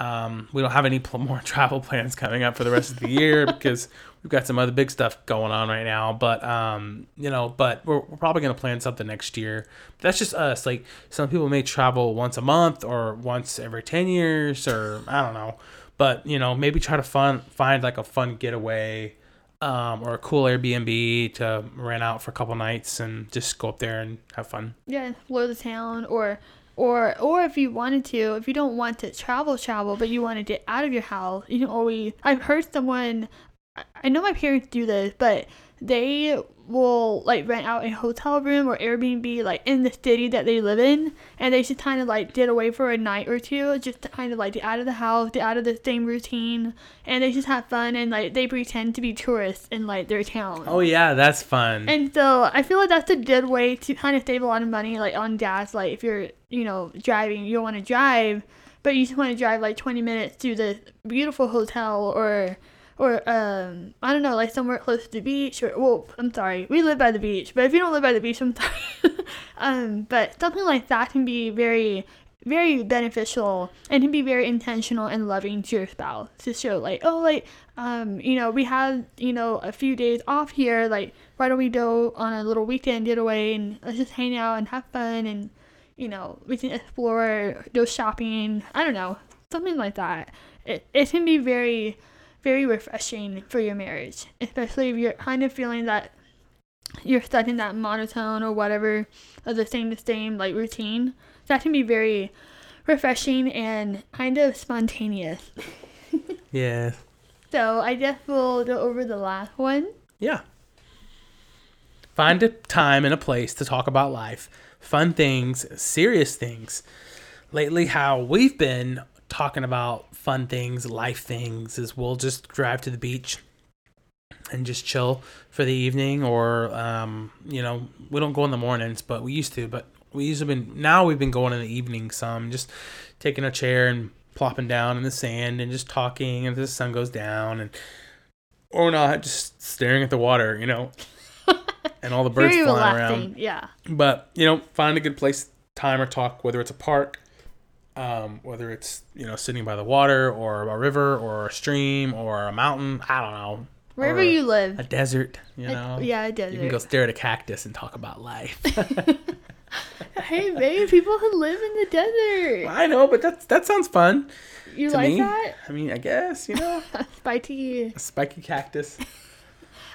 um, 0.01 0.49
we 0.53 0.63
don't 0.63 0.71
have 0.71 0.87
any 0.87 0.99
pl- 0.99 1.21
more 1.21 1.41
travel 1.45 1.81
plans 1.81 2.15
coming 2.15 2.43
up 2.43 2.57
for 2.57 2.65
the 2.65 2.71
rest 2.71 2.91
of 2.91 3.01
the 3.01 3.11
year 3.11 3.47
because 3.59 3.89
we've 4.23 4.31
got 4.31 4.47
some 4.47 4.59
other 4.59 4.73
big 4.73 4.91
stuff 4.91 5.25
going 5.27 5.53
on 5.53 5.69
right 5.69 5.85
now. 5.85 6.13
But, 6.15 6.43
um, 6.43 7.07
you 7.17 7.31
know, 7.31 7.51
but 7.51 7.85
we're, 7.85 8.01
we're 8.01 8.17
probably 8.17 8.41
going 8.43 8.55
to 8.55 8.61
plan 8.61 8.81
something 8.81 9.07
next 9.07 9.37
year. 9.37 9.67
But 9.99 10.03
that's 10.03 10.19
just 10.19 10.35
us. 10.35 10.65
Like, 10.65 10.85
some 11.11 11.29
people 11.29 11.49
may 11.51 11.63
travel 11.63 12.15
once 12.15 12.39
a 12.39 12.41
month 12.41 12.83
or 12.83 13.15
once 13.15 13.59
every 13.59 13.83
10 13.83 14.09
years, 14.09 14.67
or 14.67 15.03
I 15.07 15.23
don't 15.23 15.35
know. 15.35 15.59
But, 15.99 16.27
you 16.27 16.39
know, 16.39 16.55
maybe 16.55 16.81
try 16.81 16.97
to 16.97 17.03
fun, 17.03 17.43
find 17.51 17.83
like 17.83 17.99
a 17.99 18.05
fun 18.05 18.37
getaway 18.37 19.17
um, 19.61 20.03
or 20.03 20.15
a 20.15 20.19
cool 20.19 20.45
Airbnb 20.45 21.35
to 21.35 21.65
rent 21.77 22.03
out 22.03 22.23
for 22.23 22.31
a 22.31 22.35
couple 22.35 22.55
nights 22.55 23.01
and 23.01 23.31
just 23.31 23.59
go 23.59 23.69
up 23.69 23.79
there 23.81 24.01
and 24.01 24.17
have 24.35 24.47
fun. 24.47 24.75
yeah, 24.87 25.11
explore 25.11 25.47
the 25.47 25.55
town 25.55 26.07
or 26.07 26.39
or 26.81 27.19
or 27.21 27.43
if 27.43 27.57
you 27.59 27.71
wanted 27.71 28.05
to, 28.07 28.37
if 28.37 28.49
you 28.49 28.55
don't 28.55 28.77
want 28.77 28.99
to 29.01 29.13
travel 29.13 29.59
travel 29.59 29.97
but 29.97 30.09
you 30.09 30.23
want 30.23 30.39
to 30.39 30.43
get 30.43 30.65
out 30.67 30.85
of 30.85 30.93
your 30.93 31.03
house, 31.03 31.45
you 31.49 31.59
can 31.59 31.69
always 31.69 32.13
I've 32.23 32.43
heard 32.43 32.73
someone 32.73 33.29
I- 33.77 33.85
I 34.05 34.09
know 34.09 34.23
my 34.23 34.33
parents 34.33 34.69
do 34.69 34.87
this, 34.87 35.13
but 35.19 35.47
they 35.81 36.41
will 36.71 37.23
like 37.23 37.49
rent 37.49 37.67
out 37.67 37.85
a 37.85 37.91
hotel 37.91 38.41
room 38.41 38.69
or 38.69 38.79
Airbnb 38.79 39.43
like 39.43 39.61
in 39.65 39.83
the 39.83 39.93
city 40.05 40.29
that 40.29 40.45
they 40.45 40.61
live 40.61 40.79
in 40.79 41.13
and 41.39 41.53
they 41.53 41.65
just 41.65 41.81
kind 41.81 42.01
of 42.01 42.07
like 42.07 42.33
get 42.33 42.49
away 42.49 42.71
for 42.71 42.93
a 42.93 42.97
night 42.97 43.29
or 43.29 43.41
two 43.41 43.77
just 43.81 44.01
to 44.03 44.09
kind 44.09 44.33
of 44.33 44.39
like 44.39 44.53
get 44.53 44.63
out 44.63 44.79
of 44.79 44.87
the 44.87 44.93
house, 44.93 45.31
get 45.33 45.43
out 45.43 45.57
of 45.57 45.65
the 45.65 45.79
same 45.85 46.07
routine 46.07 46.73
and 47.05 47.25
they 47.25 47.33
just 47.33 47.49
have 47.49 47.67
fun 47.67 47.97
and 47.97 48.13
like 48.13 48.35
they 48.35 48.47
pretend 48.47 48.95
to 48.95 49.01
be 49.01 49.13
tourists 49.13 49.67
in 49.73 49.87
like 49.87 50.07
their 50.07 50.23
town. 50.23 50.63
Oh 50.69 50.79
yeah, 50.79 51.15
that's 51.15 51.43
fun. 51.43 51.89
And 51.89 52.15
so 52.15 52.49
I 52.53 52.63
feel 52.63 52.79
like 52.79 52.89
that's 52.89 53.11
a 53.11 53.17
good 53.17 53.47
way 53.47 53.75
to 53.75 53.95
kind 53.95 54.15
of 54.15 54.25
save 54.25 54.43
a 54.43 54.47
lot 54.47 54.63
of 54.63 54.69
money, 54.69 54.99
like 55.01 55.17
on 55.17 55.37
gas. 55.37 55.75
Like 55.75 55.93
if 55.93 56.05
you're, 56.05 56.29
you 56.51 56.63
know, 56.63 56.93
driving, 57.03 57.45
you 57.45 57.55
don't 57.55 57.65
want 57.65 57.77
to 57.77 57.83
drive, 57.83 58.45
but 58.85 58.95
you 58.95 59.05
just 59.07 59.19
want 59.19 59.33
to 59.33 59.37
drive 59.37 59.61
like 59.61 59.77
20 59.77 60.03
minutes 60.03 60.37
to 60.37 60.55
the 60.55 60.79
beautiful 61.05 61.49
hotel 61.49 62.13
or, 62.15 62.57
or 63.01 63.27
um, 63.27 63.95
I 64.03 64.13
don't 64.13 64.21
know, 64.21 64.37
like 64.37 64.51
somewhere 64.51 64.77
close 64.77 65.05
to 65.05 65.11
the 65.11 65.21
beach. 65.21 65.63
Or 65.63 65.73
well, 65.77 66.07
I'm 66.19 66.33
sorry, 66.35 66.67
we 66.69 66.83
live 66.83 66.99
by 66.99 67.11
the 67.11 67.19
beach, 67.19 67.55
but 67.55 67.65
if 67.65 67.73
you 67.73 67.79
don't 67.79 67.93
live 67.93 68.03
by 68.03 68.13
the 68.13 68.21
beach, 68.21 68.43
I'm 68.43 68.55
sorry. 68.55 69.17
um, 69.57 70.03
but 70.03 70.39
something 70.39 70.65
like 70.65 70.89
that 70.89 71.11
can 71.11 71.25
be 71.25 71.49
very 71.49 72.07
very 72.45 72.83
beneficial 72.83 73.71
and 73.91 74.03
can 74.03 74.11
be 74.11 74.23
very 74.23 74.47
intentional 74.47 75.07
and 75.07 75.29
loving 75.29 75.63
to 75.63 75.77
your 75.77 75.87
spouse 75.87 76.31
to 76.39 76.55
show 76.55 76.79
like 76.79 77.03
oh 77.05 77.19
like 77.19 77.45
um 77.77 78.19
you 78.19 78.35
know 78.35 78.51
we 78.51 78.65
have 78.65 79.05
you 79.19 79.31
know 79.31 79.59
a 79.59 79.71
few 79.71 79.95
days 79.95 80.23
off 80.27 80.51
here 80.53 80.89
like 80.89 81.13
why 81.37 81.51
don't 81.51 81.59
we 81.59 81.69
go 81.69 82.15
on 82.17 82.33
a 82.33 82.43
little 82.43 82.65
weekend 82.65 83.05
getaway 83.05 83.53
and 83.53 83.79
let's 83.85 83.99
just 83.99 84.13
hang 84.13 84.39
out 84.39 84.57
and 84.57 84.69
have 84.69 84.83
fun 84.87 85.27
and 85.27 85.51
you 85.99 86.09
know 86.09 86.39
we 86.47 86.57
can 86.57 86.71
explore 86.71 87.63
go 87.75 87.85
shopping 87.85 88.63
i 88.75 88.83
don't 88.83 88.95
know 88.95 89.19
something 89.53 89.77
like 89.77 89.97
that 89.97 90.33
it, 90.65 90.87
it 90.95 91.11
can 91.11 91.27
be 91.27 91.37
very 91.37 91.99
very 92.43 92.65
refreshing 92.67 93.43
for 93.49 93.61
your 93.61 93.75
marriage 93.75 94.27
especially 94.41 94.91
if 94.91 94.97
you're 94.97 95.13
kind 95.13 95.43
of 95.43 95.53
feeling 95.53 95.85
that 95.85 96.13
you're 97.05 97.23
stuck 97.23 97.47
in 97.47 97.57
that 97.57 97.75
monotone 97.75 98.43
or 98.43 98.53
whatever 98.53 99.07
of 99.47 99.57
the 99.57 99.67
same 99.67 99.91
the 99.91 99.97
same 99.97 100.39
like 100.39 100.55
routine 100.55 101.15
that 101.47 101.63
can 101.63 101.73
be 101.73 101.83
very 101.83 102.33
refreshing 102.87 103.53
and 103.53 104.03
kind 104.13 104.39
of 104.39 104.57
spontaneous. 104.57 105.51
Yeah. 106.53 106.95
So 107.53 107.79
I 107.79 107.95
guess 107.95 108.19
we'll 108.27 108.65
go 108.65 108.81
over 108.81 109.05
the 109.05 109.17
last 109.17 109.53
one. 109.57 109.87
Yeah. 110.19 110.41
Find 112.13 112.43
a 112.43 112.49
time 112.49 113.05
and 113.05 113.15
a 113.15 113.17
place 113.17 113.55
to 113.55 113.65
talk 113.65 113.87
about 113.87 114.11
life, 114.11 114.51
fun 114.81 115.13
things, 115.13 115.65
serious 115.81 116.35
things. 116.35 116.83
Lately, 117.53 117.87
how 117.87 118.19
we've 118.19 118.59
been 118.59 119.03
talking 119.29 119.63
about 119.63 120.10
fun 120.21 120.47
things, 120.47 120.89
life 120.89 121.21
things, 121.21 121.79
is 121.79 121.97
we'll 121.97 122.17
just 122.17 122.49
drive 122.49 122.83
to 122.83 122.91
the 122.91 122.99
beach 122.99 123.39
and 124.53 124.67
just 124.67 124.85
chill 124.85 125.23
for 125.49 125.65
the 125.65 125.73
evening, 125.73 126.23
or 126.23 126.73
um, 126.75 127.33
you 127.47 127.63
know, 127.63 127.89
we 128.11 128.21
don't 128.21 128.33
go 128.35 128.45
in 128.45 128.51
the 128.51 128.57
mornings, 128.59 129.01
but 129.03 129.23
we 129.23 129.33
used 129.33 129.55
to. 129.55 129.67
But 129.67 129.87
we 130.13 130.27
usually 130.27 130.55
been 130.55 130.81
now 130.81 131.05
we've 131.05 131.19
been 131.19 131.31
going 131.31 131.53
in 131.53 131.61
the 131.61 131.73
evening 131.73 132.11
some, 132.11 132.51
just 132.51 132.71
taking 133.19 133.45
a 133.45 133.51
chair 133.51 133.89
and 133.89 134.11
plopping 134.35 134.69
down 134.69 134.97
in 134.97 135.03
the 135.03 135.11
sand 135.11 135.61
and 135.61 135.73
just 135.73 135.89
talking 135.89 136.47
until 136.47 136.63
the 136.63 136.69
sun 136.69 136.93
goes 136.93 137.11
down 137.11 137.61
and 137.61 137.71
or 138.71 138.91
not 138.91 139.23
just 139.23 139.61
staring 139.61 140.03
at 140.03 140.11
the 140.11 140.19
water, 140.19 140.57
you 140.59 140.67
know, 140.67 140.91
and 142.03 142.15
all 142.15 142.25
the 142.25 142.31
birds 142.31 142.55
Very 142.55 142.67
flying 142.67 142.95
relaxing. 142.95 143.21
around. 143.31 143.37
Yeah. 143.39 143.69
But 143.89 144.31
you 144.35 144.45
know, 144.45 144.61
find 144.75 144.97
a 144.97 145.01
good 145.01 145.17
place, 145.17 145.49
time 145.75 146.01
or 146.01 146.07
talk, 146.07 146.45
whether 146.45 146.61
it's 146.61 146.71
a 146.71 146.75
park, 146.75 147.21
um, 148.01 148.41
whether 148.43 148.71
it's 148.71 149.03
you 149.15 149.27
know 149.27 149.37
sitting 149.37 149.65
by 149.65 149.77
the 149.77 149.85
water 149.85 150.31
or 150.33 150.69
a 150.69 150.79
river 150.79 151.17
or 151.19 151.47
a 151.47 151.53
stream 151.53 152.15
or 152.15 152.47
a 152.47 152.53
mountain. 152.53 153.01
I 153.09 153.21
don't 153.21 153.33
know, 153.33 153.67
Wherever 153.95 154.23
you 154.23 154.43
live. 154.43 154.79
a 154.79 154.83
desert. 154.83 155.39
You 155.57 155.69
know, 155.69 155.99
yeah, 156.01 156.25
a 156.27 156.33
desert. 156.33 156.55
you 156.55 156.61
can 156.61 156.69
go 156.69 156.79
stare 156.79 157.03
at 157.03 157.11
a 157.11 157.13
cactus 157.13 157.67
and 157.67 157.75
talk 157.75 157.95
about 157.95 158.21
life. 158.23 158.59
hey, 160.23 160.51
maybe 160.51 160.87
people 160.91 161.19
who 161.19 161.39
live 161.39 161.61
in 161.61 161.75
the 161.77 161.87
desert. 161.91 162.69
I 162.69 162.87
know, 162.87 163.07
but 163.07 163.23
that 163.23 163.49
that 163.49 163.67
sounds 163.67 163.89
fun 163.89 164.31
You 164.75 164.91
to 164.91 164.97
like 164.97 165.11
me. 165.11 165.21
that? 165.21 165.55
I 165.69 165.73
mean, 165.73 165.93
I 165.93 165.99
guess 165.99 166.49
you 166.49 166.55
know, 166.57 166.83
Spiky. 167.19 167.85
a 167.95 167.99
spiky 167.99 168.41
cactus. 168.41 168.99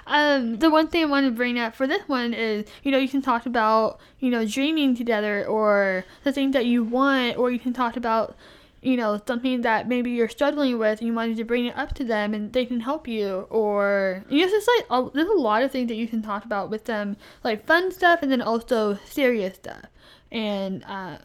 Um, 0.06 0.58
the 0.58 0.70
one 0.70 0.86
thing 0.88 1.02
I 1.02 1.06
want 1.06 1.26
to 1.26 1.32
bring 1.32 1.58
up 1.58 1.74
for 1.74 1.86
this 1.86 2.02
one 2.08 2.32
is, 2.32 2.66
you 2.82 2.92
know, 2.92 2.98
you 2.98 3.08
can 3.08 3.22
talk 3.22 3.44
about, 3.46 3.98
you 4.20 4.30
know, 4.30 4.46
dreaming 4.46 4.94
together 4.94 5.44
or 5.46 6.04
the 6.22 6.32
things 6.32 6.52
that 6.52 6.66
you 6.66 6.84
want, 6.84 7.36
or 7.38 7.50
you 7.50 7.58
can 7.58 7.72
talk 7.72 7.96
about, 7.96 8.36
you 8.82 8.96
know, 8.96 9.20
something 9.26 9.62
that 9.62 9.88
maybe 9.88 10.12
you're 10.12 10.28
struggling 10.28 10.78
with 10.78 11.00
and 11.00 11.08
you 11.08 11.14
wanted 11.14 11.36
to 11.38 11.44
bring 11.44 11.66
it 11.66 11.76
up 11.76 11.92
to 11.94 12.04
them 12.04 12.34
and 12.34 12.52
they 12.52 12.64
can 12.64 12.80
help 12.80 13.08
you, 13.08 13.46
or 13.50 14.24
you 14.28 14.44
know, 14.44 14.50
just 14.50 14.68
like 14.76 14.86
a, 14.90 15.10
there's 15.12 15.28
a 15.28 15.32
lot 15.32 15.62
of 15.62 15.72
things 15.72 15.88
that 15.88 15.96
you 15.96 16.06
can 16.06 16.22
talk 16.22 16.44
about 16.44 16.70
with 16.70 16.84
them, 16.84 17.16
like 17.42 17.66
fun 17.66 17.90
stuff 17.90 18.22
and 18.22 18.30
then 18.30 18.42
also 18.42 18.98
serious 19.06 19.56
stuff, 19.56 19.86
and 20.30 20.84
um, 20.86 21.18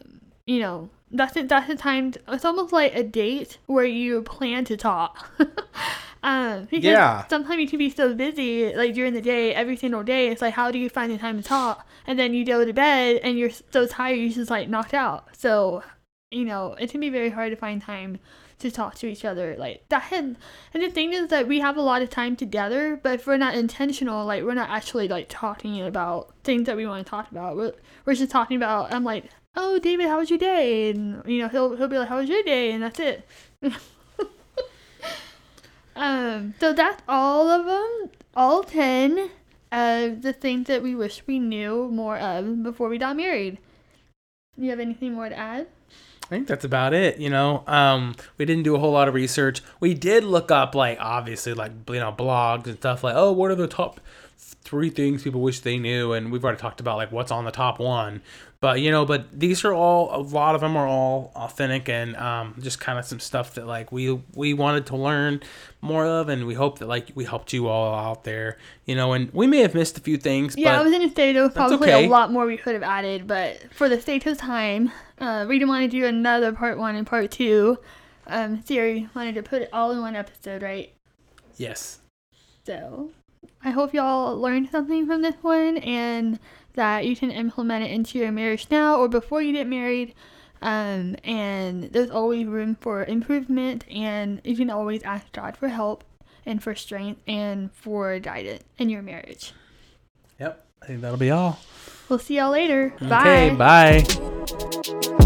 you 0.46 0.58
know, 0.58 0.90
that's 1.12 1.36
it. 1.36 1.48
That's 1.48 1.68
the 1.68 1.76
time. 1.76 2.14
It's 2.28 2.44
almost 2.44 2.72
like 2.72 2.94
a 2.96 3.04
date 3.04 3.58
where 3.66 3.84
you 3.84 4.22
plan 4.22 4.64
to 4.64 4.76
talk. 4.76 5.30
um, 6.22 6.64
because 6.70 6.84
Yeah. 6.84 7.26
sometimes 7.28 7.60
you 7.60 7.68
can 7.68 7.78
be 7.78 7.90
so 7.90 8.14
busy, 8.14 8.74
like 8.74 8.94
during 8.94 9.12
the 9.14 9.20
day, 9.20 9.54
every 9.54 9.76
single 9.76 10.02
day. 10.02 10.28
It's 10.28 10.40
like, 10.42 10.54
how 10.54 10.70
do 10.70 10.78
you 10.78 10.88
find 10.88 11.10
the 11.12 11.18
time 11.18 11.36
to 11.36 11.42
talk? 11.42 11.86
And 12.06 12.18
then 12.18 12.32
you 12.34 12.44
go 12.44 12.64
to 12.64 12.72
bed 12.72 13.20
and 13.22 13.38
you're 13.38 13.50
so 13.50 13.86
tired, 13.86 14.14
you're 14.14 14.30
just 14.30 14.50
like 14.50 14.68
knocked 14.68 14.94
out. 14.94 15.28
So, 15.36 15.82
you 16.30 16.44
know, 16.44 16.74
it 16.78 16.90
can 16.90 17.00
be 17.00 17.10
very 17.10 17.30
hard 17.30 17.50
to 17.50 17.56
find 17.56 17.82
time 17.82 18.18
to 18.60 18.70
talk 18.70 18.94
to 18.94 19.06
each 19.08 19.24
other 19.24 19.56
like 19.58 19.88
that. 19.88 20.12
And, 20.12 20.36
and 20.72 20.82
the 20.82 20.90
thing 20.90 21.12
is 21.12 21.28
that 21.28 21.48
we 21.48 21.58
have 21.58 21.76
a 21.76 21.82
lot 21.82 22.02
of 22.02 22.10
time 22.10 22.36
together, 22.36 22.98
but 23.02 23.14
if 23.14 23.26
we're 23.26 23.36
not 23.36 23.54
intentional, 23.56 24.24
like 24.24 24.44
we're 24.44 24.54
not 24.54 24.70
actually 24.70 25.08
like 25.08 25.26
talking 25.28 25.82
about 25.82 26.32
things 26.44 26.66
that 26.66 26.76
we 26.76 26.86
want 26.86 27.04
to 27.04 27.10
talk 27.10 27.30
about. 27.32 27.56
We're, 27.56 27.72
we're 28.06 28.14
just 28.14 28.30
talking 28.30 28.56
about. 28.56 28.94
I'm 28.94 29.02
like, 29.02 29.24
oh, 29.56 29.80
David, 29.80 30.06
how 30.06 30.18
was 30.18 30.30
your 30.30 30.38
day? 30.38 30.90
And 30.90 31.22
you 31.26 31.42
know, 31.42 31.48
he'll 31.48 31.74
he'll 31.74 31.88
be 31.88 31.98
like, 31.98 32.08
how 32.08 32.18
was 32.18 32.28
your 32.28 32.42
day? 32.44 32.70
And 32.70 32.82
that's 32.84 33.00
it. 33.00 33.26
Um, 36.32 36.54
so 36.60 36.72
that's 36.72 37.02
all 37.08 37.48
of 37.48 37.66
them, 37.66 38.10
all 38.34 38.62
10 38.62 39.30
of 39.70 40.22
the 40.22 40.32
things 40.32 40.66
that 40.68 40.82
we 40.82 40.94
wish 40.94 41.22
we 41.26 41.38
knew 41.38 41.88
more 41.88 42.18
of 42.18 42.62
before 42.62 42.88
we 42.88 42.98
got 42.98 43.16
married. 43.16 43.58
Do 44.56 44.64
you 44.64 44.70
have 44.70 44.80
anything 44.80 45.14
more 45.14 45.28
to 45.28 45.36
add? 45.36 45.66
I 46.24 46.26
think 46.26 46.46
that's 46.46 46.64
about 46.64 46.94
it. 46.94 47.18
You 47.18 47.30
know, 47.30 47.64
um, 47.66 48.14
we 48.38 48.44
didn't 48.44 48.62
do 48.62 48.74
a 48.74 48.78
whole 48.78 48.92
lot 48.92 49.08
of 49.08 49.14
research. 49.14 49.62
We 49.80 49.94
did 49.94 50.24
look 50.24 50.50
up, 50.50 50.74
like, 50.74 50.98
obviously, 51.00 51.52
like, 51.52 51.72
you 51.88 52.00
know, 52.00 52.12
blogs 52.12 52.66
and 52.66 52.76
stuff 52.76 53.04
like, 53.04 53.14
oh, 53.16 53.32
what 53.32 53.50
are 53.50 53.54
the 53.54 53.66
top 53.66 54.00
three 54.64 54.90
things 54.90 55.22
people 55.22 55.40
wish 55.40 55.60
they 55.60 55.78
knew? 55.78 56.12
And 56.12 56.32
we've 56.32 56.42
already 56.42 56.60
talked 56.60 56.80
about, 56.80 56.96
like, 56.96 57.12
what's 57.12 57.30
on 57.30 57.44
the 57.44 57.50
top 57.50 57.78
one. 57.78 58.22
But, 58.60 58.80
you 58.80 58.92
know, 58.92 59.04
but 59.04 59.26
these 59.32 59.64
are 59.64 59.72
all, 59.72 60.14
a 60.14 60.22
lot 60.22 60.54
of 60.54 60.60
them 60.60 60.76
are 60.76 60.86
all 60.86 61.32
authentic 61.34 61.88
and 61.88 62.16
um, 62.16 62.54
just 62.60 62.78
kind 62.78 62.96
of 62.98 63.04
some 63.04 63.18
stuff 63.18 63.54
that, 63.54 63.66
like, 63.66 63.90
we, 63.90 64.20
we 64.34 64.54
wanted 64.54 64.86
to 64.86 64.96
learn 64.96 65.40
more 65.80 66.06
of. 66.06 66.28
And 66.28 66.46
we 66.46 66.54
hope 66.54 66.78
that, 66.78 66.86
like, 66.86 67.10
we 67.14 67.24
helped 67.24 67.52
you 67.52 67.68
all 67.68 67.92
out 67.92 68.24
there, 68.24 68.58
you 68.86 68.94
know, 68.94 69.12
and 69.12 69.32
we 69.32 69.46
may 69.46 69.58
have 69.58 69.74
missed 69.74 69.98
a 69.98 70.00
few 70.00 70.16
things. 70.16 70.56
Yeah, 70.56 70.78
I 70.78 70.82
was 70.82 70.92
to 70.92 71.10
say 71.10 71.32
there 71.32 71.42
was 71.42 71.52
probably 71.52 71.92
okay. 71.92 72.06
a 72.06 72.08
lot 72.08 72.30
more 72.30 72.46
we 72.46 72.56
could 72.56 72.74
have 72.74 72.84
added, 72.84 73.26
but 73.26 73.58
for 73.72 73.88
the 73.88 74.00
sake 74.00 74.26
of 74.26 74.38
time, 74.38 74.92
uh, 75.18 75.44
we 75.48 75.58
didn't 75.58 75.68
want 75.68 75.90
to 75.90 75.98
do 75.98 76.06
another 76.06 76.52
part 76.52 76.78
one 76.78 76.94
and 76.94 77.06
part 77.06 77.30
two. 77.32 77.78
Um, 78.28 78.62
Siri 78.64 79.08
wanted 79.16 79.34
to 79.34 79.42
put 79.42 79.62
it 79.62 79.70
all 79.72 79.90
in 79.90 80.00
one 80.00 80.14
episode, 80.14 80.62
right? 80.62 80.92
yes. 81.56 81.98
So 82.64 83.10
I 83.64 83.70
hope 83.70 83.94
y'all 83.94 84.36
learned 84.36 84.70
something 84.70 85.06
from 85.06 85.22
this 85.22 85.36
one 85.40 85.78
and 85.78 86.38
that 86.74 87.06
you 87.06 87.14
can 87.14 87.30
implement 87.30 87.84
it 87.84 87.90
into 87.90 88.18
your 88.18 88.32
marriage 88.32 88.66
now 88.70 88.96
or 88.96 89.08
before 89.08 89.42
you 89.42 89.52
get 89.52 89.66
married. 89.66 90.14
Um, 90.60 91.16
and 91.24 91.84
there's 91.92 92.10
always 92.10 92.46
room 92.46 92.76
for 92.80 93.04
improvement, 93.04 93.84
and 93.90 94.40
you 94.44 94.56
can 94.56 94.70
always 94.70 95.02
ask 95.02 95.32
God 95.32 95.56
for 95.56 95.68
help 95.68 96.04
and 96.46 96.62
for 96.62 96.76
strength 96.76 97.20
and 97.26 97.72
for 97.72 98.16
guidance 98.20 98.62
in 98.78 98.88
your 98.88 99.02
marriage. 99.02 99.52
Yep, 100.38 100.64
I 100.80 100.86
think 100.86 101.00
that'll 101.00 101.18
be 101.18 101.32
all. 101.32 101.58
We'll 102.08 102.20
see 102.20 102.36
y'all 102.36 102.52
later. 102.52 102.94
Okay, 103.02 103.52
bye. 103.56 104.04
Bye. 104.04 105.22